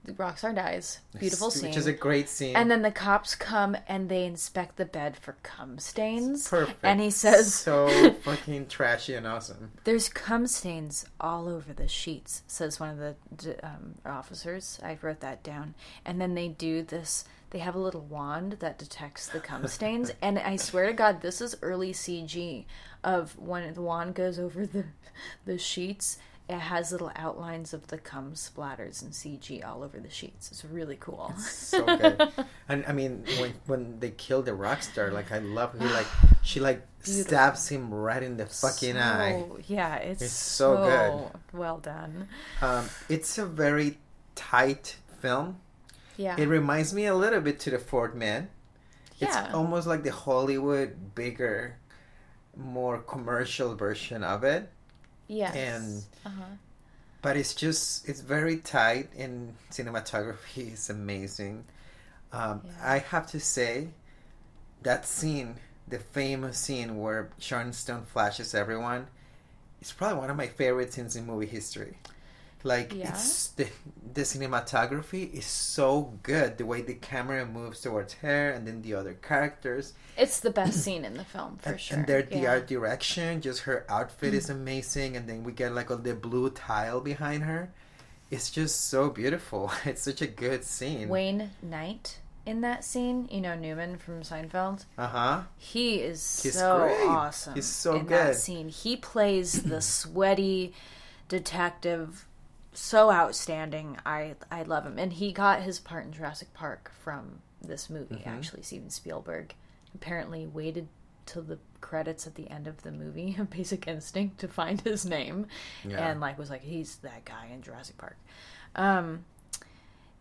Rockstar 0.07 0.55
dies. 0.55 0.99
Beautiful 1.19 1.51
scene. 1.51 1.69
which 1.69 1.77
is 1.77 1.85
a 1.85 1.93
great 1.93 2.27
scene. 2.27 2.55
and 2.55 2.71
then 2.71 2.81
the 2.81 2.91
cops 2.91 3.35
come 3.35 3.77
and 3.87 4.09
they 4.09 4.25
inspect 4.25 4.77
the 4.77 4.85
bed 4.85 5.15
for 5.15 5.37
cum 5.43 5.77
stains. 5.77 6.47
perfect. 6.47 6.79
And 6.83 6.99
he 6.99 7.11
says, 7.11 7.53
so 7.53 8.11
fucking 8.23 8.67
trashy 8.67 9.13
and 9.13 9.27
awesome. 9.27 9.71
There's 9.83 10.09
cum 10.09 10.47
stains 10.47 11.05
all 11.19 11.47
over 11.47 11.71
the 11.71 11.87
sheets, 11.87 12.41
says 12.47 12.79
one 12.79 12.89
of 12.89 12.97
the 12.97 13.65
um, 13.65 13.95
officers. 14.05 14.79
I 14.83 14.97
wrote 15.01 15.19
that 15.19 15.43
down. 15.43 15.75
And 16.03 16.19
then 16.19 16.33
they 16.33 16.47
do 16.47 16.81
this, 16.81 17.25
they 17.51 17.59
have 17.59 17.75
a 17.75 17.79
little 17.79 18.01
wand 18.01 18.53
that 18.59 18.79
detects 18.79 19.27
the 19.27 19.39
cum 19.39 19.67
stains. 19.77 20.11
and 20.21 20.39
I 20.39 20.55
swear 20.55 20.87
to 20.87 20.93
God, 20.93 21.21
this 21.21 21.41
is 21.41 21.55
early 21.61 21.93
CG 21.93 22.65
of 23.03 23.37
when 23.37 23.71
the 23.73 23.81
wand 23.81 24.15
goes 24.15 24.39
over 24.39 24.65
the, 24.65 24.85
the 25.45 25.59
sheets. 25.59 26.17
It 26.49 26.59
has 26.59 26.91
little 26.91 27.11
outlines 27.15 27.73
of 27.73 27.87
the 27.87 27.97
cum 27.97 28.33
splatters 28.33 29.01
and 29.01 29.11
CG 29.13 29.65
all 29.65 29.83
over 29.83 29.99
the 29.99 30.09
sheets. 30.09 30.51
It's 30.51 30.65
really 30.65 30.97
cool. 30.99 31.33
so 31.39 31.85
good. 31.85 32.29
And 32.67 32.83
I 32.87 32.91
mean, 32.91 33.23
when 33.39 33.53
when 33.67 33.99
they 33.99 34.11
kill 34.11 34.41
the 34.41 34.53
rock 34.53 34.83
star, 34.83 35.11
like 35.11 35.31
I 35.31 35.39
love 35.39 35.79
he 35.79 35.85
like 35.85 36.07
she 36.43 36.59
like 36.59 36.85
Beautiful. 37.03 37.23
stabs 37.29 37.69
him 37.69 37.93
right 37.93 38.21
in 38.21 38.35
the 38.37 38.45
fucking 38.47 38.97
eye. 38.97 39.43
Yeah, 39.67 39.95
it's, 39.95 40.21
It's 40.21 40.33
so 40.33 40.75
so, 40.75 41.31
well 41.53 41.77
done. 41.77 42.27
Um, 42.61 42.89
it's 43.07 43.37
a 43.37 43.45
very 43.45 43.97
tight 44.35 44.97
film. 45.21 45.57
Yeah. 46.17 46.35
It 46.37 46.47
reminds 46.49 46.93
me 46.93 47.05
a 47.05 47.15
little 47.15 47.39
bit 47.41 47.59
to 47.61 47.69
the 47.71 47.79
Fourth 47.79 48.13
Man. 48.13 48.49
It's 49.21 49.33
Yeah. 49.35 49.51
almost 49.53 49.87
like 49.87 50.03
the 50.03 50.11
Hollywood 50.11 51.15
bigger, 51.15 51.77
more 52.57 52.99
commercial 52.99 53.75
version 53.75 54.23
of 54.23 54.43
it. 54.43 54.69
Yes. 55.31 55.55
and- 55.55 56.03
uh-huh. 56.25 56.43
But 57.23 57.37
it's 57.37 57.53
just 57.53 58.09
it's 58.09 58.21
very 58.21 58.57
tight 58.57 59.09
and 59.15 59.53
cinematography 59.71 60.73
is 60.73 60.89
amazing. 60.89 61.65
Um, 62.33 62.61
Yeah. 62.65 62.71
I 62.93 62.97
have 62.99 63.27
to 63.27 63.39
say 63.39 63.89
that 64.81 65.05
scene, 65.05 65.55
the 65.87 65.99
famous 65.99 66.57
scene 66.57 66.97
where 66.97 67.29
Sharon 67.37 67.73
Stone 67.73 68.05
flashes 68.05 68.55
everyone, 68.55 69.05
it's 69.81 69.91
probably 69.91 70.17
one 70.17 70.29
of 70.31 70.35
my 70.37 70.47
favorite 70.47 70.93
scenes 70.93 71.15
in 71.15 71.27
movie 71.27 71.45
history. 71.45 71.97
Like 72.63 72.93
Yeah? 72.93 73.09
it's 73.09 73.47
the 73.49 73.67
the 74.13 74.21
cinematography 74.21 75.31
is 75.33 75.45
so 75.45 76.13
good. 76.23 76.57
The 76.57 76.65
way 76.65 76.81
the 76.81 76.93
camera 76.95 77.45
moves 77.45 77.81
towards 77.81 78.13
her 78.15 78.51
and 78.51 78.67
then 78.67 78.81
the 78.81 78.93
other 78.93 79.13
characters. 79.13 79.93
It's 80.17 80.39
the 80.41 80.51
best 80.51 80.83
scene 80.83 81.05
in 81.05 81.15
the 81.15 81.23
film 81.23 81.57
for 81.57 81.71
and, 81.71 81.79
sure. 81.79 81.97
and 81.97 82.07
their 82.07 82.21
the 82.23 82.39
yeah. 82.39 82.49
art 82.51 82.67
direction, 82.67 83.41
just 83.41 83.61
her 83.61 83.85
outfit 83.89 84.33
is 84.33 84.49
amazing, 84.49 85.15
and 85.17 85.27
then 85.27 85.43
we 85.43 85.51
get 85.53 85.73
like 85.73 85.89
all 85.89 85.97
the 85.97 86.13
blue 86.13 86.49
tile 86.49 86.99
behind 87.01 87.43
her. 87.43 87.71
It's 88.29 88.49
just 88.51 88.85
so 88.89 89.09
beautiful. 89.09 89.71
It's 89.85 90.03
such 90.03 90.21
a 90.21 90.27
good 90.27 90.63
scene. 90.63 91.09
Wayne 91.09 91.51
Knight 91.61 92.19
in 92.45 92.61
that 92.61 92.83
scene, 92.83 93.27
you 93.31 93.39
know 93.39 93.55
Newman 93.55 93.97
from 93.97 94.21
Seinfeld. 94.21 94.85
Uh 94.97 95.07
huh. 95.07 95.41
He 95.57 95.95
is 95.97 96.41
He's 96.43 96.57
so 96.57 96.79
great. 96.79 97.07
awesome. 97.07 97.53
He's 97.55 97.65
so 97.67 97.95
in 97.95 98.05
good. 98.05 98.09
that 98.17 98.35
scene. 98.35 98.67
He 98.69 98.95
plays 98.97 99.63
the 99.63 99.79
sweaty 99.81 100.73
detective 101.29 102.25
so 102.73 103.11
outstanding. 103.11 103.97
I 104.05 104.35
I 104.49 104.63
love 104.63 104.85
him, 104.85 104.97
and 104.97 105.13
he 105.13 105.31
got 105.31 105.61
his 105.61 105.79
part 105.79 106.05
in 106.05 106.11
Jurassic 106.13 106.53
Park 106.53 106.91
from 107.03 107.39
this 107.61 107.89
movie. 107.89 108.15
Mm-hmm. 108.15 108.29
Actually, 108.29 108.61
Steven 108.63 108.89
Spielberg 108.89 109.53
apparently 109.93 110.47
waited 110.47 110.87
till 111.25 111.41
the 111.43 111.59
credits 111.81 112.25
at 112.27 112.35
the 112.35 112.49
end 112.49 112.67
of 112.67 112.81
the 112.83 112.91
movie 112.91 113.37
Basic 113.51 113.87
Instinct 113.87 114.39
to 114.39 114.47
find 114.47 114.81
his 114.81 115.05
name, 115.05 115.47
Yeah. 115.87 116.09
and 116.09 116.19
like 116.21 116.37
was 116.39 116.49
like 116.49 116.61
he's 116.63 116.97
that 116.97 117.25
guy 117.25 117.47
in 117.53 117.61
Jurassic 117.61 117.97
Park. 117.97 118.17
Um, 118.75 119.25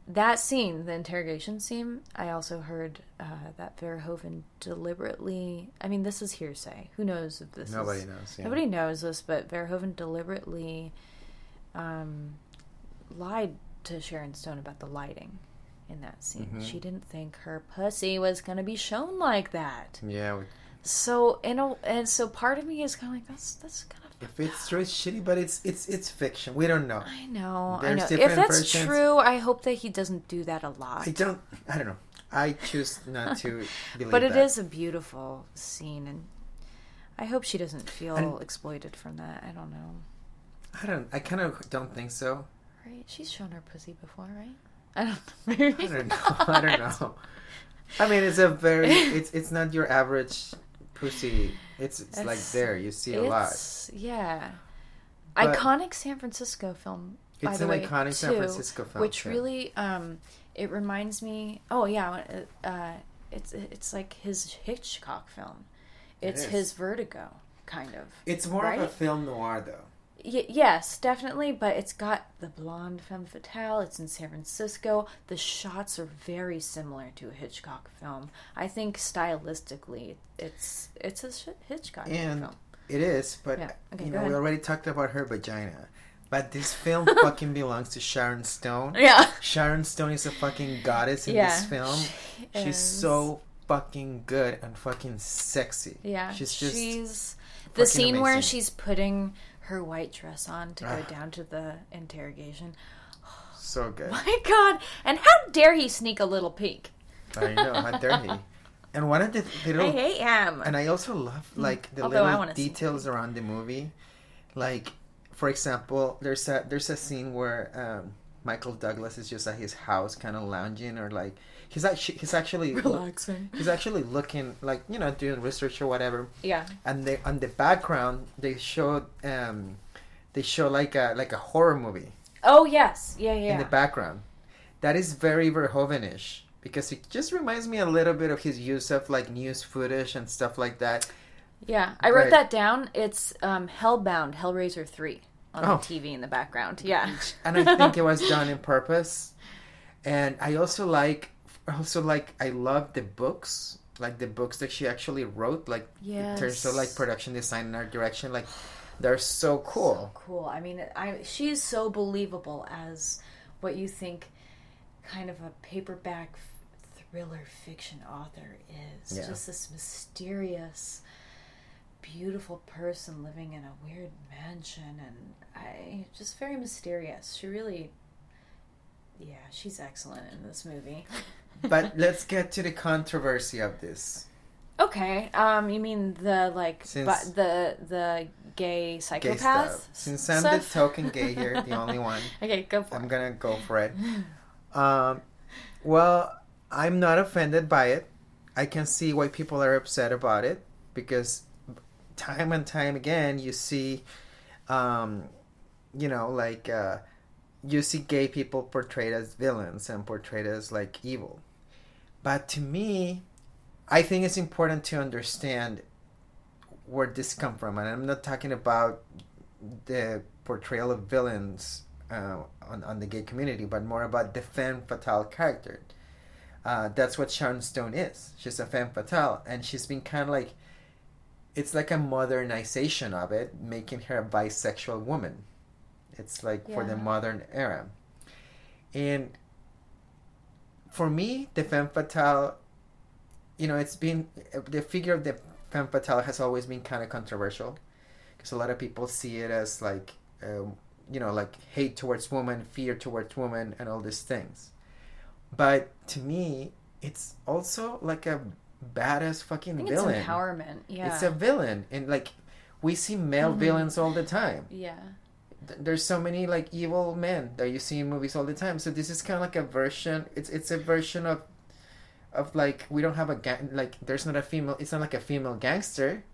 that 0.08 0.40
scene, 0.40 0.86
the 0.86 0.92
interrogation 0.92 1.60
scene, 1.60 2.00
I 2.16 2.30
also 2.30 2.60
heard 2.60 2.98
uh, 3.20 3.52
that 3.56 3.76
Verhoeven 3.78 4.42
deliberately. 4.58 5.70
I 5.80 5.86
mean, 5.86 6.02
this 6.02 6.20
is 6.20 6.32
hearsay. 6.32 6.90
Who 6.96 7.04
knows 7.04 7.40
if 7.40 7.52
this? 7.52 7.70
Nobody 7.70 8.00
is, 8.00 8.06
knows. 8.06 8.36
Yeah. 8.36 8.44
Nobody 8.44 8.66
knows 8.66 9.02
this, 9.02 9.22
but 9.22 9.48
Verhoeven 9.48 9.94
deliberately 9.94 10.92
um, 11.74 12.34
lied 13.16 13.54
to 13.84 14.00
Sharon 14.00 14.34
Stone 14.34 14.58
about 14.58 14.78
the 14.80 14.86
lighting 14.86 15.38
in 15.88 16.00
that 16.02 16.22
scene. 16.22 16.50
Mhm. 16.54 16.62
She 16.64 16.78
didn't 16.78 17.04
think 17.08 17.36
her 17.38 17.62
pussy 17.74 18.18
was 18.18 18.40
going 18.40 18.58
to 18.58 18.62
be 18.64 18.76
shown 18.76 19.18
like 19.18 19.50
that. 19.52 20.00
Yeah. 20.06 20.38
we- 20.38 20.44
So, 20.82 21.40
in 21.42 21.58
a, 21.58 21.74
and 21.82 22.08
so 22.08 22.26
part 22.28 22.58
of 22.58 22.66
me 22.66 22.82
is 22.82 22.96
kind 22.96 23.12
of 23.12 23.18
like 23.20 23.28
that's 23.28 23.54
that's 23.56 23.84
kind 23.84 24.04
of. 24.04 24.10
If 24.22 24.38
it's 24.40 24.68
true, 24.68 24.80
it's 24.80 24.92
shitty, 24.92 25.24
but 25.24 25.36
it's 25.38 25.60
it's 25.64 25.88
it's 25.88 26.10
fiction. 26.10 26.54
We 26.54 26.66
don't 26.66 26.86
know. 26.86 27.02
I 27.06 27.26
know, 27.26 27.78
I 27.80 27.94
There's 27.94 28.10
know. 28.10 28.16
If 28.18 28.36
that's 28.36 28.58
versions. 28.60 28.86
true, 28.86 29.16
I 29.18 29.38
hope 29.38 29.62
that 29.62 29.72
he 29.72 29.88
doesn't 29.88 30.28
do 30.28 30.44
that 30.44 30.62
a 30.62 30.70
lot. 30.70 31.06
I 31.08 31.10
don't. 31.10 31.40
I 31.68 31.76
don't 31.78 31.86
know. 31.86 31.96
I 32.32 32.52
choose 32.52 33.00
not 33.06 33.38
to 33.38 33.66
believe 33.98 34.10
but 34.10 34.22
it 34.22 34.32
that. 34.34 34.44
is 34.44 34.56
a 34.58 34.64
beautiful 34.64 35.46
scene, 35.54 36.06
and 36.06 36.24
I 37.18 37.24
hope 37.24 37.44
she 37.44 37.58
doesn't 37.58 37.88
feel 37.90 38.16
And- 38.16 38.40
exploited 38.42 38.94
from 38.94 39.16
that. 39.16 39.42
I 39.46 39.52
don't 39.52 39.70
know. 39.70 39.96
I 40.82 40.86
don't. 40.86 41.08
I 41.12 41.18
kind 41.18 41.40
of 41.42 41.68
don't 41.70 41.94
think 41.94 42.10
so. 42.10 42.44
Right? 42.86 43.04
She's 43.06 43.30
shown 43.30 43.50
her 43.50 43.62
pussy 43.72 43.94
before, 44.00 44.28
right? 44.36 44.56
I 44.96 45.04
don't 45.04 45.58
know. 45.58 45.76
I 45.84 45.86
don't 45.86 46.08
know. 46.08 46.16
I 46.48 46.60
don't 46.60 47.00
know. 47.00 47.14
I 47.98 48.08
mean, 48.08 48.22
it's 48.22 48.38
a 48.38 48.48
very. 48.48 48.90
It's 48.90 49.30
it's 49.32 49.50
not 49.50 49.74
your 49.74 49.90
average 49.90 50.54
pussy. 50.94 51.52
It's 51.78 52.00
it's 52.00 52.22
like 52.24 52.38
there. 52.52 52.76
You 52.76 52.90
see 52.90 53.14
a 53.14 53.22
lot. 53.22 53.52
Yeah. 53.92 54.50
But- 55.34 55.56
iconic 55.56 55.94
San 55.94 56.18
Francisco 56.18 56.74
film. 56.74 57.18
By 57.42 57.50
It's 57.50 57.58
the 57.58 57.64
an 57.64 57.70
way, 57.70 57.86
iconic 57.86 58.12
San 58.12 58.36
Francisco 58.36 58.84
film, 58.84 59.00
which 59.00 59.24
yeah. 59.24 59.32
really 59.32 59.72
um, 59.76 60.18
it 60.54 60.70
reminds 60.70 61.22
me. 61.22 61.62
Oh 61.70 61.86
yeah, 61.86 62.22
uh, 62.62 62.92
it's 63.32 63.52
it's 63.54 63.92
like 63.94 64.12
his 64.14 64.52
Hitchcock 64.52 65.30
film. 65.30 65.64
It's 66.20 66.42
is. 66.44 66.50
his 66.50 66.72
Vertigo 66.74 67.34
kind 67.64 67.94
of. 67.94 68.02
It's 68.26 68.46
more 68.46 68.70
of 68.70 68.80
a 68.80 68.88
film 68.88 69.24
noir, 69.24 69.62
though. 69.64 69.84
Y- 70.24 70.46
yes, 70.48 70.98
definitely, 70.98 71.52
but 71.52 71.76
it's 71.76 71.92
got 71.92 72.26
the 72.40 72.48
blonde 72.48 73.00
femme 73.00 73.24
fatale. 73.26 73.80
It's 73.80 73.98
in 73.98 74.08
San 74.08 74.28
Francisco. 74.30 75.06
The 75.28 75.36
shots 75.36 75.98
are 75.98 76.08
very 76.26 76.60
similar 76.60 77.12
to 77.16 77.28
a 77.28 77.32
Hitchcock 77.32 77.90
film. 78.00 78.30
I 78.56 78.68
think 78.68 78.98
stylistically, 78.98 80.16
it's 80.38 80.88
it's 80.96 81.24
a 81.24 81.30
Hitchcock 81.68 82.06
And 82.08 82.40
film. 82.40 82.56
it 82.88 83.00
is, 83.02 83.38
but 83.44 83.58
Yeah. 83.58 83.72
Okay, 83.94 84.04
you 84.06 84.10
know, 84.10 84.24
we 84.24 84.34
already 84.34 84.58
talked 84.58 84.86
about 84.86 85.10
her 85.10 85.24
vagina. 85.24 85.88
But 86.28 86.52
this 86.52 86.72
film 86.84 87.06
fucking 87.22 87.52
belongs 87.54 87.88
to 87.90 88.00
Sharon 88.00 88.44
Stone. 88.44 88.94
Yeah, 88.98 89.30
Sharon 89.40 89.84
Stone 89.84 90.12
is 90.12 90.26
a 90.26 90.30
fucking 90.30 90.80
goddess 90.82 91.26
in 91.28 91.34
yeah. 91.34 91.48
this 91.50 91.64
film. 91.66 91.96
she 92.54 92.64
She's 92.64 92.76
so 92.78 93.40
fucking 93.66 94.24
good 94.26 94.58
and 94.62 94.76
fucking 94.76 95.18
sexy. 95.18 95.96
Yeah, 96.02 96.32
she's 96.32 96.54
just 96.54 96.74
she's 96.74 97.36
the 97.74 97.86
scene 97.86 98.20
where 98.20 98.42
she's 98.42 98.70
putting 98.70 99.34
her 99.70 99.82
white 99.82 100.12
dress 100.12 100.48
on 100.48 100.74
to 100.74 100.84
go 100.84 100.98
Ah. 101.06 101.10
down 101.10 101.30
to 101.32 101.44
the 101.44 101.76
interrogation. 101.92 102.74
so 103.56 103.90
good. 103.90 104.10
My 104.20 104.38
God! 104.44 104.80
And 105.04 105.18
how 105.18 105.36
dare 105.52 105.74
he 105.74 105.88
sneak 105.88 106.18
a 106.20 106.24
little 106.26 106.50
peek? 106.50 106.90
I 107.36 107.54
know, 107.54 107.74
how 107.74 107.98
dare 107.98 108.18
he? 108.18 108.30
And 108.92 109.08
one 109.08 109.22
of 109.22 109.32
the 109.32 109.44
little 109.64 109.86
I 109.86 109.90
hate 109.92 110.18
him. 110.18 110.62
And 110.66 110.76
I 110.76 110.88
also 110.88 111.14
love 111.14 111.46
like 111.56 111.94
the 111.94 112.02
Although 112.02 112.24
little 112.24 112.52
details 112.54 113.06
around 113.06 113.36
the 113.36 113.40
movie. 113.40 113.92
Like, 114.56 114.90
for 115.30 115.48
example, 115.48 116.18
there's 116.20 116.48
a 116.48 116.64
there's 116.68 116.90
a 116.90 116.96
scene 116.96 117.32
where 117.32 117.70
um, 117.82 118.14
Michael 118.42 118.72
Douglas 118.72 119.16
is 119.16 119.30
just 119.30 119.46
at 119.46 119.54
his 119.62 119.74
house, 119.86 120.16
kind 120.16 120.34
of 120.34 120.42
lounging, 120.42 120.98
or 120.98 121.08
like 121.08 121.36
he's 121.70 121.84
actually 121.84 122.18
he's 122.18 122.34
actually 122.34 122.74
Relaxing. 122.74 123.48
he's 123.56 123.68
actually 123.68 124.02
looking 124.02 124.56
like 124.60 124.82
you 124.90 124.98
know 124.98 125.10
doing 125.10 125.40
research 125.40 125.80
or 125.80 125.86
whatever. 125.86 126.28
Yeah. 126.42 126.66
And 126.84 127.04
they 127.06 127.18
on 127.24 127.38
the 127.38 127.48
background 127.48 128.26
they 128.38 128.56
showed 128.58 129.06
um, 129.24 129.76
they 130.34 130.42
show 130.42 130.68
like 130.68 130.94
a 130.94 131.14
like 131.16 131.32
a 131.32 131.38
horror 131.38 131.76
movie 131.78 132.12
Oh 132.44 132.64
yes. 132.66 133.16
Yeah. 133.18 133.34
Yeah. 133.34 133.52
in 133.54 133.58
the 133.58 133.64
background. 133.80 134.20
That 134.82 134.96
is 134.96 135.12
very 135.14 135.50
Verhoeven-ish 135.50 136.44
because 136.62 136.90
it 136.92 137.08
just 137.10 137.32
reminds 137.32 137.66
me 137.68 137.78
a 137.78 137.86
little 137.86 138.14
bit 138.14 138.30
of 138.30 138.40
his 138.40 138.58
use 138.58 138.90
of 138.90 139.08
like 139.10 139.30
news 139.30 139.62
footage 139.62 140.14
and 140.16 140.28
stuff 140.28 140.58
like 140.58 140.78
that. 140.78 141.10
Yeah, 141.66 141.94
I 142.00 142.08
wrote 142.10 142.22
Right. 142.24 142.30
that 142.30 142.48
down. 142.50 142.88
It's 142.94 143.34
um, 143.42 143.68
Hellbound, 143.68 144.34
Hellraiser 144.36 144.88
3 144.88 145.20
on 145.52 145.64
Oh. 145.66 145.76
the 145.76 145.82
TV 146.00 146.14
in 146.14 146.22
the 146.22 146.26
background. 146.26 146.80
Yeah. 146.82 147.10
and 147.44 147.58
I 147.58 147.76
think 147.76 147.98
it 147.98 148.02
was 148.02 148.26
done 148.34 148.48
in 148.48 148.56
purpose. 148.58 149.34
And 150.02 150.36
I 150.40 150.54
also 150.54 150.86
like, 150.86 151.30
Oh, 151.70 151.76
also 151.78 152.02
like, 152.02 152.34
I 152.40 152.50
love 152.50 152.92
the 152.92 153.02
books 153.02 153.78
like 154.00 154.18
the 154.18 154.26
books 154.26 154.56
that 154.58 154.72
she 154.72 154.88
actually 154.88 155.24
wrote, 155.24 155.68
like 155.68 155.86
in 156.04 156.36
terms 156.36 156.64
of 156.64 156.74
like 156.74 156.94
production 156.94 157.34
design 157.34 157.66
and 157.66 157.76
art 157.76 157.92
direction, 157.92 158.32
like 158.32 158.46
they're 158.98 159.18
so 159.18 159.58
cool. 159.58 159.94
So 159.94 160.10
cool. 160.14 160.46
I 160.46 160.60
mean, 160.60 160.82
I 160.96 161.18
she's 161.22 161.62
so 161.62 161.90
believable 161.90 162.66
as 162.70 163.22
what 163.60 163.76
you 163.76 163.86
think 163.86 164.26
kind 165.04 165.28
of 165.30 165.36
a 165.40 165.50
paperback 165.62 166.36
thriller 167.10 167.42
fiction 167.64 168.00
author 168.10 168.56
is. 169.04 169.16
Yeah. 169.16 169.26
Just 169.26 169.46
this 169.46 169.70
mysterious, 169.70 171.02
beautiful 172.00 172.62
person 172.66 173.22
living 173.22 173.52
in 173.52 173.64
a 173.64 173.72
weird 173.84 174.10
mansion, 174.30 175.00
and 175.06 175.34
I 175.54 176.06
just 176.16 176.38
very 176.38 176.56
mysterious. 176.56 177.34
She 177.34 177.46
really, 177.46 177.90
yeah, 179.18 179.34
she's 179.50 179.78
excellent 179.78 180.32
in 180.32 180.42
this 180.46 180.64
movie. 180.64 181.06
but 181.62 181.96
let's 181.96 182.24
get 182.24 182.52
to 182.52 182.62
the 182.62 182.72
controversy 182.72 183.60
of 183.60 183.80
this. 183.80 184.26
Okay, 184.78 185.28
um, 185.34 185.68
you 185.68 185.78
mean 185.78 186.14
the 186.22 186.50
like, 186.54 186.82
Since- 186.84 187.06
but 187.06 187.34
the 187.36 187.76
the 187.86 188.28
gay 188.56 188.94
Gay 188.94 189.00
psychopath? 189.00 189.38
stuff. 189.72 189.88
Since 189.92 190.30
I'm 190.30 190.40
stuff? 190.40 190.68
the 190.68 190.72
token 190.72 191.08
gay 191.10 191.34
here, 191.34 191.60
the 191.62 191.74
only 191.76 191.98
one, 191.98 192.20
Okay, 192.42 192.62
go 192.62 192.82
for 192.82 192.94
it. 192.94 192.98
I'm 192.98 193.08
gonna 193.08 193.30
go 193.32 193.56
for 193.66 193.78
it. 193.78 193.92
Um, 194.74 195.20
well, 195.84 196.34
I'm 196.70 196.98
not 197.00 197.18
offended 197.18 197.68
by 197.68 197.86
it. 197.88 198.06
I 198.56 198.66
can 198.66 198.86
see 198.86 199.12
why 199.12 199.28
people 199.28 199.62
are 199.62 199.74
upset 199.76 200.12
about 200.12 200.44
it 200.44 200.64
because 200.94 201.42
time 202.16 202.52
and 202.52 202.66
time 202.66 202.96
again 202.96 203.38
you 203.38 203.52
see, 203.52 204.02
um, 204.68 205.24
you 205.96 206.08
know, 206.08 206.30
like 206.30 206.68
uh, 206.68 206.98
you 207.62 207.82
see 207.82 207.98
gay 207.98 208.28
people 208.28 208.62
portrayed 208.62 209.12
as 209.12 209.34
villains 209.34 209.90
and 209.90 210.06
portrayed 210.06 210.46
as 210.46 210.72
like 210.72 211.04
evil. 211.04 211.40
But 212.22 212.48
to 212.48 212.60
me, 212.60 213.22
I 213.88 214.02
think 214.02 214.24
it's 214.24 214.36
important 214.36 214.84
to 214.84 215.00
understand 215.00 215.82
where 216.86 217.06
this 217.06 217.34
come 217.34 217.56
from, 217.56 217.78
and 217.78 217.88
I'm 217.88 218.06
not 218.06 218.22
talking 218.22 218.52
about 218.52 219.02
the 219.86 220.22
portrayal 220.44 220.90
of 220.90 221.02
villains 221.02 221.82
uh, 222.10 222.38
on, 222.68 222.82
on 222.84 223.00
the 223.00 223.06
gay 223.06 223.22
community, 223.22 223.64
but 223.64 223.84
more 223.84 224.02
about 224.02 224.34
the 224.34 224.42
femme 224.42 224.82
fatale 224.86 225.24
character. 225.24 225.80
Uh, 226.64 226.88
that's 226.88 227.16
what 227.16 227.30
Sharon 227.30 227.62
Stone 227.62 227.94
is. 227.94 228.30
She's 228.36 228.60
a 228.60 228.66
femme 228.66 228.90
fatale, 228.90 229.42
and 229.46 229.64
she's 229.64 229.86
been 229.86 230.00
kind 230.00 230.24
of 230.24 230.28
like, 230.28 230.54
it's 231.54 231.74
like 231.74 231.90
a 231.90 231.98
modernization 231.98 233.14
of 233.14 233.32
it, 233.32 233.54
making 233.60 234.02
her 234.02 234.18
a 234.18 234.24
bisexual 234.24 235.02
woman. 235.04 235.44
It's 236.20 236.44
like 236.44 236.62
for 236.72 236.84
the 236.84 236.96
modern 236.96 237.42
era. 237.52 237.86
And 238.94 239.30
for 240.90 241.08
me, 241.08 241.48
the 241.54 241.64
femme 241.64 241.88
fatale, 241.88 242.56
you 243.56 243.66
know, 243.68 243.76
it's 243.76 243.96
been, 243.96 244.28
the 244.68 244.82
figure 244.82 245.14
of 245.14 245.24
the 245.24 245.36
femme 245.70 245.88
fatale 245.88 246.20
has 246.22 246.40
always 246.40 246.66
been 246.66 246.80
kind 246.82 247.02
of 247.02 247.08
controversial 247.08 247.78
because 248.36 248.52
a 248.52 248.56
lot 248.56 248.70
of 248.70 248.78
people 248.78 249.06
see 249.06 249.38
it 249.38 249.50
as 249.50 249.80
like, 249.80 250.12
um, 250.42 250.74
you 251.10 251.20
know, 251.20 251.32
like 251.32 251.54
hate 251.74 251.96
towards 251.96 252.30
women, 252.30 252.66
fear 252.72 252.94
towards 252.94 253.36
women, 253.36 253.74
and 253.78 253.88
all 253.88 254.00
these 254.00 254.22
things. 254.22 254.70
But 255.56 255.88
to 256.08 256.20
me, 256.20 256.72
it's 257.02 257.34
also 257.46 257.98
like 258.02 258.26
a 258.26 258.40
badass 258.94 259.42
fucking 259.42 259.76
villain. 259.86 260.14
it's 260.14 260.26
empowerment. 260.26 260.78
Yeah. 260.88 261.12
It's 261.12 261.22
a 261.22 261.30
villain, 261.30 261.86
and 261.90 262.08
like 262.08 262.28
we 262.82 262.94
see 262.94 263.16
male 263.16 263.52
Mhm. 263.52 263.58
villains 263.58 263.98
all 263.98 264.12
the 264.12 264.24
time. 264.24 264.66
yeah. 264.70 264.98
Th- 265.66 265.78
There's 265.82 266.04
so 266.04 266.20
many 266.20 266.46
like 266.46 266.68
evil 266.72 267.14
men 267.14 267.50
that 267.56 267.70
you 267.70 267.78
see 267.78 268.00
in 268.00 268.10
movies 268.10 268.36
all 268.36 268.44
the 268.44 268.54
time. 268.54 268.78
So 268.78 268.90
this 268.90 269.10
is 269.10 269.22
kind 269.22 269.36
of 269.36 269.40
like 269.42 269.56
a 269.56 269.62
version. 269.62 270.26
It's 270.36 270.50
it's 270.50 270.70
a 270.70 270.78
version 270.78 271.26
of 271.26 271.42
of 272.32 272.54
like 272.54 272.86
we 272.90 273.02
don't 273.02 273.14
have 273.14 273.30
a 273.30 273.36
gang 273.36 273.68
like 273.72 273.96
there's 274.02 274.26
not 274.26 274.36
a 274.36 274.42
female. 274.42 274.76
It's 274.78 274.92
not 274.92 275.00
like 275.00 275.14
a 275.14 275.20
female 275.20 275.54
gangster. 275.54 276.24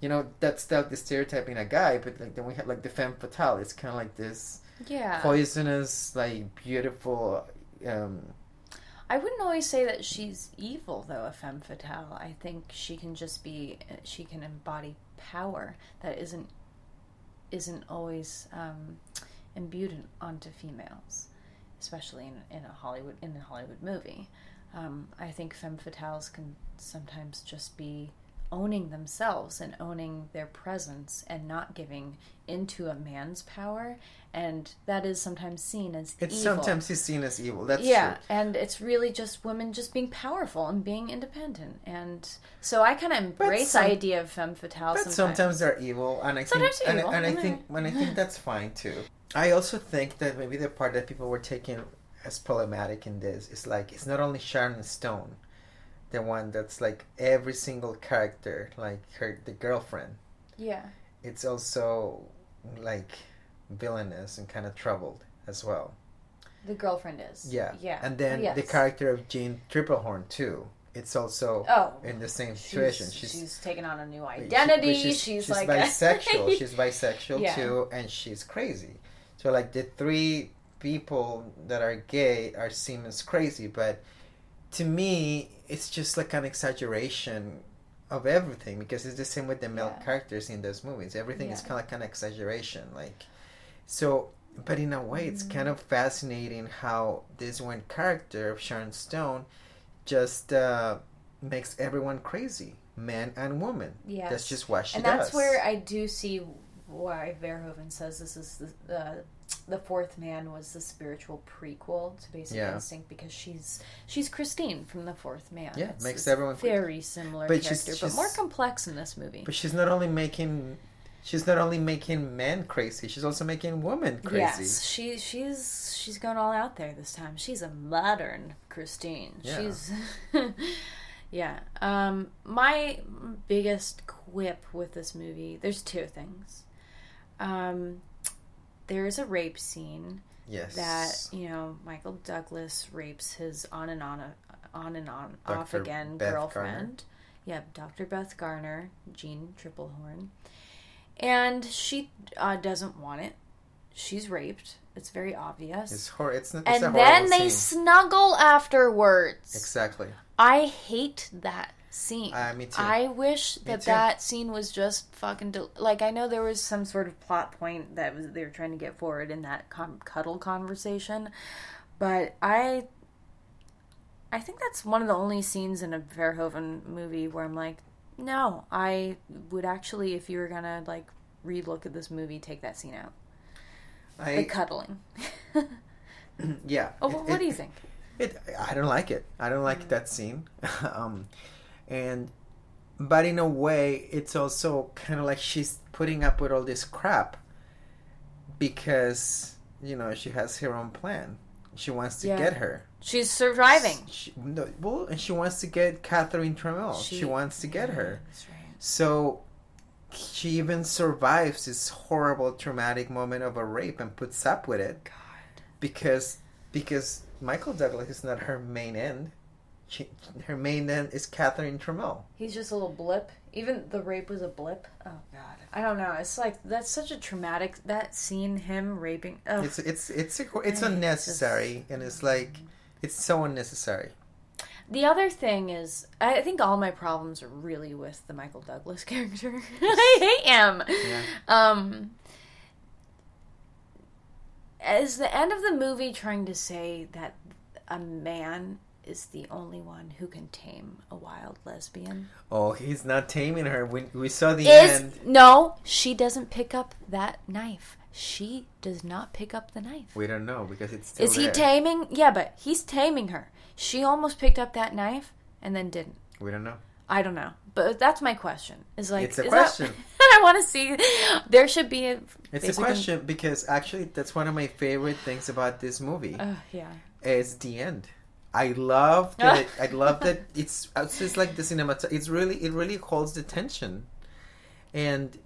You 0.00 0.08
know 0.08 0.26
that's 0.40 0.64
the, 0.66 0.82
the 0.82 0.96
stereotyping 0.96 1.56
a 1.56 1.64
guy, 1.64 1.98
but 1.98 2.20
like 2.20 2.34
then 2.34 2.44
we 2.46 2.54
have 2.54 2.66
like 2.66 2.82
the 2.82 2.88
femme 2.88 3.14
fatale. 3.18 3.58
It's 3.58 3.72
kind 3.72 3.90
of 3.90 3.96
like 3.96 4.16
this 4.16 4.60
Yeah. 4.86 5.20
poisonous, 5.20 6.14
like 6.16 6.54
beautiful. 6.62 7.46
um 7.86 8.22
I 9.10 9.16
wouldn't 9.16 9.40
always 9.40 9.64
say 9.64 9.86
that 9.86 10.04
she's 10.04 10.50
evil, 10.58 11.02
though, 11.08 11.24
a 11.24 11.32
femme 11.32 11.60
fatale. 11.62 12.12
I 12.20 12.34
think 12.40 12.64
she 12.68 12.94
can 12.98 13.14
just 13.14 13.42
be, 13.42 13.78
she 14.04 14.22
can 14.24 14.42
embody 14.42 14.96
power 15.16 15.76
that 16.00 16.18
isn't 16.18 16.46
isn't 17.50 17.84
always 17.88 18.48
um, 18.52 18.98
imbued 19.56 19.92
in, 19.92 20.04
onto 20.20 20.50
females, 20.50 21.28
especially 21.80 22.26
in, 22.26 22.56
in 22.56 22.64
a 22.64 22.72
Hollywood 22.72 23.16
in 23.22 23.36
a 23.36 23.40
Hollywood 23.40 23.82
movie. 23.82 24.28
Um, 24.74 25.08
I 25.18 25.30
think 25.30 25.54
femme 25.54 25.78
fatales 25.82 26.32
can 26.32 26.56
sometimes 26.76 27.40
just 27.40 27.76
be 27.76 28.10
owning 28.50 28.90
themselves 28.90 29.60
and 29.60 29.76
owning 29.78 30.28
their 30.32 30.46
presence 30.46 31.24
and 31.26 31.46
not 31.46 31.74
giving 31.74 32.16
into 32.46 32.88
a 32.88 32.94
man's 32.94 33.42
power, 33.42 33.98
and 34.32 34.72
that 34.86 35.04
is 35.04 35.20
sometimes 35.20 35.62
seen 35.62 35.94
as 35.94 36.16
it's 36.18 36.34
evil. 36.34 36.56
sometimes 36.56 36.90
is 36.90 37.02
seen 37.02 37.22
as 37.22 37.38
evil. 37.40 37.64
That's 37.66 37.82
yeah, 37.82 38.14
true. 38.14 38.22
and 38.30 38.56
it's 38.56 38.80
really 38.80 39.12
just 39.12 39.44
women 39.44 39.72
just 39.72 39.92
being 39.92 40.08
powerful 40.08 40.66
and 40.66 40.82
being 40.82 41.10
independent, 41.10 41.80
and 41.84 42.28
so 42.60 42.82
I 42.82 42.94
kind 42.94 43.12
of 43.12 43.22
embrace 43.22 43.70
some- 43.70 43.84
the 43.84 43.90
idea 43.90 44.20
of 44.20 44.30
femme 44.30 44.54
fatale. 44.54 44.94
But 44.94 45.12
sometimes 45.12 45.58
they're 45.58 45.78
evil, 45.78 46.20
and 46.22 46.38
I 46.38 46.44
Sometimes 46.44 46.78
think, 46.78 46.88
and, 46.90 46.98
evil, 47.00 47.10
and 47.10 47.26
I 47.26 47.34
think, 47.34 47.64
and 47.68 47.86
I 47.86 47.90
think 47.90 48.14
that's 48.14 48.38
fine 48.38 48.72
too. 48.72 48.94
I 49.34 49.50
also 49.50 49.76
think 49.78 50.18
that 50.18 50.38
maybe 50.38 50.56
the 50.56 50.70
part 50.70 50.94
that 50.94 51.06
people 51.06 51.28
were 51.28 51.38
taking 51.38 51.82
as 52.24 52.38
problematic 52.38 53.06
in 53.06 53.20
this 53.20 53.50
is 53.50 53.66
like 53.66 53.92
it's 53.92 54.06
not 54.06 54.20
only 54.20 54.38
Sharon 54.38 54.82
Stone, 54.82 55.36
the 56.10 56.22
one 56.22 56.50
that's 56.50 56.80
like 56.80 57.04
every 57.18 57.54
single 57.54 57.94
character, 57.94 58.70
like 58.76 59.00
her 59.18 59.40
the 59.44 59.52
girlfriend. 59.52 60.14
yeah, 60.56 60.82
It's 61.22 61.44
also 61.44 62.22
like 62.80 63.12
villainous 63.70 64.38
and 64.38 64.48
kind 64.48 64.66
of 64.66 64.74
troubled 64.74 65.22
as 65.46 65.64
well. 65.64 65.92
the 66.66 66.74
girlfriend 66.74 67.22
is. 67.32 67.52
Yeah, 67.52 67.74
yeah, 67.80 67.98
And 68.02 68.18
then 68.18 68.42
Yes. 68.42 68.56
the 68.56 68.62
character 68.62 69.10
of 69.10 69.28
Jeanne 69.28 69.60
Tripplehorn 69.70 70.28
too. 70.28 70.66
It's 70.94 71.14
also 71.14 71.64
Oh, 71.68 71.92
in 72.02 72.18
the 72.18 72.28
same 72.28 72.56
situation. 72.56 73.06
she's, 73.10 73.32
She's 73.32 73.58
taken 73.60 73.84
on 73.84 74.00
a 74.00 74.06
new 74.06 74.22
But 74.22 74.36
she- 74.38 74.42
identity. 74.56 74.94
she's, 74.94 75.20
she's, 75.22 75.48
like 75.50 75.68
bisexual. 75.68 76.50
she's 76.58 76.74
bisexual 76.74 77.40
Yeah. 77.40 77.54
too, 77.54 77.88
and 77.92 78.10
she's 78.10 78.42
crazy. 78.42 78.98
So 79.36 79.50
like 79.52 79.72
the 79.72 79.84
three 79.84 80.50
people 80.80 81.44
that 81.68 81.80
are 81.82 81.96
gay 82.08 82.54
are 82.54 82.70
seen 82.70 83.04
as 83.06 83.22
crazy, 83.22 83.66
but 83.68 84.02
to 84.72 84.84
me, 84.84 85.48
it's 85.68 85.88
just 85.90 86.16
like 86.16 86.32
an 86.34 86.44
exaggeration 86.44 87.60
of 88.10 88.26
everything 88.26 88.78
because 88.78 89.04
it's 89.04 89.16
the 89.16 89.24
same 89.24 89.46
with 89.46 89.60
the 89.60 89.68
male 89.68 89.94
Yeah. 89.98 90.04
characters 90.04 90.48
in 90.50 90.62
those 90.62 90.82
movies. 90.82 91.14
Everything 91.14 91.50
is 91.50 91.60
kind 91.60 91.72
of 91.72 91.76
like 91.78 91.92
an 91.92 92.02
exaggeration, 92.02 92.88
like 92.94 93.24
so. 93.86 94.30
But 94.64 94.80
in 94.80 94.92
a 94.92 95.00
way, 95.00 95.28
it's 95.28 95.44
Mm. 95.44 95.50
kind 95.50 95.68
of 95.68 95.78
fascinating 95.78 96.66
how 96.66 97.22
this 97.36 97.60
one 97.60 97.82
character 97.88 98.50
of 98.50 98.58
Sharon 98.60 98.92
Stone 98.92 99.44
just 100.04 100.52
uh, 100.52 100.98
makes 101.40 101.78
everyone 101.78 102.18
crazy, 102.18 102.74
man 102.96 103.32
and 103.36 103.60
woman. 103.60 103.94
Yeah, 104.04 104.28
That's 104.30 104.48
just 104.48 104.68
what 104.68 104.88
she 104.88 104.96
and 104.96 105.04
does. 105.04 105.16
that's 105.16 105.34
where 105.34 105.62
I 105.62 105.76
do 105.76 106.08
see 106.08 106.38
why 106.88 107.36
Verhoeven 107.40 107.92
says 107.92 108.18
this 108.18 108.36
is 108.36 108.60
the 108.88 108.98
uh, 108.98 109.14
the 109.68 109.78
fourth 109.78 110.16
man 110.18 110.50
was 110.52 110.72
the 110.72 110.80
spiritual 110.80 111.42
prequel 111.46 112.18
to 112.22 112.32
Basic 112.32 112.56
Yeah. 112.56 112.74
Instinct 112.74 113.08
because 113.08 113.32
she's 113.32 113.82
she's 114.06 114.28
Christine 114.28 114.84
from 114.86 115.04
the 115.04 115.14
fourth 115.14 115.52
man. 115.52 115.72
Yeah, 115.76 115.90
It's 115.90 116.02
makes 116.04 116.26
everyone- 116.26 116.56
very 116.56 117.00
similar 117.00 117.46
But 117.48 117.64
she's- 117.64 117.84
she's- 117.84 118.00
but 118.00 118.14
more 118.14 118.28
complex 118.30 118.86
in 118.88 118.96
this 118.96 119.16
movie. 119.16 119.42
But 119.44 119.54
she's 119.54 119.74
not 119.74 119.88
only 119.88 120.06
making, 120.08 120.78
she's 121.22 121.46
not 121.46 121.58
only 121.58 121.78
making 121.78 122.34
men 122.36 122.64
crazy. 122.64 123.08
She's 123.08 123.24
also 123.24 123.44
making 123.44 123.82
women 123.82 124.20
crazy. 124.22 124.38
Yes, 124.62 124.82
she 124.82 125.18
she's 125.18 125.94
she's 125.96 126.16
going 126.18 126.36
all 126.38 126.52
out 126.52 126.76
there 126.76 126.92
this 126.92 127.12
time. 127.12 127.36
She's 127.36 127.60
a 127.62 127.68
modern 127.68 128.54
Christine. 128.70 129.34
Yeah. 129.42 129.58
She's 129.58 129.92
yeah. 131.30 131.60
Um, 131.82 132.28
my 132.44 133.00
biggest 133.48 134.06
quip 134.06 134.64
with 134.72 134.92
this 134.94 135.14
movie, 135.14 135.58
there's 135.60 135.82
two 135.82 136.06
things. 136.06 136.62
Um, 137.40 138.00
there's 138.88 139.18
a 139.18 139.24
rape 139.24 139.58
scene 139.58 140.20
Yes. 140.48 140.74
that 140.76 141.28
you 141.38 141.48
know 141.48 141.76
Michael 141.84 142.18
Douglas 142.24 142.88
rapes 142.92 143.34
his 143.34 143.66
on 143.70 143.88
and 143.90 144.02
on 144.02 144.22
on 144.74 144.96
and 144.96 145.08
on 145.08 145.36
off 145.46 145.74
again 145.74 146.16
Beth 146.18 146.32
girlfriend. 146.32 147.04
Yeah, 147.44 147.60
Dr. 147.72 148.04
Beth 148.04 148.36
Garner, 148.36 148.90
Jeanne 149.12 149.54
Tripplehorn, 149.62 150.28
and 151.18 151.64
she 151.64 152.10
uh, 152.36 152.56
doesn't 152.56 152.98
want 152.98 153.20
it. 153.22 153.34
She's 153.94 154.28
raped. 154.28 154.76
It's 154.94 155.10
very 155.10 155.34
obvious. 155.34 155.92
It's 155.92 156.08
hor- 156.08 156.32
It's, 156.32 156.52
not, 156.52 156.64
it's 156.66 156.82
and 156.82 156.94
then 156.94 157.30
they 157.30 157.48
scene. 157.48 157.82
snuggle 157.84 158.36
afterwards. 158.36 159.54
Exactly. 159.54 160.08
I 160.38 160.66
hate 160.66 161.30
that 161.32 161.72
scene. 161.98 162.32
Uh, 162.32 162.54
me 162.56 162.66
too. 162.66 162.72
I 162.78 163.08
wish 163.08 163.56
that 163.56 163.80
too. 163.82 163.86
that 163.86 164.22
scene 164.22 164.52
was 164.52 164.70
just 164.70 165.14
fucking 165.14 165.50
del- 165.50 165.70
like 165.78 166.00
I 166.02 166.10
know 166.10 166.28
there 166.28 166.42
was 166.42 166.60
some 166.62 166.84
sort 166.84 167.08
of 167.08 167.18
plot 167.20 167.58
point 167.58 167.96
that 167.96 168.14
was 168.16 168.30
they 168.30 168.44
were 168.44 168.50
trying 168.50 168.70
to 168.70 168.76
get 168.76 168.98
forward 168.98 169.30
in 169.30 169.42
that 169.42 169.68
com- 169.70 170.00
cuddle 170.04 170.38
conversation, 170.38 171.30
but 171.98 172.34
I 172.40 172.86
I 174.32 174.40
think 174.40 174.60
that's 174.60 174.84
one 174.84 175.02
of 175.02 175.08
the 175.08 175.14
only 175.14 175.42
scenes 175.42 175.82
in 175.82 175.94
a 175.94 176.00
Verhoeven 176.00 176.84
movie 176.86 177.28
where 177.28 177.44
I'm 177.44 177.54
like, 177.54 177.78
no, 178.18 178.64
I 178.70 179.16
would 179.50 179.64
actually, 179.64 180.14
if 180.14 180.28
you 180.28 180.38
were 180.38 180.48
gonna 180.48 180.84
like 180.86 181.06
relook 181.46 181.86
at 181.86 181.92
this 181.94 182.10
movie, 182.10 182.38
take 182.38 182.60
that 182.62 182.76
scene 182.76 182.94
out. 182.94 183.12
I, 184.18 184.36
The 184.36 184.44
cuddling. 184.44 184.98
yeah. 186.66 186.90
oh, 187.00 187.08
It- 187.10 187.16
what 187.16 187.30
it- 187.30 187.38
do 187.38 187.44
you 187.46 187.52
think? 187.52 187.72
It, 188.18 188.36
I 188.58 188.74
don't 188.74 188.86
like 188.86 189.12
it. 189.12 189.24
I 189.38 189.48
don't 189.48 189.62
like 189.62 189.88
that 189.90 190.08
scene. 190.08 190.48
um, 190.92 191.28
and, 191.88 192.30
but 193.00 193.24
in 193.24 193.38
a 193.38 193.48
way, 193.48 194.08
it's 194.12 194.36
also 194.36 194.90
kind 194.94 195.18
of 195.18 195.26
like 195.26 195.38
she's 195.38 195.78
putting 195.92 196.22
up 196.22 196.40
with 196.40 196.52
all 196.52 196.62
this 196.62 196.84
crap 196.84 197.36
because 198.58 199.54
you 199.82 199.96
know 199.96 200.14
she 200.14 200.30
has 200.30 200.58
her 200.58 200.74
own 200.74 200.90
plan. 200.90 201.38
She 201.74 201.90
wants 201.90 202.16
to 202.22 202.28
Yeah. 202.28 202.38
get 202.38 202.54
her. 202.54 202.84
She's 203.00 203.30
surviving. 203.30 203.98
She, 204.10 204.32
no, 204.36 204.68
well, 204.80 205.06
and 205.06 205.20
she 205.20 205.30
wants 205.30 205.60
to 205.60 205.68
get 205.68 206.02
Catherine 206.02 206.56
Trammell. 206.56 207.00
She, 207.00 207.24
wants 207.24 207.60
to 207.60 207.68
get 207.68 207.90
her. 207.90 208.20
Right. 208.26 208.74
So 208.80 209.42
she 210.10 210.50
even 210.58 210.82
survives 210.82 211.66
this 211.66 211.90
horrible 211.90 212.52
traumatic 212.52 213.08
moment 213.08 213.44
of 213.44 213.56
a 213.56 213.64
rape 213.64 214.00
and 214.00 214.16
puts 214.16 214.44
up 214.44 214.66
with 214.66 214.80
it 214.80 215.04
God. 215.04 215.62
because 215.78 216.38
because 216.72 217.22
Michael 217.40 217.72
Douglas 217.72 218.08
is 218.08 218.24
not 218.24 218.40
her 218.40 218.58
main 218.58 218.96
end. 218.96 219.30
She, 219.88 220.06
her 220.46 220.56
main 220.56 220.90
end 220.90 221.10
is 221.12 221.26
Catherine 221.26 221.78
Trammell. 221.78 222.22
He's 222.36 222.52
just 222.52 222.70
a 222.70 222.74
little 222.74 222.92
blip. 222.92 223.30
Even 223.54 223.88
the 223.88 224.02
rape 224.02 224.28
was 224.28 224.42
a 224.42 224.48
blip. 224.48 224.86
Oh 225.06 225.20
God. 225.32 225.56
I 225.72 225.80
don't 225.80 225.96
know. 225.96 226.14
It's 226.18 226.36
like 226.36 226.62
that's 226.62 226.90
such 226.90 227.10
a 227.10 227.16
traumatic 227.16 227.78
that 227.86 228.14
scene. 228.14 228.58
Him 228.58 228.98
raping. 229.00 229.38
Ugh. 229.46 229.64
It's 229.64 229.78
it's 229.78 230.10
it's 230.10 230.40
a, 230.40 230.46
it's 230.60 230.82
I 230.82 230.88
unnecessary 230.88 231.86
and 231.88 232.02
it's 232.02 232.22
like 232.22 232.58
it's 233.02 233.14
so 233.14 233.44
unnecessary. 233.44 234.10
The 234.90 235.04
other 235.04 235.28
thing 235.28 235.68
is, 235.68 236.06
I 236.20 236.40
think 236.40 236.60
all 236.60 236.78
my 236.78 236.90
problems 236.90 237.42
are 237.42 237.48
really 237.48 237.94
with 237.94 238.26
the 238.26 238.32
Michael 238.32 238.62
Douglas 238.62 239.04
character. 239.06 239.62
I 239.80 240.16
hate 240.20 240.50
him. 240.50 240.82
Yeah. 240.88 241.22
Um, 241.48 242.10
is 244.86 245.18
the 245.18 245.34
end 245.34 245.52
of 245.52 245.62
the 245.62 245.72
movie 245.72 246.12
trying 246.12 246.46
to 246.46 246.54
say 246.54 247.08
that 247.12 247.34
a 247.88 247.98
man 247.98 248.78
is 249.08 249.26
the 249.26 249.46
only 249.50 249.80
one 249.80 250.12
who 250.18 250.26
can 250.26 250.48
tame 250.48 250.98
a 251.10 251.16
wild 251.16 251.58
lesbian? 251.64 252.28
Oh, 252.52 252.72
he's 252.72 253.04
not 253.04 253.28
taming 253.28 253.66
her. 253.66 253.86
We 253.86 254.04
we 254.12 254.28
saw 254.28 254.54
the 254.54 254.68
Is 254.68 255.00
end. 255.00 255.20
no, 255.24 255.76
she 255.82 256.14
doesn't 256.14 256.50
pick 256.50 256.74
up 256.74 256.94
that 257.08 257.38
knife. 257.48 257.96
She 258.12 258.66
does 258.82 259.02
not 259.02 259.32
pick 259.32 259.54
up 259.54 259.72
the 259.72 259.80
knife. 259.80 260.14
We 260.14 260.26
don't 260.26 260.44
know 260.44 260.66
because 260.68 260.92
it's 260.92 261.08
still 261.08 261.24
Is 261.24 261.36
he 261.36 261.48
taming? 261.48 262.06
Yeah, 262.10 262.30
but 262.30 262.54
he's 262.58 262.82
taming 262.82 263.28
her. 263.28 263.50
She 263.76 264.02
almost 264.02 264.38
picked 264.38 264.58
up 264.58 264.74
that 264.74 264.94
knife 264.94 265.32
and 265.62 265.74
then 265.74 265.88
didn't. 265.90 266.16
we 266.40 266.50
don't 266.50 266.64
know. 266.64 266.74
I 267.10 267.22
don't 267.22 267.34
know, 267.34 267.52
but 267.74 267.98
that's 267.98 268.20
my 268.20 268.34
question. 268.34 268.84
Is 268.98 269.10
like 269.10 269.24
It's 269.24 269.38
a 269.38 269.44
question. 269.44 269.86
That, 270.18 270.38
I 270.38 270.42
want 270.42 270.58
to 270.58 270.68
see. 270.68 270.96
There 271.48 271.66
should 271.66 271.88
be 271.88 272.06
a. 272.06 272.20
It's 272.52 272.68
a 272.68 272.74
question 272.74 273.22
because 273.24 273.66
actually 273.68 274.04
that's 274.04 274.34
one 274.34 274.46
of 274.46 274.54
my 274.54 274.66
favorite 274.66 275.16
things 275.24 275.48
about 275.48 275.80
this 275.80 276.00
movie. 276.00 276.36
Uh, 276.38 276.54
yeah. 276.72 276.92
is 277.22 277.56
the 277.56 277.78
end. 277.78 278.08
I 278.52 278.68
love 278.68 279.36
that. 279.36 279.66
I 279.80 279.86
love 279.86 280.20
that 280.26 280.40
it's 280.54 280.88
it's 280.96 281.18
just 281.18 281.36
like 281.36 281.56
the 281.56 281.62
cinema. 281.62 281.98
It's 282.10 282.28
really 282.28 282.56
it 282.56 282.72
really 282.72 282.96
holds 282.96 283.34
the 283.34 283.42
tension, 283.42 284.06
and 284.94 285.36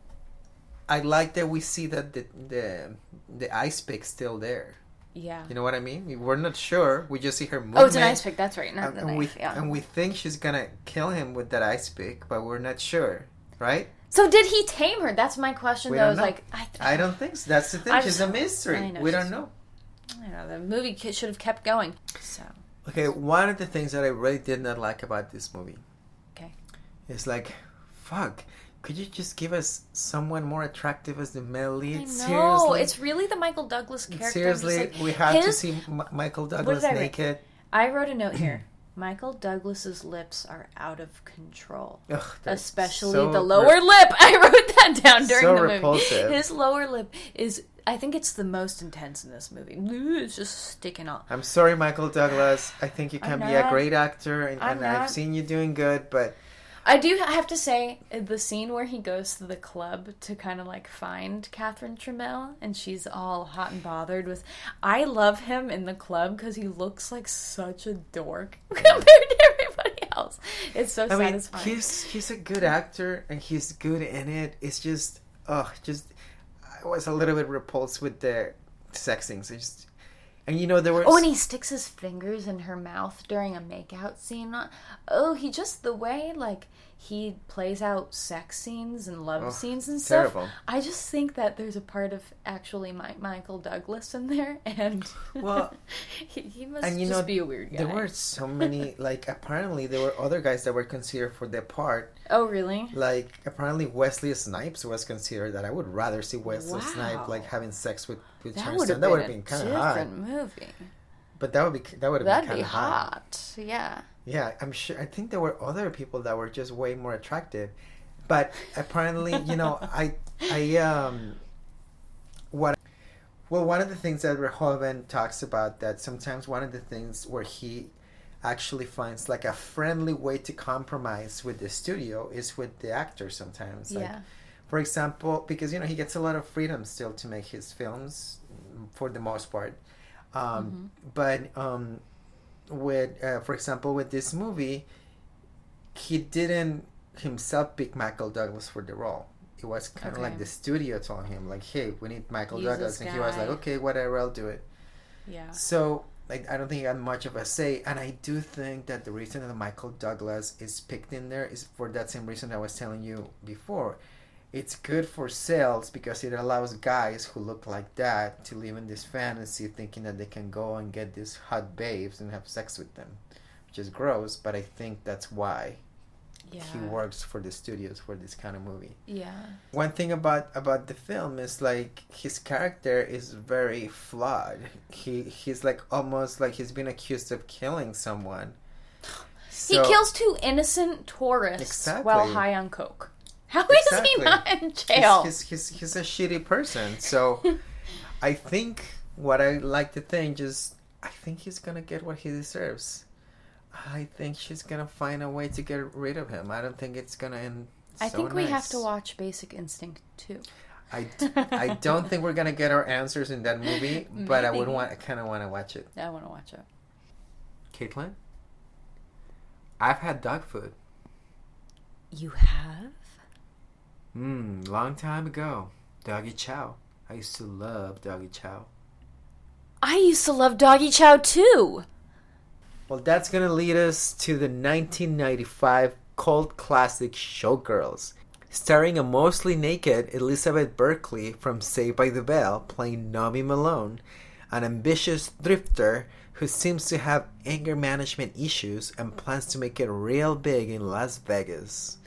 I 0.89 1.01
like 1.01 1.35
that 1.35 1.49
we 1.49 1.61
see 1.61 1.87
that 1.87 2.13
the 2.13 2.27
the 2.49 2.97
the 3.39 3.55
ice 3.55 3.81
pick 3.81 4.05
still 4.05 4.39
there. 4.39 4.77
Yeah. 5.15 5.45
You 5.47 5.55
know 5.55 5.63
what 5.63 5.75
I 5.75 5.81
mean? 5.81 6.21
We're 6.21 6.37
not 6.37 6.57
sure. 6.57 7.07
We 7.11 7.19
just 7.19 7.37
see 7.37 7.45
her 7.47 7.61
movement. 7.61 7.83
Oh, 7.83 7.87
it's 7.87 7.97
an 7.97 8.03
ice 8.03 8.23
pick. 8.23 8.37
That's 8.37 8.57
right. 8.57 8.75
Not 8.75 8.89
and, 8.89 8.97
the 8.97 9.01
and 9.01 9.19
knife. 9.19 9.35
we 9.35 9.41
yeah. 9.41 9.59
and 9.59 9.71
we 9.71 9.81
think 9.81 10.17
she's 10.17 10.37
gonna 10.37 10.69
kill 10.87 11.11
him 11.11 11.35
with 11.35 11.51
that 11.51 11.63
ice 11.63 11.89
pick, 11.89 12.29
but 12.29 12.45
we're 12.45 12.59
not 12.59 12.81
sure, 12.81 13.27
right? 13.59 13.89
so 14.13 14.29
did 14.29 14.45
he 14.45 14.63
tame 14.67 15.01
her? 15.01 15.15
That's 15.15 15.39
my 15.39 15.55
question. 15.55 15.91
We 15.91 15.97
though. 15.97 16.13
know. 16.13 16.21
like 16.21 16.45
I, 16.53 16.67
I 16.81 16.97
don't 16.99 17.17
think 17.17 17.37
so. 17.37 17.49
That's 17.49 17.73
the 17.73 17.79
thing. 17.79 17.95
I'm 17.95 18.03
she's 18.03 18.21
a 18.21 18.29
mystery. 18.29 18.77
I 18.77 18.91
know, 18.91 19.01
we 19.01 19.11
don't 19.11 19.31
know. 19.31 19.49
I 20.11 20.29
don't 20.29 20.33
know. 20.33 20.49
The 20.49 20.59
movie 20.59 20.95
should 20.97 21.31
have 21.31 21.39
kept 21.39 21.65
going. 21.65 21.95
So 22.21 22.43
Okay, 22.89 23.09
one 23.09 23.49
of 23.49 23.59
the 23.59 23.67
things 23.67 23.93
that 23.93 24.05
I 24.05 24.09
really 24.09 24.39
did 24.39 24.61
not 24.61 24.79
like 24.79 25.03
about 25.03 25.31
this 25.31 25.55
movie 25.55 25.77
okay. 26.37 26.53
is 27.09 27.27
like, 27.27 27.53
fuck, 27.93 28.45
could 28.83 28.97
you 28.99 29.07
just 29.07 29.37
give 29.37 29.53
us 29.53 29.83
someone 29.93 30.43
more 30.43 30.65
attractive 30.65 31.21
as 31.21 31.31
the 31.31 31.41
male 31.41 31.77
lead? 31.77 31.97
I 31.97 32.01
know. 32.01 32.07
Seriously, 32.07 32.81
It's 32.83 32.99
really 32.99 33.27
the 33.29 33.37
Michael 33.37 33.69
Douglas 33.69 34.07
character. 34.07 34.31
Seriously, 34.31 34.79
like, 34.79 34.95
we 35.01 35.13
have 35.13 35.45
to 35.45 35.53
see 35.53 35.79
M- 35.87 36.03
Michael 36.11 36.47
Douglas 36.47 36.83
I 36.83 36.93
naked. 36.93 37.39
I 37.73 37.91
wrote 37.91 38.09
a 38.09 38.15
note 38.15 38.35
here. 38.35 38.65
Michael 38.97 39.33
Douglas's 39.33 40.05
lips 40.05 40.45
are 40.45 40.69
out 40.77 41.01
of 41.01 41.25
control. 41.25 42.01
Ugh, 42.11 42.23
especially 42.45 43.13
so 43.13 43.33
the 43.33 43.39
re- 43.41 43.45
lower 43.47 43.81
lip. 43.81 44.09
I 44.21 44.37
wrote 44.43 44.75
that 44.77 45.01
down 45.03 45.27
during 45.27 45.43
So 45.45 45.55
the 45.55 45.61
movie. 45.63 45.75
repulsive. 45.75 46.31
His 46.31 46.51
lower 46.51 46.87
lip 46.87 47.15
is 47.35 47.63
I 47.87 47.97
think 47.97 48.15
it's 48.15 48.33
the 48.33 48.45
most 48.45 48.83
intense 48.83 49.25
in 49.25 49.31
this 49.31 49.51
movie. 49.51 49.77
It's 49.77 50.37
just 50.37 50.67
sticking 50.71 51.09
out. 51.09 51.25
I'm 51.29 51.43
sorry, 51.43 51.77
Michael 51.77 52.09
Douglas. 52.09 52.73
I 52.81 52.89
think 52.89 53.13
you 53.13 53.19
can 53.19 53.41
be 53.41 53.55
a 53.55 53.69
great 53.71 53.93
actor, 53.93 54.47
and, 54.47 54.61
and 54.63 54.85
I've 54.85 55.11
seen 55.11 55.35
you 55.35 55.43
doing 55.43 55.75
good, 55.75 56.09
but 56.11 56.37
I 56.85 56.99
do 56.99 57.17
have 57.17 57.47
to 57.49 57.57
say 57.57 58.01
the 58.11 58.39
scene 58.39 58.73
where 58.73 58.85
he 58.85 58.99
goes 58.99 59.37
to 59.37 59.45
the 59.45 59.57
club 59.57 60.09
to 60.23 60.35
kind 60.35 60.61
of 60.61 60.67
like 60.67 60.89
find 60.89 61.49
Catherine 61.53 61.97
Trammell 61.97 62.55
and 62.61 62.77
she's 62.77 63.07
all 63.07 63.45
hot 63.45 63.71
and 63.71 63.83
bothered 63.83 64.27
with. 64.27 64.43
I 64.83 65.05
love 65.05 65.41
him 65.41 65.71
in 65.71 65.85
the 65.85 65.95
club 65.95 66.37
because 66.37 66.57
he 66.57 66.67
looks 66.67 67.13
like 67.13 67.29
such 67.29 67.87
a 67.87 67.95
dork 67.95 68.59
compared 68.69 69.05
to 69.05 69.49
everybody 69.53 70.09
else. 70.17 70.41
It's 70.75 70.93
so 70.93 71.07
I 71.09 71.17
mean, 71.17 71.41
satisfying. 71.41 71.65
he's 71.65 72.03
he's 72.03 72.31
a 72.33 72.37
good 72.37 72.65
actor, 72.65 73.25
and 73.29 73.41
he's 73.41 73.73
good 73.73 74.03
in 74.03 74.29
it. 74.29 74.57
It's 74.61 74.81
just, 74.81 75.21
oh, 75.49 75.73
just 75.83 76.13
I 76.85 76.89
was 76.89 77.07
a 77.07 77.13
little 77.13 77.37
bit 77.37 77.49
repulsed 77.49 78.03
with 78.03 78.21
the 78.21 78.55
sex 78.93 79.27
scenes. 79.27 79.51
It's 79.51 79.71
just, 79.71 79.87
and 80.47 80.59
you 80.59 80.67
know 80.67 80.81
there 80.81 80.93
were 80.93 81.05
Oh, 81.07 81.17
and 81.17 81.27
he 81.27 81.35
sticks 81.35 81.69
his 81.69 81.89
fingers 81.89 82.47
in 82.47 82.61
her 82.61 82.77
mouth 82.77 83.23
during 83.29 83.57
a 83.57 83.61
makeout 83.61 84.19
scene. 84.19 84.55
Oh, 85.09 85.35
he 85.35 85.51
just 85.51 85.83
the 85.83 85.95
way 85.95 86.33
like 86.35 86.67
he 87.05 87.35
plays 87.49 87.83
out 87.83 88.15
sex 88.15 88.57
scenes 88.61 89.09
and 89.09 89.27
love 89.27 89.43
Oh, 89.45 89.51
scenes 89.51 89.89
and 89.89 90.01
stuff. 90.01 90.33
terrible. 90.33 90.49
I 90.69 90.81
just 90.81 91.11
think 91.11 91.35
that 91.35 91.57
there's 91.57 91.75
a 91.75 91.81
part 91.81 92.13
of 92.13 92.23
actually 92.47 92.93
Mi- 92.93 93.17
Michael 93.19 93.59
Douglas 93.59 94.15
in 94.15 94.29
there, 94.29 94.59
and 94.67 95.05
Well, 95.35 95.75
he, 96.29 96.43
he 96.43 96.65
must 96.65 96.85
and 96.85 97.01
you 97.01 97.09
just 97.09 97.21
know, 97.21 97.27
be 97.27 97.39
a 97.39 97.45
weird 97.45 97.73
guy. 97.73 97.79
There 97.79 97.89
were 97.93 98.07
so 98.07 98.47
many, 98.47 98.95
like, 98.99 99.27
apparently 99.27 99.89
there 99.89 100.01
were 100.01 100.15
other 100.17 100.41
guys 100.41 100.63
that 100.63 100.75
were 100.75 100.85
considered 100.85 101.35
for 101.35 101.49
the 101.49 101.61
part. 101.61 102.17
Oh, 102.31 102.45
really? 102.45 102.89
Like, 102.95 103.41
apparently 103.47 103.87
Wesley 103.87 104.33
Snipes 104.35 104.85
was 104.85 105.05
considered 105.05 105.55
that. 105.55 105.65
I 105.65 105.71
would 105.73 105.89
rather 105.89 106.23
see 106.23 106.37
Wesley 106.37 106.79
Wow. 106.79 106.87
Snipes, 106.87 107.29
like, 107.29 107.45
having 107.47 107.73
sex 107.73 108.07
with, 108.07 108.19
with 108.45 108.55
That 108.55 108.77
would 108.77 108.89
have 108.89 109.01
That 109.01 109.09
been, 109.09 109.11
would 109.11 109.19
have 109.23 109.29
been 109.29 109.43
kind 109.43 109.69
of 109.69 109.75
hot. 109.75 109.95
different 109.95 110.19
movie. 110.29 110.67
But 111.41 111.53
that 111.55 111.65
would 111.65 111.73
be, 111.83 111.97
that 111.99 112.09
would 112.13 112.21
have 112.25 112.43
been 112.43 112.47
kind 112.47 112.59
be 112.59 112.63
of 112.63 112.69
hot. 112.69 113.13
hot. 113.15 113.53
Yeah. 113.57 114.03
Yeah, 114.25 114.53
I'm 114.61 114.73
sure. 114.73 115.01
I 115.01 115.07
think 115.07 115.31
there 115.31 115.41
were 115.41 115.61
other 115.63 115.91
people 115.91 116.23
that 116.23 116.37
were 116.37 116.49
just 116.49 116.71
way 116.71 116.95
more 116.95 117.15
attractive, 117.15 117.71
but 118.29 118.53
apparently, 118.77 119.37
you 119.37 119.57
know, 119.57 119.79
I, 119.83 120.15
I, 120.41 120.77
um, 120.77 121.37
what, 122.51 122.79
well, 123.51 123.65
one 123.65 123.81
of 123.81 123.89
the 123.89 123.97
things 123.97 124.23
that 124.23 124.37
Verhoeven 124.39 125.09
talks 125.09 125.43
about 125.43 125.81
that 125.81 126.01
sometimes 126.01 126.47
one 126.47 126.63
of 126.63 126.73
the 126.73 126.79
things 126.79 127.27
where 127.27 127.43
he 127.43 127.91
actually 128.45 128.87
finds 128.87 129.29
like 129.29 129.45
a 129.45 129.53
friendly 129.53 130.13
way 130.13 130.39
to 130.39 130.53
compromise 130.53 131.45
with 131.45 131.59
the 131.59 131.69
studio 131.69 132.29
is 132.31 132.57
with 132.57 132.79
the 132.81 132.91
actor 132.91 133.31
sometimes. 133.31 133.93
Like, 133.93 134.05
yeah. 134.05 134.21
for 134.67 134.79
example, 134.79 135.45
because 135.47 135.73
you 135.73 135.79
know 135.79 135.87
he 135.87 135.95
gets 135.95 136.15
a 136.15 136.21
lot 136.21 136.37
of 136.37 136.47
freedom 136.47 136.85
still 136.85 137.13
to 137.15 137.27
make 137.27 137.47
his 137.47 137.73
films, 137.73 138.39
for 138.95 139.09
the 139.09 139.21
most 139.21 139.51
part. 139.51 139.75
Um, 140.35 140.91
But 141.15 141.57
um, 141.57 142.01
with, 142.73 143.23
uh, 143.23 143.41
for 143.41 143.55
example, 143.55 143.95
with 143.95 144.11
this 144.11 144.33
movie, 144.35 144.87
he 145.95 146.19
didn't 146.19 146.87
himself 147.19 147.77
pick 147.77 147.95
Michael 147.95 148.31
Douglas 148.31 148.69
for 148.69 148.83
the 148.83 148.95
role. 148.95 149.27
It 149.59 149.67
was 149.67 149.89
kind 149.89 150.17
of 150.17 150.23
Okay. 150.23 150.23
like 150.23 150.39
the 150.39 150.47
studio 150.47 150.99
told 150.99 151.27
him, 151.27 151.49
like, 151.49 151.63
"Hey, 151.63 151.93
we 152.01 152.09
need 152.09 152.31
Michael 152.31 152.59
Use 152.61 152.67
Douglas," 152.71 153.01
and 153.01 153.11
he 153.11 153.19
was 153.19 153.37
like, 153.37 153.49
"Okay, 153.49 153.79
whatever, 153.79 154.19
I'll 154.19 154.31
do 154.31 154.49
it." 154.49 154.63
Yeah. 155.27 155.51
So 155.51 156.05
like 156.29 156.49
I 156.51 156.57
don't 156.57 156.69
think 156.69 156.81
he 156.81 156.85
had 156.87 156.99
much 156.99 157.27
of 157.27 157.37
a 157.37 157.45
say, 157.45 157.83
and 157.85 157.99
I 157.99 158.13
do 158.23 158.41
think 158.41 158.87
that 158.87 159.05
the 159.05 159.13
reason 159.13 159.47
that 159.47 159.55
Michael 159.55 159.91
Douglas 159.91 160.55
is 160.61 160.81
picked 160.81 161.13
in 161.13 161.29
there 161.29 161.45
is 161.47 161.65
for 161.77 161.89
that 161.91 162.11
same 162.11 162.27
reason 162.27 162.53
I 162.53 162.57
was 162.57 162.75
telling 162.75 163.03
you 163.03 163.31
before. 163.45 163.99
It's 164.53 164.77
good 164.77 165.09
for 165.09 165.29
sales 165.31 165.89
because 165.89 166.23
it 166.25 166.33
allows 166.35 166.75
guys 166.75 167.25
who 167.25 167.41
look 167.41 167.67
like 167.67 167.95
that 167.95 168.45
to 168.47 168.55
live 168.55 168.77
in 168.77 168.87
this 168.87 169.03
fantasy, 169.05 169.67
thinking 169.67 170.03
that 170.03 170.19
they 170.19 170.27
can 170.27 170.51
go 170.51 170.77
and 170.77 170.93
get 170.93 171.15
these 171.15 171.37
hot 171.37 171.75
babes 171.75 172.21
and 172.21 172.31
have 172.31 172.47
sex 172.47 172.79
with 172.79 172.95
them, 172.95 173.09
which 173.69 173.79
is 173.79 173.89
gross. 173.89 174.37
But 174.37 174.55
I 174.55 174.61
think 174.63 175.05
that's 175.05 175.33
why 175.33 175.77
Yeah. 176.51 176.65
he 176.65 176.79
works 176.81 177.23
for 177.23 177.41
the 177.41 177.51
studios 177.51 177.99
for 177.99 178.15
this 178.15 178.35
kind 178.35 178.55
of 178.55 178.61
movie. 178.63 178.95
Yeah. 179.07 179.33
One 179.71 179.93
thing 179.93 180.13
about 180.13 180.51
about 180.55 180.87
the 180.87 180.93
film 180.95 181.39
is 181.39 181.63
like 181.63 182.03
his 182.13 182.39
character 182.39 183.01
is 183.01 183.33
very 183.33 183.89
flawed. 183.89 184.59
He 184.91 185.23
he's 185.23 185.65
like 185.65 185.81
almost 185.91 186.41
like 186.43 186.53
he's 186.55 186.73
been 186.73 186.89
accused 186.89 187.33
of 187.33 187.47
killing 187.47 187.95
someone, 187.95 188.53
So- 189.51 189.83
he 189.83 189.89
kills 189.89 190.13
two 190.13 190.37
innocent 190.43 191.07
tourists 191.07 191.87
Exactly. 191.87 192.05
while 192.05 192.27
high 192.35 192.55
on 192.55 192.69
coke. 192.69 193.11
How 193.53 193.61
is 193.61 193.87
Exactly. 193.87 194.11
he 194.17 194.23
not 194.23 194.49
in 194.63 194.73
jail? 194.73 195.23
He's, 195.25 195.43
he's, 195.43 195.69
he's, 195.69 195.81
he's 195.81 195.97
a 195.97 196.01
shitty 196.01 196.43
person. 196.45 196.99
So 196.99 197.43
I 198.23 198.33
think 198.33 198.83
what 199.17 199.41
I 199.43 199.59
like 199.59 199.93
to 199.93 200.01
think 200.01 200.39
just 200.39 200.77
I 201.03 201.09
think 201.09 201.41
he's 201.41 201.59
gonna 201.59 201.83
get 201.83 202.03
what 202.03 202.19
he 202.19 202.31
deserves. 202.31 203.05
I 203.87 204.09
think 204.17 204.37
she's 204.39 204.63
gonna 204.63 204.87
find 204.87 205.23
a 205.23 205.29
way 205.29 205.49
to 205.49 205.61
get 205.63 205.95
rid 205.95 206.17
of 206.17 206.31
him. 206.31 206.51
I 206.51 206.63
don't 206.63 206.79
think 206.79 206.97
it's 206.97 207.15
gonna 207.17 207.37
end. 207.37 207.67
I 208.01 208.09
so 208.09 208.17
think 208.17 208.33
we 208.33 208.47
have 208.47 208.69
to 208.69 208.79
watch 208.79 209.17
Basic 209.19 209.53
Instinct 209.53 210.01
too. 210.17 210.41
I, 210.95 211.05
d- 211.19 211.29
I 211.37 211.75
don't 211.81 212.09
think 212.09 212.23
we're 212.23 212.33
gonna 212.35 212.53
get 212.53 212.71
our 212.71 212.87
answers 212.87 213.31
in 213.31 213.43
that 213.43 213.61
movie, 213.61 214.07
but 214.15 214.45
I 214.47 214.51
would 214.51 214.69
want 214.69 214.91
I 214.93 214.95
kind 214.95 215.21
of 215.21 215.27
want 215.27 215.43
to 215.43 215.49
watch 215.49 215.77
it. 215.77 215.89
Yeah, 215.97 216.07
I 216.09 216.11
want 216.11 216.25
to 216.25 216.31
watch 216.31 216.53
it. 216.55 216.61
Caitlin, 217.75 218.13
I've 219.81 219.99
had 219.99 220.21
dog 220.23 220.45
food. 220.45 220.73
You 222.11 222.31
have? 222.31 222.93
Mmm, 224.17 224.69
long 224.69 224.95
time 224.95 225.27
ago. 225.27 225.71
Doggy 226.05 226.33
chow. 226.33 226.75
I 227.09 227.15
used 227.15 227.37
to 227.37 227.45
love 227.45 228.01
doggy 228.01 228.29
chow. 228.29 228.67
I 229.85 229.97
used 229.97 230.25
to 230.27 230.33
love 230.33 230.59
Doggy 230.59 230.91
Chow 230.91 231.17
too. 231.17 231.83
Well, 232.89 233.01
that's 233.01 233.29
gonna 233.29 233.53
lead 233.53 233.75
us 233.75 234.13
to 234.13 234.35
the 234.35 234.47
1995 234.47 235.97
cult 236.17 236.57
classic 236.57 237.15
Showgirls, 237.15 238.13
starring 238.49 238.97
a 238.97 239.03
mostly 239.03 239.57
naked 239.57 240.15
Elizabeth 240.15 240.77
Berkley 240.77 241.33
from 241.33 241.61
Saved 241.61 241.97
by 241.97 242.11
the 242.11 242.23
Bell 242.23 242.61
playing 242.61 243.11
Nomi 243.11 243.45
Malone, 243.45 244.01
an 244.53 244.63
ambitious 244.63 245.33
drifter 245.43 246.07
who 246.35 246.47
seems 246.47 246.85
to 246.87 246.99
have 246.99 247.27
anger 247.45 247.75
management 247.75 248.35
issues 248.39 248.93
and 248.97 249.17
plans 249.17 249.47
to 249.47 249.59
make 249.59 249.81
it 249.81 249.91
real 249.91 250.37
big 250.37 250.71
in 250.71 250.87
Las 250.87 251.19
Vegas. 251.19 251.99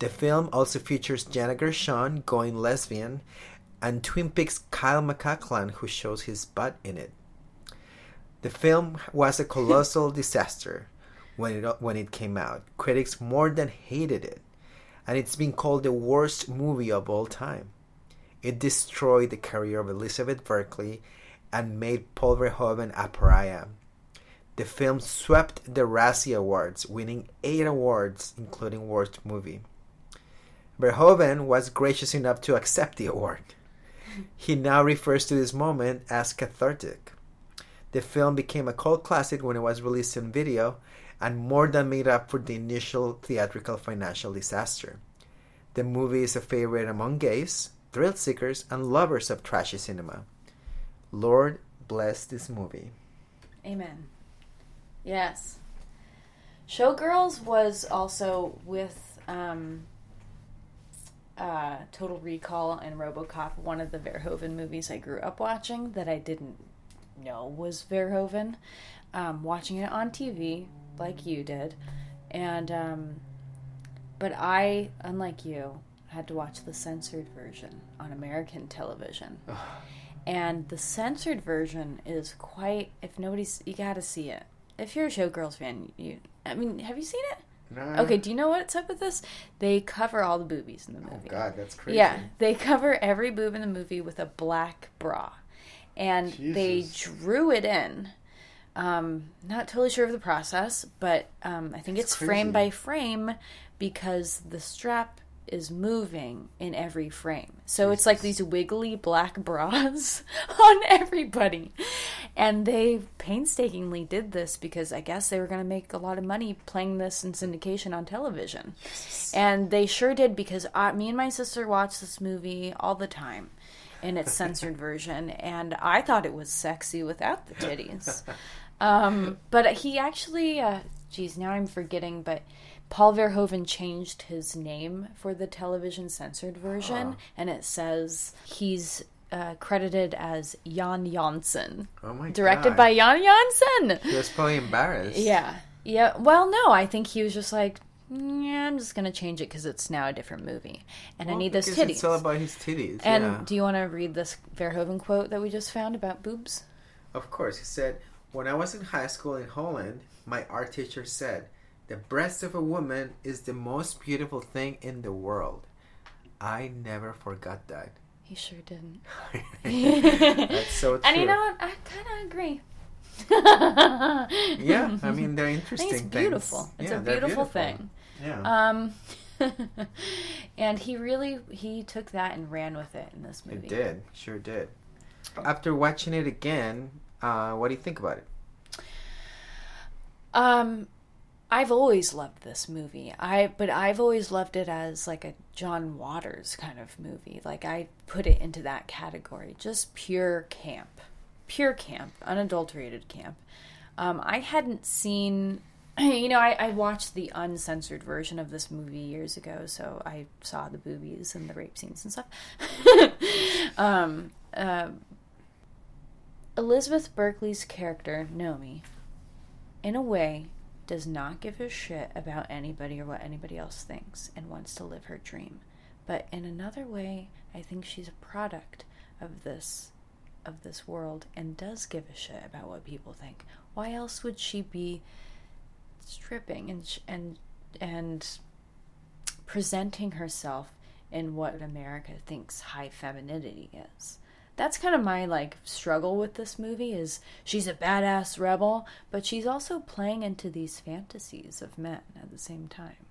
The 0.00 0.08
film 0.08 0.48
also 0.50 0.78
features 0.78 1.26
Jenna 1.26 1.54
Gershon 1.54 2.22
going 2.24 2.56
lesbian 2.56 3.20
and 3.82 4.02
Twin 4.02 4.30
Peaks 4.30 4.60
Kyle 4.70 5.02
MacLachlan 5.02 5.68
who 5.68 5.86
shows 5.86 6.22
his 6.22 6.46
butt 6.46 6.76
in 6.82 6.96
it. 6.96 7.12
The 8.40 8.48
film 8.48 8.96
was 9.12 9.38
a 9.38 9.44
colossal 9.44 10.10
disaster 10.20 10.88
when 11.36 11.62
it 11.62 11.82
when 11.82 11.98
it 11.98 12.12
came 12.12 12.38
out. 12.38 12.62
Critics 12.78 13.20
more 13.20 13.50
than 13.50 13.68
hated 13.68 14.24
it, 14.24 14.40
and 15.06 15.18
it's 15.18 15.36
been 15.36 15.52
called 15.52 15.82
the 15.82 15.92
worst 15.92 16.48
movie 16.48 16.90
of 16.90 17.10
all 17.10 17.26
time. 17.26 17.68
It 18.42 18.58
destroyed 18.58 19.28
the 19.28 19.36
career 19.36 19.80
of 19.80 19.90
Elizabeth 19.90 20.44
Berkley 20.44 21.02
and 21.52 21.78
made 21.78 22.14
Paul 22.14 22.38
Verhoeven 22.38 22.90
a 22.96 23.08
pariah. 23.08 23.66
The 24.56 24.64
film 24.64 25.00
swept 25.00 25.74
the 25.74 25.82
Razzie 25.82 26.34
Awards, 26.34 26.86
winning 26.86 27.28
eight 27.44 27.66
awards, 27.66 28.32
including 28.38 28.88
Worst 28.88 29.18
Movie. 29.26 29.60
Verhoeven 30.80 31.46
was 31.46 31.70
gracious 31.70 32.14
enough 32.14 32.40
to 32.42 32.56
accept 32.56 32.96
the 32.96 33.06
award. 33.06 33.42
He 34.36 34.54
now 34.54 34.82
refers 34.82 35.26
to 35.26 35.34
this 35.34 35.52
moment 35.52 36.02
as 36.10 36.32
cathartic. 36.32 37.12
The 37.92 38.00
film 38.00 38.34
became 38.34 38.68
a 38.68 38.72
cult 38.72 39.04
classic 39.04 39.42
when 39.42 39.56
it 39.56 39.60
was 39.60 39.82
released 39.82 40.16
in 40.16 40.32
video 40.32 40.76
and 41.20 41.36
more 41.36 41.68
than 41.68 41.88
made 41.88 42.08
up 42.08 42.30
for 42.30 42.38
the 42.38 42.54
initial 42.54 43.18
theatrical 43.22 43.76
financial 43.76 44.32
disaster. 44.32 44.98
The 45.74 45.84
movie 45.84 46.22
is 46.22 46.34
a 46.34 46.40
favorite 46.40 46.88
among 46.88 47.18
gays, 47.18 47.70
thrill 47.92 48.14
seekers, 48.14 48.64
and 48.70 48.92
lovers 48.92 49.30
of 49.30 49.42
trashy 49.42 49.78
cinema. 49.78 50.24
Lord 51.12 51.58
bless 51.88 52.24
this 52.24 52.48
movie. 52.48 52.90
Amen. 53.64 54.06
Yes. 55.04 55.58
Showgirls 56.68 57.42
was 57.42 57.84
also 57.90 58.58
with 58.64 59.18
um, 59.28 59.82
uh, 61.40 61.78
Total 61.90 62.18
Recall 62.18 62.78
and 62.78 62.96
Robocop, 62.98 63.56
one 63.58 63.80
of 63.80 63.90
the 63.90 63.98
Verhoeven 63.98 64.54
movies 64.54 64.90
I 64.90 64.98
grew 64.98 65.18
up 65.20 65.40
watching 65.40 65.92
that 65.92 66.08
I 66.08 66.18
didn't 66.18 66.56
know 67.24 67.46
was 67.46 67.84
Verhoeven. 67.90 68.56
Um, 69.12 69.42
watching 69.42 69.78
it 69.78 69.90
on 69.90 70.10
TV, 70.10 70.66
like 70.98 71.26
you 71.26 71.42
did, 71.42 71.74
and 72.30 72.70
um, 72.70 73.20
but 74.20 74.32
I, 74.36 74.90
unlike 75.00 75.44
you, 75.44 75.80
had 76.08 76.28
to 76.28 76.34
watch 76.34 76.64
the 76.64 76.74
censored 76.74 77.26
version 77.34 77.80
on 77.98 78.12
American 78.12 78.68
television. 78.68 79.38
And 80.26 80.68
the 80.68 80.78
censored 80.78 81.42
version 81.42 82.00
is 82.04 82.34
quite. 82.38 82.90
If 83.02 83.18
nobody's, 83.18 83.62
you 83.64 83.74
gotta 83.74 84.02
see 84.02 84.30
it. 84.30 84.44
If 84.78 84.94
you're 84.94 85.06
a 85.06 85.10
Showgirls 85.10 85.56
fan, 85.56 85.90
you. 85.96 86.18
I 86.44 86.54
mean, 86.54 86.78
have 86.80 86.98
you 86.98 87.02
seen 87.02 87.22
it? 87.32 87.38
Okay. 87.76 88.16
Do 88.16 88.30
you 88.30 88.36
know 88.36 88.48
what's 88.48 88.74
up 88.74 88.88
with 88.88 89.00
this? 89.00 89.22
They 89.58 89.80
cover 89.80 90.22
all 90.22 90.38
the 90.38 90.44
boobies 90.44 90.86
in 90.88 90.94
the 90.94 91.00
movie. 91.00 91.28
Oh 91.28 91.30
God, 91.30 91.54
that's 91.56 91.74
crazy. 91.74 91.98
Yeah, 91.98 92.18
they 92.38 92.54
cover 92.54 92.98
every 93.02 93.30
boob 93.30 93.54
in 93.54 93.60
the 93.60 93.66
movie 93.66 94.00
with 94.00 94.18
a 94.18 94.26
black 94.26 94.88
bra, 94.98 95.32
and 95.96 96.32
they 96.32 96.84
drew 96.94 97.50
it 97.50 97.64
in. 97.64 98.08
Um, 98.76 99.30
not 99.46 99.68
totally 99.68 99.90
sure 99.90 100.06
of 100.06 100.12
the 100.12 100.18
process, 100.18 100.86
but 101.00 101.28
um, 101.42 101.74
I 101.74 101.80
think 101.80 101.96
That's 101.96 102.12
it's 102.12 102.16
frame 102.16 102.52
by 102.52 102.70
frame 102.70 103.32
because 103.78 104.42
the 104.48 104.60
strap 104.60 105.20
is 105.50 105.70
moving 105.70 106.48
in 106.58 106.74
every 106.74 107.08
frame. 107.08 107.52
So 107.66 107.90
it's 107.90 108.06
like 108.06 108.20
these 108.20 108.42
wiggly 108.42 108.96
black 108.96 109.34
bras 109.38 110.22
on 110.62 110.80
everybody. 110.86 111.72
And 112.36 112.64
they 112.64 113.00
painstakingly 113.18 114.04
did 114.04 114.32
this 114.32 114.56
because 114.56 114.92
I 114.92 115.00
guess 115.00 115.28
they 115.28 115.40
were 115.40 115.46
going 115.46 115.60
to 115.60 115.66
make 115.66 115.92
a 115.92 115.98
lot 115.98 116.18
of 116.18 116.24
money 116.24 116.56
playing 116.66 116.98
this 116.98 117.24
in 117.24 117.32
syndication 117.32 117.94
on 117.94 118.04
television. 118.04 118.74
And 119.34 119.70
they 119.70 119.86
sure 119.86 120.14
did 120.14 120.36
because 120.36 120.66
I, 120.74 120.92
me 120.92 121.08
and 121.08 121.16
my 121.16 121.28
sister 121.28 121.66
watch 121.66 122.00
this 122.00 122.20
movie 122.20 122.72
all 122.78 122.94
the 122.94 123.06
time 123.06 123.50
in 124.02 124.16
its 124.16 124.32
censored 124.32 124.76
version. 124.78 125.30
And 125.30 125.74
I 125.74 126.02
thought 126.02 126.26
it 126.26 126.34
was 126.34 126.50
sexy 126.50 127.02
without 127.02 127.46
the 127.46 127.54
titties. 127.54 128.22
Um, 128.80 129.38
but 129.50 129.66
he 129.72 129.98
actually, 129.98 130.60
uh, 130.60 130.80
geez, 131.10 131.36
now 131.36 131.50
I'm 131.50 131.66
forgetting, 131.66 132.22
but 132.22 132.42
Paul 132.90 133.14
Verhoeven 133.14 133.66
changed 133.66 134.22
his 134.22 134.56
name 134.56 135.08
for 135.14 135.32
the 135.32 135.46
television 135.46 136.08
censored 136.08 136.56
version, 136.56 137.16
and 137.36 137.48
it 137.48 137.64
says 137.64 138.32
he's 138.44 139.04
uh, 139.32 139.54
credited 139.60 140.12
as 140.14 140.56
Jan 140.66 141.10
Janssen, 141.10 141.86
Oh 142.02 142.12
my 142.12 142.26
god. 142.26 142.34
directed 142.34 142.70
God. 142.70 142.76
by 142.76 142.94
Jan 142.94 143.22
Janssen. 143.22 144.10
He 144.10 144.16
was 144.16 144.28
probably 144.28 144.56
embarrassed. 144.56 145.18
Yeah, 145.18 145.56
yeah. 145.84 146.16
Well, 146.18 146.50
no, 146.50 146.72
I 146.72 146.84
think 146.86 147.06
he 147.06 147.22
was 147.22 147.32
just 147.32 147.52
like, 147.52 147.78
yeah, 148.10 148.66
I'm 148.66 148.76
just 148.76 148.96
gonna 148.96 149.12
change 149.12 149.40
it 149.40 149.48
because 149.48 149.66
it's 149.66 149.88
now 149.88 150.08
a 150.08 150.12
different 150.12 150.44
movie, 150.44 150.82
and 151.16 151.30
I 151.30 151.34
need 151.36 151.52
those 151.52 151.68
titties. 151.68 151.90
It's 151.90 152.04
all 152.04 152.18
about 152.18 152.38
his 152.38 152.56
titties. 152.56 153.00
and 153.04 153.22
yeah. 153.22 153.40
do 153.44 153.54
you 153.54 153.62
want 153.62 153.76
to 153.76 153.82
read 153.82 154.14
this 154.14 154.36
Verhoeven 154.56 154.98
quote 154.98 155.30
that 155.30 155.40
we 155.40 155.48
just 155.48 155.70
found 155.70 155.94
about 155.94 156.24
boobs? 156.24 156.64
Of 157.14 157.30
course, 157.30 157.58
he 157.58 157.64
said, 157.64 158.00
When 158.32 158.48
I 158.48 158.54
was 158.54 158.74
in 158.74 158.82
high 158.82 159.06
school 159.06 159.36
in 159.36 159.48
Holland, 159.48 160.00
my 160.26 160.44
art 160.50 160.72
teacher 160.72 161.04
said, 161.04 161.46
The 161.90 161.96
breast 161.98 162.42
of 162.42 162.54
a 162.54 162.62
woman 162.62 163.12
is 163.22 163.42
the 163.42 163.52
most 163.52 164.00
beautiful 164.00 164.40
thing 164.40 164.78
in 164.80 165.02
the 165.02 165.12
world. 165.12 165.66
I 166.40 166.68
never 166.68 167.12
forgot 167.12 167.68
that. 167.68 167.92
He 168.22 168.34
sure 168.34 168.60
didn't. 168.64 169.02
That's 169.62 170.72
so 170.72 170.96
true. 170.96 171.00
And 171.04 171.16
you 171.20 171.26
know 171.26 171.36
what? 171.36 171.56
I 171.60 171.72
kind 171.84 172.06
of 172.06 172.26
agree. 172.32 172.62
Yeah, 174.58 174.96
I 175.02 175.10
mean, 175.10 175.34
they're 175.36 175.48
interesting 175.48 175.90
it's 175.90 176.00
things. 176.00 176.10
beautiful. 176.10 176.70
It's 176.78 176.90
Yeah, 176.90 176.98
a 176.98 177.00
they're 177.00 177.20
beautiful, 177.20 177.44
thing. 177.44 177.90
Yeah. 178.22 178.40
Um, 178.44 178.94
and 180.58 180.78
he 180.78 180.96
really 180.96 181.40
he 181.50 181.82
took 181.82 182.12
that 182.12 182.34
and 182.34 182.50
ran 182.50 182.76
with 182.76 182.94
it 182.94 183.08
in 183.14 183.22
this 183.22 183.44
movie. 183.44 183.66
it 183.66 183.68
did. 183.68 184.02
Sure 184.12 184.38
did. 184.38 184.68
After 185.44 185.74
watching 185.74 186.14
it 186.14 186.26
again, 186.26 186.90
uh, 187.22 187.52
what 187.52 187.68
do 187.68 187.74
you 187.74 187.80
think 187.80 187.98
about 187.98 188.18
it? 188.18 188.26
Um, 190.34 190.86
I've 191.52 191.72
always 191.72 192.14
loved 192.14 192.42
this 192.42 192.68
movie. 192.68 193.12
I 193.18 193.48
but 193.56 193.70
I've 193.70 193.98
always 193.98 194.30
loved 194.30 194.56
it 194.56 194.68
as 194.68 195.06
like 195.06 195.24
a 195.24 195.34
John 195.54 195.98
Waters 195.98 196.56
kind 196.56 196.78
of 196.78 196.98
movie. 196.98 197.40
Like 197.44 197.64
I 197.64 197.88
put 198.06 198.26
it 198.26 198.40
into 198.40 198.62
that 198.62 198.86
category, 198.86 199.56
just 199.58 199.94
pure 199.94 200.46
camp, 200.48 201.00
pure 201.48 201.72
camp, 201.72 202.12
unadulterated 202.24 203.08
camp. 203.08 203.36
Um, 203.98 204.20
I 204.24 204.38
hadn't 204.38 204.86
seen, 204.86 205.60
you 205.98 206.28
know, 206.28 206.38
I, 206.38 206.56
I 206.58 206.70
watched 206.70 207.14
the 207.14 207.32
uncensored 207.34 208.04
version 208.04 208.38
of 208.38 208.50
this 208.50 208.70
movie 208.70 208.98
years 208.98 209.36
ago, 209.36 209.62
so 209.66 210.00
I 210.06 210.26
saw 210.42 210.68
the 210.68 210.78
boobies 210.78 211.34
and 211.34 211.50
the 211.50 211.54
rape 211.54 211.76
scenes 211.76 212.04
and 212.04 212.12
stuff. 212.12 212.26
um, 213.76 214.30
uh, 214.54 214.88
Elizabeth 216.56 217.14
Berkley's 217.14 217.64
character, 217.64 218.28
Nomi, 218.34 218.82
in 219.82 219.96
a 219.96 220.02
way, 220.02 220.46
does 220.90 221.06
not 221.06 221.38
give 221.38 221.60
a 221.60 221.68
shit 221.68 222.10
about 222.16 222.46
anybody 222.50 223.00
or 223.00 223.04
what 223.04 223.22
anybody 223.22 223.56
else 223.56 223.84
thinks 223.84 224.32
and 224.34 224.50
wants 224.50 224.74
to 224.74 224.82
live 224.82 225.04
her 225.04 225.18
dream. 225.18 225.60
But 226.04 226.26
in 226.32 226.44
another 226.44 226.84
way, 226.84 227.28
I 227.54 227.62
think 227.62 227.84
she's 227.84 228.08
a 228.08 228.26
product 228.26 228.82
of 229.20 229.44
this 229.44 229.92
of 230.44 230.64
this 230.64 230.88
world 230.88 231.26
and 231.36 231.56
does 231.56 231.86
give 231.86 232.06
a 232.12 232.16
shit 232.16 232.42
about 232.44 232.66
what 232.66 232.84
people 232.84 233.12
think. 233.12 233.44
Why 233.72 233.92
else 233.92 234.24
would 234.24 234.40
she 234.40 234.62
be 234.62 235.00
stripping 236.04 236.68
and 236.72 236.98
and 237.06 237.38
and 237.80 238.38
presenting 239.46 240.10
herself 240.10 240.72
in 241.12 241.36
what 241.36 241.62
America 241.62 242.14
thinks 242.26 242.60
high 242.60 242.88
femininity 242.88 243.70
is. 243.96 244.18
That's 244.60 244.76
kind 244.76 244.94
of 244.94 245.00
my 245.00 245.24
like 245.24 245.56
struggle 245.64 246.18
with 246.18 246.34
this 246.34 246.58
movie 246.58 246.92
is 246.92 247.20
she's 247.44 247.66
a 247.66 247.72
badass 247.72 248.38
rebel, 248.38 248.86
but 249.10 249.24
she's 249.24 249.46
also 249.46 249.80
playing 249.80 250.22
into 250.22 250.50
these 250.50 250.78
fantasies 250.78 251.62
of 251.62 251.78
men 251.78 252.02
at 252.14 252.30
the 252.30 252.36
same 252.36 252.68
time. 252.68 253.06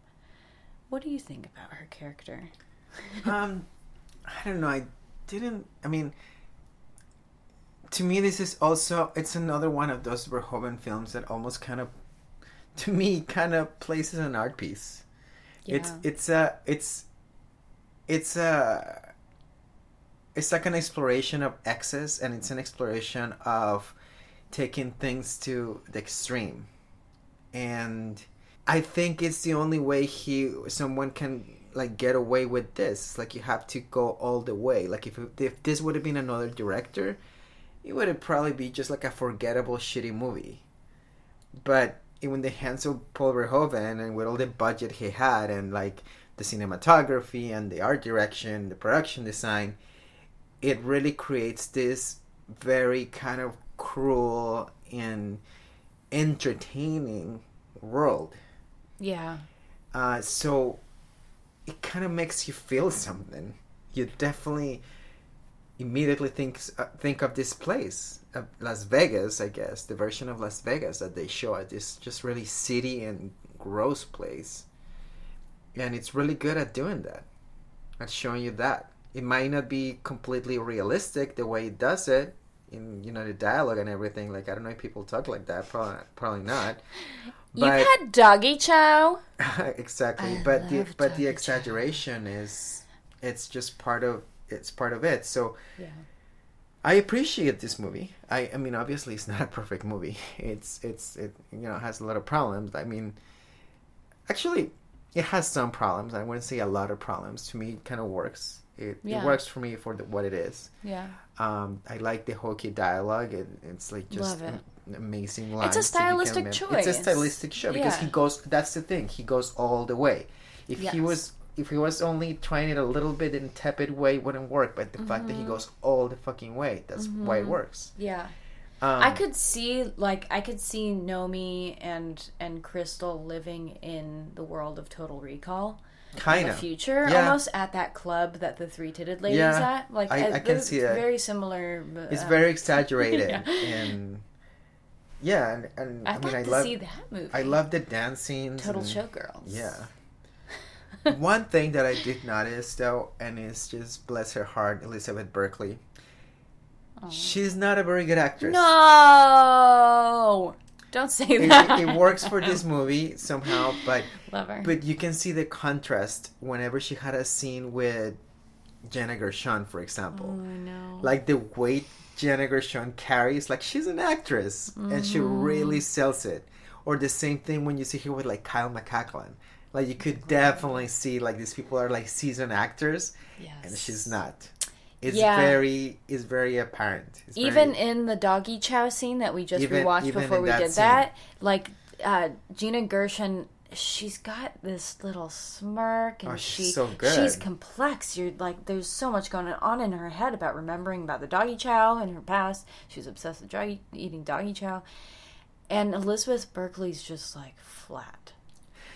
What 0.90 1.02
do 1.02 1.10
you 1.10 1.18
think 1.18 1.48
about 1.48 1.74
her 1.74 1.88
character? 1.90 2.52
um, 3.26 3.66
I 4.24 4.48
don't 4.48 4.62
know. 4.62 4.68
I 4.68 4.84
didn't. 5.26 5.66
I 5.84 5.88
mean, 5.88 6.14
to 7.90 8.04
me, 8.04 8.20
this 8.20 8.40
is 8.40 8.56
also 8.62 9.12
it's 9.16 9.36
another 9.36 9.72
one 9.72 9.90
of 9.90 10.04
those 10.04 10.28
Verhoeven 10.28 10.78
films 10.78 11.14
that 11.14 11.32
almost 11.32 11.62
kind 11.62 11.82
of, 11.82 11.88
to 12.76 12.92
me, 12.92 13.22
kind 13.22 13.56
of 13.56 13.80
places 13.80 14.20
an 14.20 14.36
art 14.36 14.56
piece. 14.56 15.02
Yeah. 15.66 15.78
It's 15.78 15.94
it's 16.04 16.30
a 16.30 16.60
it's 16.68 17.06
it's 18.08 18.38
a 18.38 19.09
it's 20.40 20.52
like 20.52 20.66
an 20.66 20.74
exploration 20.74 21.44
of 21.44 21.54
excess, 21.66 22.20
and 22.20 22.34
it's 22.34 22.50
an 22.50 22.58
exploration 22.58 23.36
of 23.46 23.94
taking 24.52 24.92
things 24.94 25.38
to 25.38 25.82
the 25.92 26.00
extreme, 26.00 26.66
and 27.54 28.24
I 28.66 28.82
think 28.82 29.22
it's 29.22 29.42
the 29.44 29.54
only 29.54 29.80
way 29.80 30.06
he 30.06 30.52
someone 30.68 31.12
can 31.12 31.46
like 31.74 31.98
get 31.98 32.16
away 32.16 32.46
with 32.46 32.76
this. 32.76 33.18
Like 33.18 33.36
you 33.36 33.42
have 33.42 33.68
to 33.68 33.80
go 33.80 34.12
all 34.12 34.42
the 34.42 34.56
way. 34.56 34.88
Like 34.88 35.06
if 35.06 35.20
if 35.40 35.62
this 35.64 35.82
would 35.82 35.96
have 35.96 36.04
been 36.04 36.18
another 36.18 36.50
director, 36.50 37.18
it 37.84 37.94
would 37.94 38.08
have 38.08 38.20
probably 38.20 38.54
be 38.54 38.70
just 38.70 38.90
like 38.90 39.04
a 39.04 39.12
forgettable 39.12 39.78
shitty 39.78 40.14
movie. 40.14 40.62
But 41.64 42.02
in 42.22 42.42
the 42.42 42.50
hands 42.50 42.86
of 42.86 43.14
Paul 43.14 43.34
Verhoeven 43.34 44.00
and 44.00 44.16
with 44.16 44.28
all 44.28 44.38
the 44.38 44.48
budget 44.48 44.94
he 44.94 45.10
had 45.10 45.50
and 45.50 45.74
like 45.74 46.04
the 46.38 46.44
cinematography 46.44 47.52
and 47.52 47.72
the 47.72 47.82
art 47.82 48.02
direction, 48.02 48.70
the 48.70 48.76
production 48.76 49.24
design, 49.24 49.78
it 50.62 50.80
really 50.82 51.12
creates 51.12 51.68
this 51.68 52.18
very 52.62 53.06
kind 53.06 53.42
of 53.42 53.56
cruel 53.78 54.70
and 54.92 55.40
entertaining 56.12 57.42
world. 57.82 58.34
Yeah. 59.00 59.38
Uh, 59.94 60.22
so 60.22 60.80
it 61.66 61.82
kind 61.82 62.04
of 62.04 62.12
makes 62.12 62.48
you 62.48 62.54
feel 62.54 62.92
something. 62.92 63.54
You 63.94 64.10
definitely 64.18 64.82
immediately 65.80 66.30
think 66.30 66.60
uh, 66.78 66.86
think 67.00 67.22
of 67.22 67.34
this 67.36 67.54
place, 67.54 68.20
uh, 68.36 68.42
Las 68.60 68.84
Vegas, 68.84 69.40
I 69.40 69.48
guess, 69.48 69.84
the 69.86 69.96
version 69.96 70.28
of 70.30 70.40
Las 70.40 70.62
Vegas 70.62 71.00
that 71.00 71.16
they 71.16 71.28
show 71.28 71.56
at 71.56 71.70
this 71.70 71.96
just 71.96 72.24
really 72.24 72.46
city 72.46 73.04
and 73.06 73.32
gross 73.58 74.04
place, 74.04 74.66
and 75.76 75.96
it's 75.96 76.14
really 76.14 76.36
good 76.36 76.58
at 76.58 76.74
doing 76.74 77.02
that, 77.04 77.24
at 78.00 78.10
showing 78.10 78.44
you 78.44 78.52
that. 78.52 78.92
It 79.14 79.24
might 79.24 79.52
not 79.52 79.70
be 79.70 80.00
completely 80.04 80.58
realistic 80.58 81.36
the 81.36 81.48
way 81.48 81.68
it 81.68 81.78
does 81.80 82.08
it 82.08 82.36
in 82.72 83.04
you 83.04 83.12
know 83.12 83.26
the 83.26 83.34
dialogue 83.34 83.78
and 83.80 83.90
everything. 83.90 84.32
Like 84.32 84.50
I 84.50 84.56
don't 84.56 84.64
know 84.64 84.70
if 84.72 84.78
people 84.78 85.04
talk 85.04 85.28
like 85.28 85.46
that. 85.48 85.70
Probably 85.70 86.04
probably 86.16 86.42
not. 86.42 86.80
You've 87.54 87.80
had 87.80 88.12
doggy 88.12 88.58
chow. 88.58 89.20
exactly, 89.78 90.36
I 90.36 90.44
but 90.44 90.70
the 90.70 90.86
but 90.98 91.16
the 91.16 91.28
exaggeration 91.28 92.28
is 92.28 92.84
it's 93.22 93.48
just 93.48 93.78
part 93.78 94.04
of 94.04 94.24
it's 94.50 94.72
part 94.72 94.94
of 94.94 95.04
it. 95.04 95.26
So 95.26 95.56
Yeah. 95.78 95.88
I 96.84 96.94
appreciate 96.96 97.60
this 97.62 97.80
movie. 97.80 98.16
I 98.30 98.50
I 98.54 98.58
mean 98.58 98.76
obviously 98.76 99.14
it's 99.16 99.28
not 99.30 99.42
a 99.42 99.48
perfect 99.48 99.84
movie. 99.86 100.18
It's 100.38 100.80
it's 100.84 101.16
it 101.16 101.34
you 101.52 101.60
know 101.60 101.78
has 101.80 102.00
a 102.02 102.06
lot 102.06 102.18
of 102.18 102.26
problems. 102.26 102.76
I 102.76 102.84
mean 102.84 103.14
actually 104.30 104.72
it 105.14 105.26
has 105.26 105.48
some 105.48 105.72
problems. 105.72 106.14
I 106.14 106.24
wouldn't 106.24 106.44
say 106.46 106.60
a 106.60 106.66
lot 106.66 106.92
of 106.92 107.00
problems. 107.00 107.48
To 107.50 107.58
me 107.58 107.72
it 107.72 107.84
kind 107.86 108.00
of 108.00 108.08
works. 108.08 108.59
It, 108.80 108.98
Yeah. 109.04 109.22
it 109.22 109.26
works 109.26 109.46
for 109.46 109.60
me 109.60 109.76
for 109.76 109.94
the, 109.96 110.06
what 110.06 110.24
it 110.26 110.34
is. 110.34 110.70
Yeah. 110.84 111.08
Um, 111.38 111.82
I 111.88 111.98
like 111.98 112.26
the 112.26 112.34
hokey 112.34 112.70
dialogue. 112.72 113.34
It, 113.34 113.48
it's 113.72 113.92
like 113.92 114.10
just 114.10 114.40
Love 114.40 114.42
it. 114.42 114.54
am- 114.88 114.96
amazing 114.96 115.46
It's 115.46 115.54
a 115.54 115.58
lines. 115.58 115.76
you 115.76 115.82
can 115.82 115.84
stylistic 115.84 116.46
remember. 116.46 116.78
It's 116.80 116.88
a 116.88 116.94
stylistic 116.94 117.54
show 117.54 117.74
because 117.74 117.96
Yeah. 117.98 118.06
he 118.06 118.12
goes. 118.12 118.42
That's 118.44 118.74
the 118.74 118.82
thing. 118.82 119.08
He 119.10 119.24
goes 119.24 119.54
all 119.56 119.86
the 119.86 119.96
way. 119.96 120.28
If 120.70 120.80
he 120.80 121.02
was, 121.02 121.34
if 121.58 121.70
he 121.70 121.78
was 121.78 122.02
only 122.02 122.36
trying 122.42 122.70
it 122.70 122.78
a 122.78 122.86
little 122.86 123.12
bit 123.14 123.36
in 123.36 123.50
tepid 123.50 123.92
way, 123.92 124.16
it 124.16 124.24
wouldn't 124.24 124.50
work. 124.50 124.76
But 124.76 124.94
the 124.94 125.04
fact 125.04 125.28
that 125.28 125.34
he 125.34 125.40
Mm-hmm. 125.40 125.50
goes 125.52 125.70
all 125.82 126.08
the 126.08 126.16
fucking 126.16 126.56
way, 126.56 126.84
that's 126.88 127.08
why 127.08 127.40
it 127.40 127.48
works. 127.48 127.92
Yeah. 127.98 128.28
Um, 128.82 129.02
I 129.04 129.12
could 129.12 129.36
see 129.36 129.92
like 129.98 130.26
I 130.32 130.40
could 130.40 130.62
see 130.62 130.92
Nomi 130.94 131.76
and 131.82 132.16
and 132.40 132.64
Crystal 132.64 133.22
living 133.26 133.78
in 133.82 134.32
the 134.36 134.44
world 134.44 134.80
of 134.80 134.88
Total 134.88 135.20
Recall 135.20 135.82
kind 136.16 136.50
of. 136.50 136.58
future, 136.58 137.08
Yeah. 137.10 137.28
almost 137.28 137.50
at 137.54 137.74
that 137.74 137.94
club 137.94 138.36
that 138.40 138.58
the 138.58 138.68
three 138.68 138.92
titted 138.92 139.22
ladies 139.22 139.40
Yeah, 139.40 139.60
at. 139.62 139.94
Like 139.94 140.12
I- 140.12 140.34
I 140.34 140.40
can 140.40 140.62
see 140.62 140.80
that. 140.80 140.96
Very 140.96 141.18
similar. 141.18 141.84
but, 141.94 142.12
It's 142.12 142.24
uh, 142.24 142.28
very 142.28 142.50
exaggerated 142.52 143.30
Yeah. 143.30 143.42
and 143.50 144.20
yeah, 145.22 145.54
and, 145.54 145.70
and 145.78 146.08
I'd 146.08 146.26
I 146.26 146.28
mean, 146.28 146.36
I 146.36 146.42
love, 146.44 146.64
see 146.64 146.76
that 146.78 147.12
movie. 147.12 147.30
I 147.34 147.42
love 147.42 147.72
the 147.72 147.80
dance 147.80 148.22
scenes. 148.22 148.62
Total 148.64 148.82
and- 148.82 148.90
Showgirls. 148.90 149.44
Yeah. 149.48 149.74
One 151.18 151.46
thing 151.46 151.72
that 151.74 151.86
I 151.86 151.96
did 151.96 152.24
notice 152.26 152.76
though, 152.76 153.12
and 153.20 153.40
it's 153.40 153.68
just 153.70 154.06
bless 154.08 154.34
her 154.34 154.44
heart, 154.44 154.84
Elizabeth 154.84 155.32
Berkley. 155.32 155.78
She's 157.10 157.56
not 157.56 157.78
a 157.80 157.84
very 157.84 158.06
good 158.06 158.18
actress. 158.18 158.54
No, 158.54 160.56
don't 160.92 161.10
say 161.12 161.48
that. 161.48 161.80
it, 161.80 161.88
it 161.90 161.96
works 161.96 162.28
for 162.28 162.42
this 162.42 162.66
movie 162.66 163.16
somehow, 163.16 163.74
but 163.86 164.04
Love 164.32 164.48
her. 164.48 164.62
but 164.64 164.84
you 164.84 164.96
can 164.96 165.14
see 165.14 165.32
the 165.32 165.46
contrast 165.46 166.32
whenever 166.40 166.80
she 166.80 166.96
had 166.96 167.16
a 167.16 167.26
scene 167.26 167.72
with 167.74 168.16
Jenna 168.90 169.16
Gershon, 169.18 169.66
for 169.66 169.82
example. 169.82 170.28
oh, 170.40 170.44
I 170.44 170.58
know. 170.58 171.00
Like 171.02 171.26
the 171.26 171.38
weight 171.38 171.88
Jenna 172.18 172.48
Gershon 172.48 172.94
carries, 172.98 173.50
like 173.50 173.62
she's 173.62 173.88
an 173.88 174.00
actress 174.00 174.74
and 174.76 175.06
she 175.06 175.18
Mm-hmm. 175.20 175.42
really 175.42 175.80
sells 175.80 176.26
it. 176.26 176.48
Or 176.86 176.98
the 176.98 177.10
same 177.10 177.40
thing 177.40 177.66
when 177.66 177.78
you 177.78 177.84
see 177.84 177.98
her 178.00 178.12
with 178.12 178.26
like 178.26 178.44
Kyle 178.44 178.70
MacLachlan. 178.70 179.36
Like 179.74 179.88
you 179.88 179.96
could 179.96 180.28
definitely 180.28 180.88
see 180.88 181.20
like 181.20 181.38
these 181.38 181.54
people 181.54 181.78
are 181.78 181.90
like 181.90 182.08
seasoned 182.08 182.52
actors 182.52 183.14
yes. 183.40 183.52
and 183.64 183.78
she's 183.78 184.08
not. 184.08 184.50
It's 185.02 185.16
Yeah. 185.18 185.38
very 185.38 186.00
it's 186.08 186.24
very 186.24 186.58
apparent. 186.58 187.24
It's 187.28 187.38
even 187.38 187.74
very, 187.74 187.90
in 187.90 188.06
the 188.06 188.16
doggy 188.16 188.60
chow 188.60 188.90
scene 188.90 189.20
that 189.20 189.34
we 189.36 189.46
just 189.46 189.62
Even- 189.64 189.86
rewatched 189.86 190.06
even 190.06 190.22
before 190.24 190.42
we 190.42 190.50
did 190.52 190.72
scene. 190.72 190.84
that, 190.84 191.16
like 191.42 191.70
uh, 192.04 192.30
Gina 192.56 192.82
Gershon, 192.82 193.48
she's 193.74 194.18
got 194.18 194.54
this 194.62 195.04
little 195.04 195.30
smirk, 195.30 196.24
and 196.24 196.34
Oh, 196.34 196.36
she 196.36 196.64
she's 196.64 196.76
so 196.76 196.88
good. 196.88 197.14
she's 197.14 197.36
complex. 197.36 198.18
You're 198.18 198.32
like, 198.40 198.66
there's 198.66 198.88
so 198.88 199.12
much 199.12 199.30
going 199.30 199.48
on 199.48 199.82
in 199.82 199.92
her 199.92 200.10
head 200.10 200.34
about 200.34 200.56
remembering 200.56 201.04
about 201.04 201.22
the 201.22 201.28
doggy 201.28 201.56
chow 201.56 202.02
in 202.02 202.14
her 202.14 202.22
past. 202.22 202.68
She 202.88 203.00
was 203.00 203.08
obsessed 203.08 203.42
with 203.42 203.50
doggy, 203.50 203.82
eating 203.94 204.24
doggy 204.24 204.54
chow, 204.54 204.84
and 205.70 205.94
Elizabeth 205.94 206.54
Berkley's 206.54 207.04
just 207.04 207.36
like 207.36 207.60
flat. 207.60 208.34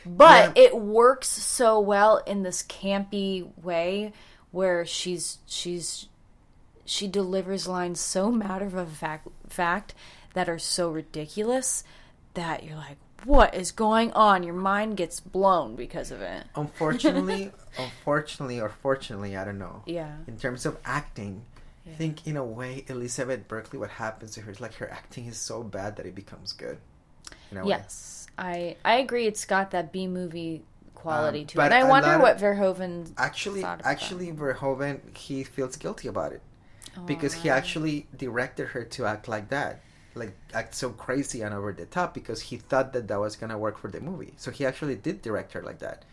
But 0.06 0.58
it 0.58 0.76
works 0.76 1.30
so 1.30 1.80
well 1.80 2.18
in 2.28 2.44
this 2.44 2.62
campy 2.62 3.50
way 3.64 4.12
where 4.52 4.86
she's 4.86 5.38
she's 5.46 6.08
she 6.86 7.08
delivers 7.08 7.68
lines 7.68 8.02
so 8.02 8.30
matter 8.30 8.66
of 8.78 8.90
fact, 8.92 9.28
fact 9.48 9.94
that 10.34 10.50
are 10.50 10.60
so 10.60 10.90
ridiculous 10.92 11.84
that 12.34 12.64
you're 12.64 12.76
like, 12.76 12.98
what 13.26 13.54
is 13.56 13.72
going 13.72 14.12
on? 14.14 14.44
Your 14.44 14.56
mind 14.56 14.98
gets 14.98 15.20
blown 15.20 15.76
because 15.76 16.12
of 16.12 16.22
it. 16.22 16.46
unfortunately 16.56 17.52
unfortunately 17.78 18.60
or 18.60 18.70
fortunately, 18.70 19.36
I 19.38 19.44
don't 19.46 19.58
know. 19.60 19.82
Yeah. 19.86 20.16
In 20.28 20.38
terms 20.38 20.66
of 20.66 20.78
acting, 20.86 21.46
I 21.88 21.92
think 21.92 22.26
in 22.28 22.38
a 22.38 22.44
way 22.46 22.86
Elizabeth 22.88 23.48
Berkley 23.48 23.80
what 23.80 23.90
happens 23.92 24.32
to 24.36 24.42
her 24.42 24.52
is 24.52 24.62
like 24.62 24.76
her 24.76 24.90
acting 24.90 25.26
is 25.26 25.38
so 25.38 25.64
bad 25.64 25.96
that 25.98 26.06
it 26.06 26.16
becomes 26.16 26.54
good. 26.54 26.78
A 27.52 27.56
way. 27.56 27.64
Yes, 27.68 28.28
I 28.38 28.76
I 28.84 28.96
agree. 28.96 29.28
It's 29.28 29.46
got 29.46 29.72
that 29.72 29.92
B 29.92 30.08
movie 30.08 30.64
quality 30.96 31.42
Um, 31.42 31.46
to 31.48 31.62
it. 31.62 31.66
And 31.66 31.74
I 31.74 31.84
wonder 31.84 32.18
what 32.20 32.38
Verhoeven 32.40 33.12
Actually, 33.18 33.64
actually, 33.64 34.32
Verhoeven 34.32 35.16
he 35.18 35.44
feels 35.44 35.76
guilty 35.76 36.08
about 36.08 36.32
it 36.34 36.42
because 37.06 37.36
Oh. 37.36 37.40
he 37.40 37.50
actually 37.50 38.08
directed 38.16 38.70
her 38.70 38.84
to 38.86 39.06
act 39.06 39.28
like 39.28 39.50
that, 39.50 39.82
like 40.16 40.36
act 40.54 40.76
so 40.76 40.90
crazy 40.92 41.42
and 41.42 41.54
over 41.54 41.72
the 41.74 41.86
top 41.86 42.14
because 42.14 42.42
he 42.42 42.58
thought 42.58 42.94
that 42.94 43.08
that 43.08 43.20
was 43.20 43.36
gonna 43.36 43.58
work 43.58 43.78
for 43.78 43.90
the 43.90 44.00
movie. 44.02 44.34
So 44.38 44.52
he 44.52 44.66
actually 44.66 44.96
did 44.96 45.22
direct 45.22 45.54
her 45.54 45.62
like 45.62 45.80
that. 45.80 46.04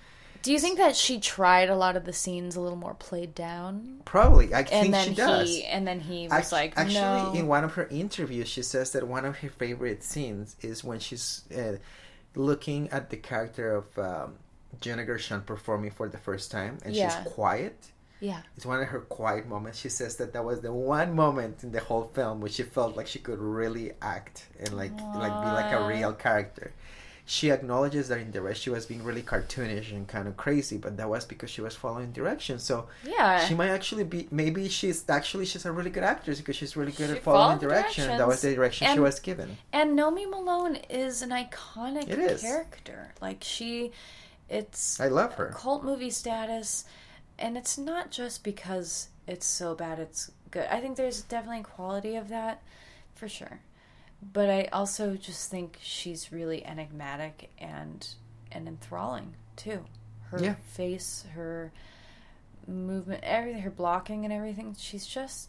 Do 0.42 0.53
you 0.53 0.59
think 0.59 0.78
that 0.78 0.96
she 0.96 1.20
tried 1.20 1.68
a 1.68 1.76
lot 1.76 1.96
of 1.96 2.07
the 2.07 2.14
scenes 2.14 2.57
a 2.57 2.62
little 2.62 2.78
more 2.78 2.94
played 2.94 3.34
down? 3.34 4.01
Probably, 4.07 4.55
I 4.55 4.61
And 4.61 4.68
think 4.68 4.92
then 4.92 5.09
she 5.09 5.14
does. 5.14 5.48
he 5.51 5.64
and 5.64 5.86
then 5.86 6.01
he 6.01 6.24
was 6.24 6.32
Act- 6.32 6.53
like, 6.53 6.72
actually, 6.78 6.94
no. 6.94 7.32
in 7.34 7.46
one 7.46 7.62
of 7.62 7.74
her 7.74 7.86
interviews, 7.90 8.48
she 8.48 8.62
says 8.62 8.92
that 8.92 9.07
one 9.07 9.26
of 9.26 9.36
her 9.40 9.51
favorite 9.51 10.03
scenes 10.03 10.57
is 10.62 10.82
when 10.82 10.98
she's 10.98 11.42
uh, 11.55 11.76
looking 12.34 12.88
at 12.90 13.11
the 13.11 13.16
character 13.18 13.74
of 13.76 13.98
um, 13.98 14.34
Jenna 14.80 15.05
Gershon 15.05 15.42
performing 15.42 15.90
for 15.90 16.09
the 16.09 16.16
first 16.18 16.51
time, 16.51 16.78
and 16.84 16.94
Yeah. 16.94 17.22
she's 17.22 17.32
quiet. 17.34 17.76
Yeah. 18.21 18.41
It's 18.57 18.66
one 18.66 18.81
of 18.81 18.89
her 18.89 19.01
quiet 19.01 19.47
moments. 19.49 19.79
She 19.79 19.89
says 19.89 20.16
that 20.16 20.33
that 20.35 20.45
was 20.45 20.61
the 20.61 20.73
one 20.73 21.14
moment 21.14 21.62
in 21.64 21.73
the 21.73 21.81
whole 21.81 22.11
film 22.14 22.41
where 22.41 22.51
she 22.51 22.62
felt 22.62 22.97
like 22.97 23.07
she 23.07 23.18
could 23.18 23.39
really 23.39 23.93
act 24.03 24.47
and 24.59 24.77
like 24.77 24.93
like 25.14 25.33
be 25.45 25.51
like 25.61 25.73
a 25.73 25.87
real 25.87 26.12
character. 26.12 26.73
she 27.27 27.51
acknowledges 27.51 28.09
that 28.09 28.18
in 28.18 28.33
the 28.33 28.41
rest 28.43 28.61
she 28.61 28.71
was 28.71 28.87
being 28.87 29.05
really 29.05 29.23
cartoonish 29.23 29.93
and 29.93 30.09
kind 30.09 30.27
of 30.27 30.37
crazy, 30.37 30.77
but 30.77 30.97
that 30.97 31.09
was 31.09 31.25
because 31.25 31.49
she 31.49 31.61
was 31.61 31.77
following 31.77 32.11
directions. 32.12 32.61
So 32.71 32.89
Yeah. 33.05 33.45
she 33.47 33.55
might 33.55 33.68
actually 33.68 34.03
be 34.14 34.27
maybe 34.33 34.68
she's 34.68 34.99
actually 35.09 35.47
she's 35.47 35.64
a 35.64 35.71
really 35.79 35.91
good 35.97 36.03
actress 36.03 36.39
because 36.41 36.57
she's 36.57 36.75
really 36.77 36.91
good 36.93 37.11
She 37.11 37.16
at 37.16 37.23
following 37.23 37.59
direction. 37.59 38.05
That 38.18 38.27
was 38.27 38.41
the 38.43 38.53
direction 38.55 38.83
she 38.95 38.99
was 39.11 39.21
given. 39.21 39.49
And 39.73 39.97
Nomi 39.99 40.29
Malone 40.29 40.77
is 40.91 41.23
an 41.23 41.31
iconic 41.31 42.09
It 42.09 42.18
is. 42.18 42.41
character. 42.43 43.01
Like 43.23 43.41
she 43.45 43.93
it's 44.49 44.99
I 44.99 45.07
love 45.07 45.35
her. 45.35 45.55
cult 45.57 45.85
movie 45.85 46.11
status 46.11 46.85
and 47.41 47.57
it's 47.57 47.76
not 47.78 48.11
just 48.11 48.45
because 48.45 49.09
it's 49.26 49.47
so 49.47 49.74
bad 49.74 49.99
it's 49.99 50.30
good. 50.51 50.66
I 50.70 50.80
think 50.80 50.97
there's 50.97 51.22
definitely 51.22 51.61
a 51.61 51.64
quality 51.64 52.16
of 52.16 52.28
that 52.28 52.62
for 53.14 53.28
sure. 53.28 53.61
But 54.22 54.51
I 54.51 54.64
also 54.72 55.14
just 55.16 55.51
think 55.51 55.78
she's 55.80 56.30
really 56.32 56.64
enigmatic 56.64 57.51
and 57.59 58.07
and 58.53 58.68
enthralling 58.68 59.34
too. 59.57 59.84
Her 60.30 60.43
Yeah. 60.43 60.55
face, 60.72 61.24
her 61.34 61.72
movement, 62.66 63.24
everything, 63.24 63.62
her 63.62 63.70
blocking 63.70 64.24
and 64.24 64.32
everything. 64.32 64.76
She's 64.78 65.07
just 65.07 65.49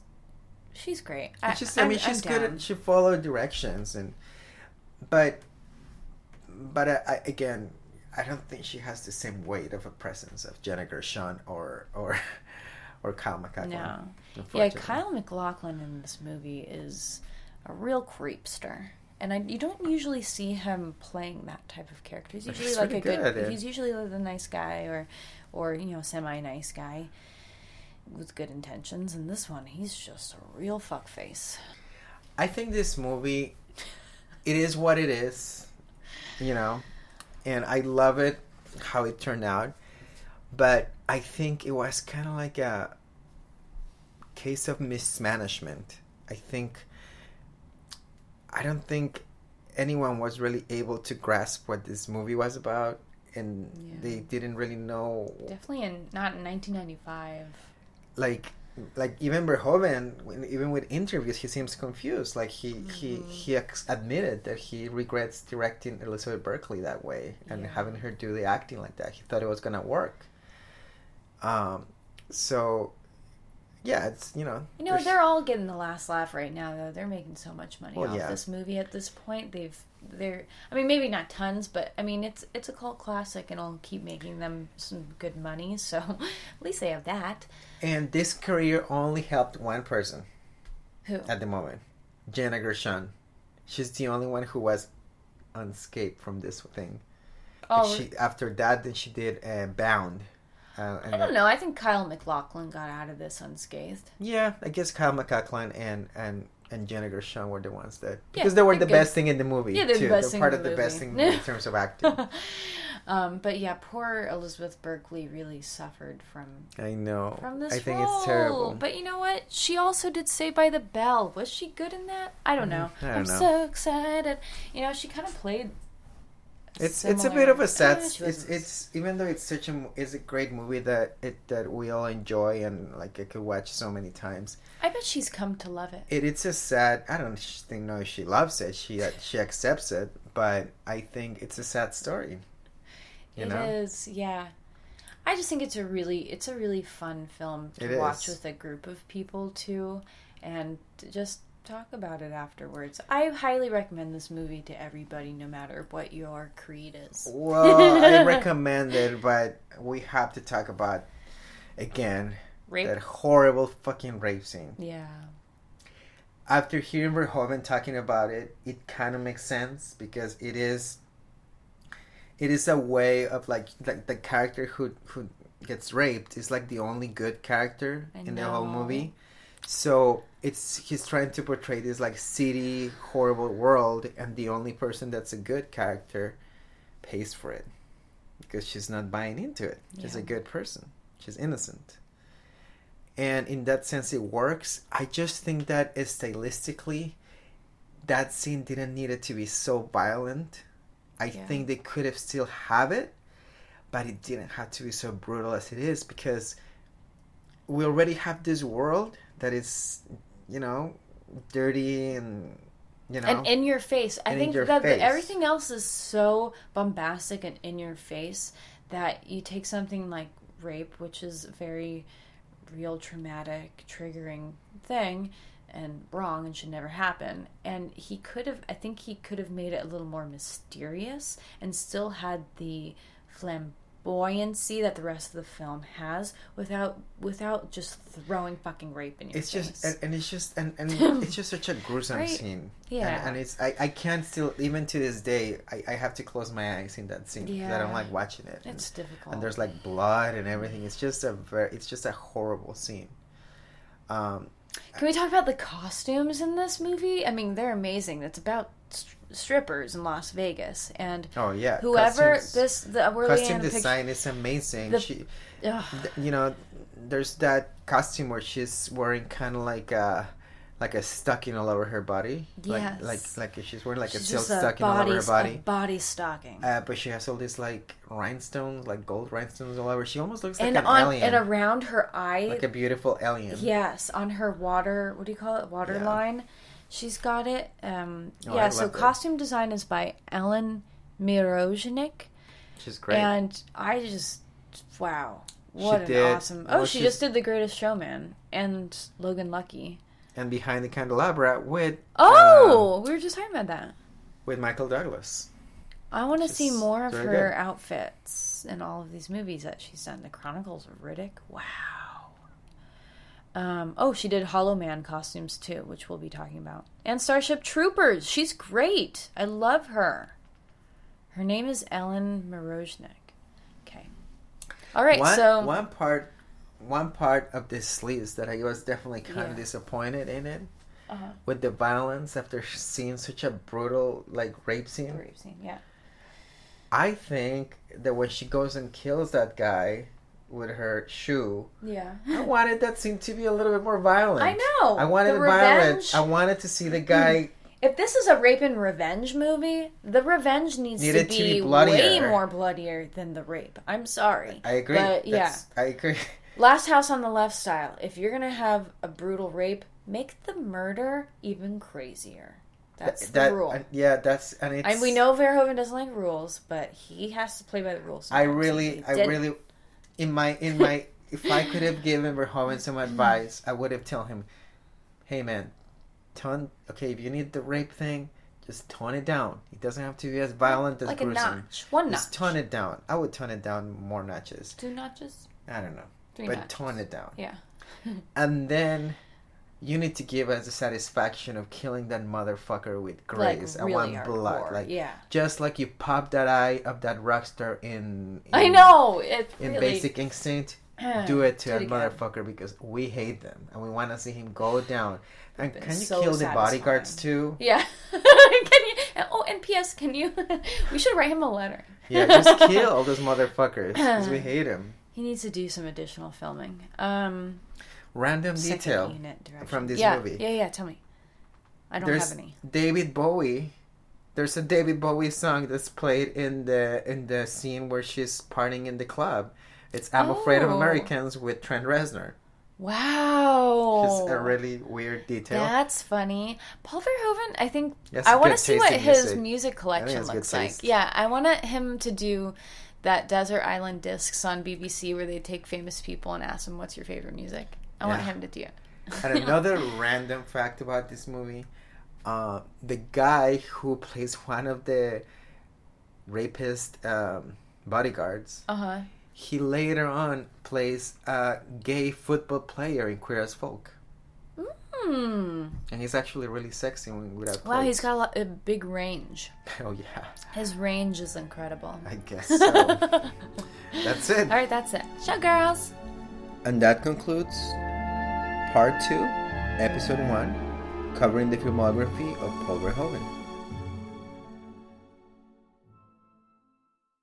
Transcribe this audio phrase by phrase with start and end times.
[0.73, 1.31] she's great.
[1.43, 4.13] It's just, I mean, I'm- I'm she's good at she followed directions and,
[5.09, 5.41] but,
[6.47, 7.71] but I, I, again,
[8.15, 11.87] I don't think she has the same weight of a presence of Gina Gershon or
[11.93, 12.19] or
[13.03, 13.71] or Kyle MacLachlan.
[13.71, 14.43] No.
[14.53, 14.69] Yeah.
[14.69, 17.21] Kyle MacLachlan in this movie is
[17.65, 18.89] a real creepster.
[19.19, 22.37] And I, you don't usually see him playing that type of character.
[22.37, 23.51] He's He's usually like a good good.
[23.51, 25.07] He's usually like the nice guy, or,
[25.53, 27.07] or you know, semi nice guy,
[28.11, 29.13] with good intentions.
[29.13, 31.57] And this one, he's just a real fuckface.
[32.35, 33.53] I think this movie,
[34.43, 35.67] it is what it is,
[36.39, 36.81] you know,
[37.45, 38.39] and I love it
[38.79, 39.73] how it turned out,
[40.55, 42.95] but I think it was kind of like a
[44.35, 45.99] case of mismanagement.
[46.29, 46.79] I think
[48.49, 49.23] I don't think
[49.77, 52.99] anyone was really able to grasp what this movie was about,
[53.35, 53.95] and Yeah.
[54.01, 57.47] they didn't really know Definitely in not in 1995.
[58.17, 58.51] like
[58.95, 62.35] like even Verhoeven, when- even with interviews, he seems confused.
[62.35, 63.27] Like he he Mhm.
[63.29, 67.67] he ex- admitted that he regrets directing Elizabeth Berkley that way and Yeah.
[67.69, 69.13] having her do the acting like that.
[69.13, 70.25] He thought it was gonna work.
[71.43, 71.87] Um,
[72.29, 72.93] so
[73.83, 76.75] yeah, it's you know You know, there's- they're all getting the last laugh right now,
[76.75, 76.91] though.
[76.91, 78.27] They're making so much money Well, off yeah.
[78.29, 79.51] this movie at this point.
[79.51, 79.77] They've,
[80.11, 83.59] they're, I mean, maybe not tons, but I mean, it's it's a cult classic, and
[83.59, 85.77] it'll keep making them some good money.
[85.77, 86.17] So at
[86.61, 87.45] least they have that.
[87.81, 90.23] and this career only helped one person
[91.05, 91.15] Who?
[91.27, 91.81] at the moment,
[92.31, 93.09] Gina Gershon.
[93.65, 94.87] She's the only one who was
[95.55, 96.99] unscathed from this thing.
[97.69, 100.21] Oh, she after that, then she did uh, Bound.
[100.77, 101.45] Uh, and I don't know.
[101.45, 104.09] I think Kyle MacLachlan got out of this unscathed.
[104.19, 108.43] Yeah, I guess Kyle MacLachlan and and and Gina Gershon were the ones that Yeah,
[108.43, 108.93] because they were the good.
[108.93, 109.73] best thing in the movie.
[109.73, 110.09] Yeah, they're the too.
[110.09, 112.15] best thing part of the the best thing in terms of acting.
[113.07, 116.45] um, but yeah, poor Elizabeth Berkley really suffered from
[116.79, 117.37] I know.
[117.41, 118.15] from this I think role.
[118.17, 118.75] it's terrible.
[118.79, 119.43] But you know what?
[119.49, 121.33] She also did Saved by the Bell.
[121.35, 122.35] Was she good in that?
[122.45, 122.89] I don't know.
[123.01, 123.39] Mm, I don't am know.
[123.39, 124.37] so excited.
[124.73, 125.71] You know, she kind of played.
[126.81, 127.99] It's it's a bit of a sad.
[127.99, 131.71] Eh, it's it's even though it's such a it's a great movie that it that
[131.71, 134.57] we all enjoy and like I could watch so many times.
[134.81, 136.03] I bet she's come to love it.
[136.09, 137.03] It it's a sad.
[137.07, 138.75] I don't think no she loves it.
[138.75, 142.39] She she accepts it, but I think it's a sad story.
[143.35, 144.13] You It is, know.
[144.13, 144.47] yeah.
[145.25, 148.35] I just think it's a really it's a really fun film to It watch is.
[148.35, 150.01] with a group of people too,
[150.41, 150.79] and
[151.11, 152.99] just talk about it afterwards.
[153.09, 157.27] I highly recommend this movie to everybody, no matter what your creed is.
[157.31, 161.05] Well, I recommend it, but we have to talk about
[161.77, 162.35] again
[162.69, 162.87] Rape.
[162.87, 164.75] that horrible fucking rape scene.
[164.77, 165.07] Yeah.
[166.49, 170.97] After hearing Verhoeven talking about it, it kind of makes sense because it is
[172.39, 175.29] it is a way of like like the character who who
[175.65, 179.13] gets raped is like the only good character in the whole movie.
[179.73, 185.11] So it's he's trying to portray this like city horrible world and the only person
[185.11, 186.35] that's a good character
[187.01, 187.65] pays for it
[188.41, 189.79] because she's not buying into it.
[189.97, 190.91] She's a good person.
[191.19, 191.99] She's innocent.
[193.15, 194.81] And in that sense it works.
[194.91, 197.13] I just think that stylistically
[198.07, 200.63] that scene didn't need it to be so violent.
[201.17, 201.47] I Yeah.
[201.47, 203.13] think they could have still have it,
[203.89, 206.57] but it didn't have to be so brutal as it is because
[207.67, 210.01] we already have this world that is,
[210.47, 210.93] you know,
[211.51, 212.57] dirty and
[213.09, 214.17] you know and in your face.
[214.25, 215.01] I think that face.
[215.01, 218.53] everything else is so bombastic and in your face
[218.89, 220.29] that you take something like
[220.61, 222.05] rape, which is a very
[222.75, 225.31] real traumatic, triggering thing
[225.73, 227.47] and wrong and should never happen.
[227.65, 231.37] And he could have I think he could have made it a little more mysterious
[231.59, 232.93] and still had the
[234.05, 239.29] flamboyancy that the rest of the film has without without just throwing fucking rape in
[239.29, 239.67] your it's face.
[239.67, 240.91] just and, and it's just and, and
[241.23, 242.29] it's just such a gruesome Right?
[242.29, 243.07] scene Yeah.
[243.19, 246.23] and, and it's I, I can't still even to this day I, I have to
[246.23, 249.33] close my eyes in that scene because I don't like watching it it's difficult.
[249.35, 253.07] and there's like blood and everything it's just a very it's just a horrible scene
[254.09, 254.47] um
[254.97, 257.25] Can we talk about the costumes in this movie?
[257.25, 258.23] I mean, they're amazing.
[258.23, 258.69] It's about
[259.31, 261.79] strippers in Las Vegas, and Oh yeah.
[261.81, 264.91] whoever costumes- this the we're costume at a picture- design is amazing.
[264.91, 265.25] the- she,
[265.61, 265.75] th-
[266.17, 266.53] you know,
[266.97, 270.27] there's that costume where she's wearing kind of like a
[270.79, 272.47] like a stocking all over her body.
[272.65, 273.01] Like Yes.
[273.37, 275.57] like like she's wearing like She's a silk stocking all over body, her body.
[275.63, 276.63] body stocking.
[276.63, 280.05] Uh, but she has all these like rhinestones, like gold rhinestones all over.
[280.07, 283.57] She almost looks like an on alien, and around her eye, like a beautiful alien.
[283.59, 285.13] yes, on her water.
[285.15, 285.69] What do you call it?
[285.69, 286.05] Water Yeah.
[286.09, 286.43] line.
[286.93, 287.71] She's got it.
[287.81, 288.67] Um, Oh, yeah.
[288.69, 288.93] So it.
[288.93, 290.83] costume design is by Ellen
[291.21, 292.23] Mirojnick,
[292.79, 293.17] She's great.
[293.17, 294.41] and I just
[294.99, 295.41] wow,
[295.73, 296.65] what an did- awesome!
[296.65, 299.99] well, Oh, she she's- just did The Greatest Showman and Logan Lucky.
[300.35, 303.93] and behind the candelabra with Oh, we were just talking about that.
[304.45, 305.47] with Michael Douglas.
[306.11, 307.53] I want to see more of her good.
[307.53, 310.23] outfits in all of these movies that she's done.
[310.23, 311.31] The Chronicles of Riddick.
[311.47, 311.61] Wow.
[313.53, 316.85] Um, oh, she did Hollow Man costumes too, which we'll be talking about.
[317.03, 318.25] And Starship Troopers.
[318.25, 319.29] She's great.
[319.35, 320.35] I love her.
[321.31, 323.33] Her name is Ellen Mirojnick.
[323.85, 324.07] Okay.
[324.95, 326.31] All right, one, so one part,
[326.79, 329.49] one part of this list that I was definitely kind Yeah.
[329.51, 330.61] of disappointed in it
[331.09, 331.31] uh-huh.
[331.45, 335.17] with the violence after seeing such a brutal like rape scene.
[335.17, 335.79] rape scene, yeah.
[336.91, 340.07] I think that when she goes and kills that guy
[340.51, 342.15] with her shoe, Yeah.
[342.29, 344.41] I wanted that scene to be a little bit more violent.
[344.43, 344.97] I know.
[344.97, 346.11] I wanted the it violent.
[346.15, 347.49] I wanted to see the guy.
[347.81, 351.61] If this is a rape and revenge movie, the revenge needs to to be, be
[351.61, 351.95] bloodier.
[351.95, 353.79] way more bloodier than the rape.
[353.87, 354.61] I'm sorry.
[354.63, 354.97] I agree.
[354.97, 356.15] But yeah, That's- I agree.
[356.57, 357.97] Last House on the Left style.
[357.99, 362.57] If you're gonna have a brutal rape, make the murder even crazier.
[362.97, 363.71] That's the rule.
[363.71, 364.87] uh, yeah, that's and it's.
[364.87, 368.29] and we know Verhoeven doesn't like rules, but he has to play by the rules.
[368.31, 369.53] I really, I really,
[370.21, 374.05] in my, in my, if I could have given Verhoeven some advice, I would have
[374.05, 374.45] told him,
[375.25, 375.71] "Hey, man,
[376.35, 376.69] tone.
[376.91, 378.29] Okay, if you need the rape thing,
[378.67, 379.59] just tone it down.
[379.71, 382.19] It doesn't have to be as violent as like a notch, one notch.
[382.19, 383.01] Just tone it down.
[383.09, 384.73] I would tone it down more notches.
[384.77, 386.77] two notches, I don't know, three but notches.
[386.77, 387.31] tone it down.
[387.37, 387.55] Yeah.
[388.35, 389.15] And then
[389.81, 394.13] you need to give us the satisfaction of killing that motherfucker with grace and really
[394.13, 395.11] one blood, hardcore, like yeah.
[395.29, 398.41] just like you pop that eye of that rock star in.
[398.45, 399.51] in I know it.
[399.59, 400.77] In really, Basic Instinct,
[401.25, 404.51] do it to that motherfucker because we hate them and we want to see him
[404.53, 405.19] go down.
[405.57, 407.57] And can you so kill the bodyguards too?
[407.59, 407.83] Yeah.
[408.11, 408.95] can you?
[409.31, 409.93] Oh, and P.S.
[409.93, 410.31] Can you?
[410.91, 411.85] we should write him a letter.
[412.07, 414.93] Yeah, just kill all those motherfuckers because we hate him.
[415.13, 416.81] He needs to do some additional filming.
[416.97, 417.59] Um,
[418.13, 419.65] Random second detail.
[419.65, 420.37] from this yeah, movie.
[420.39, 420.69] Yeah, yeah.
[420.69, 420.97] Tell me.
[421.89, 422.55] I don't There's have any.
[422.69, 423.71] David Bowie.
[424.35, 428.85] There's a David Bowie song that's played in the in the scene where she's partying
[428.85, 429.51] in the club.
[429.93, 430.75] It's "I'm Afraid of Oh.
[430.77, 432.33] Americans" with Trent Reznor.
[432.77, 434.03] Wow.
[434.07, 435.59] Just a really weird detail.
[435.63, 436.57] That's funny.
[436.83, 439.39] Paul Verhoeven, I think He has I want to see what in his music.
[439.39, 440.69] music collection looks like.
[440.69, 440.83] taste.
[440.83, 442.53] Yeah, I want him to do
[443.03, 446.97] that Desert Island Discs on BBC where they take famous people and ask them what's
[446.97, 447.67] your favorite music.
[448.01, 448.71] I want him to do it.
[449.23, 451.65] And another random fact about this movie,
[452.25, 455.23] uh, the guy who plays one of the
[456.27, 458.99] rapist um, bodyguards, Uh-huh.
[459.33, 463.91] he later on plays a gay football player in Queer as Folk.
[464.93, 465.67] Hmm.
[465.91, 469.51] And he's actually really sexy when- without Wow, he's got a, lot, a big range.
[469.83, 471.99] Oh yeah, His range is incredible.
[472.05, 472.71] I guess so.
[474.05, 474.49] That's it.
[474.51, 475.03] All right, that's it.
[475.25, 475.91] Show girls.
[476.63, 477.57] And that concludes
[478.71, 479.23] part two,
[479.81, 480.53] episode one,
[481.15, 483.40] covering the filmography of Paul Verhoeven.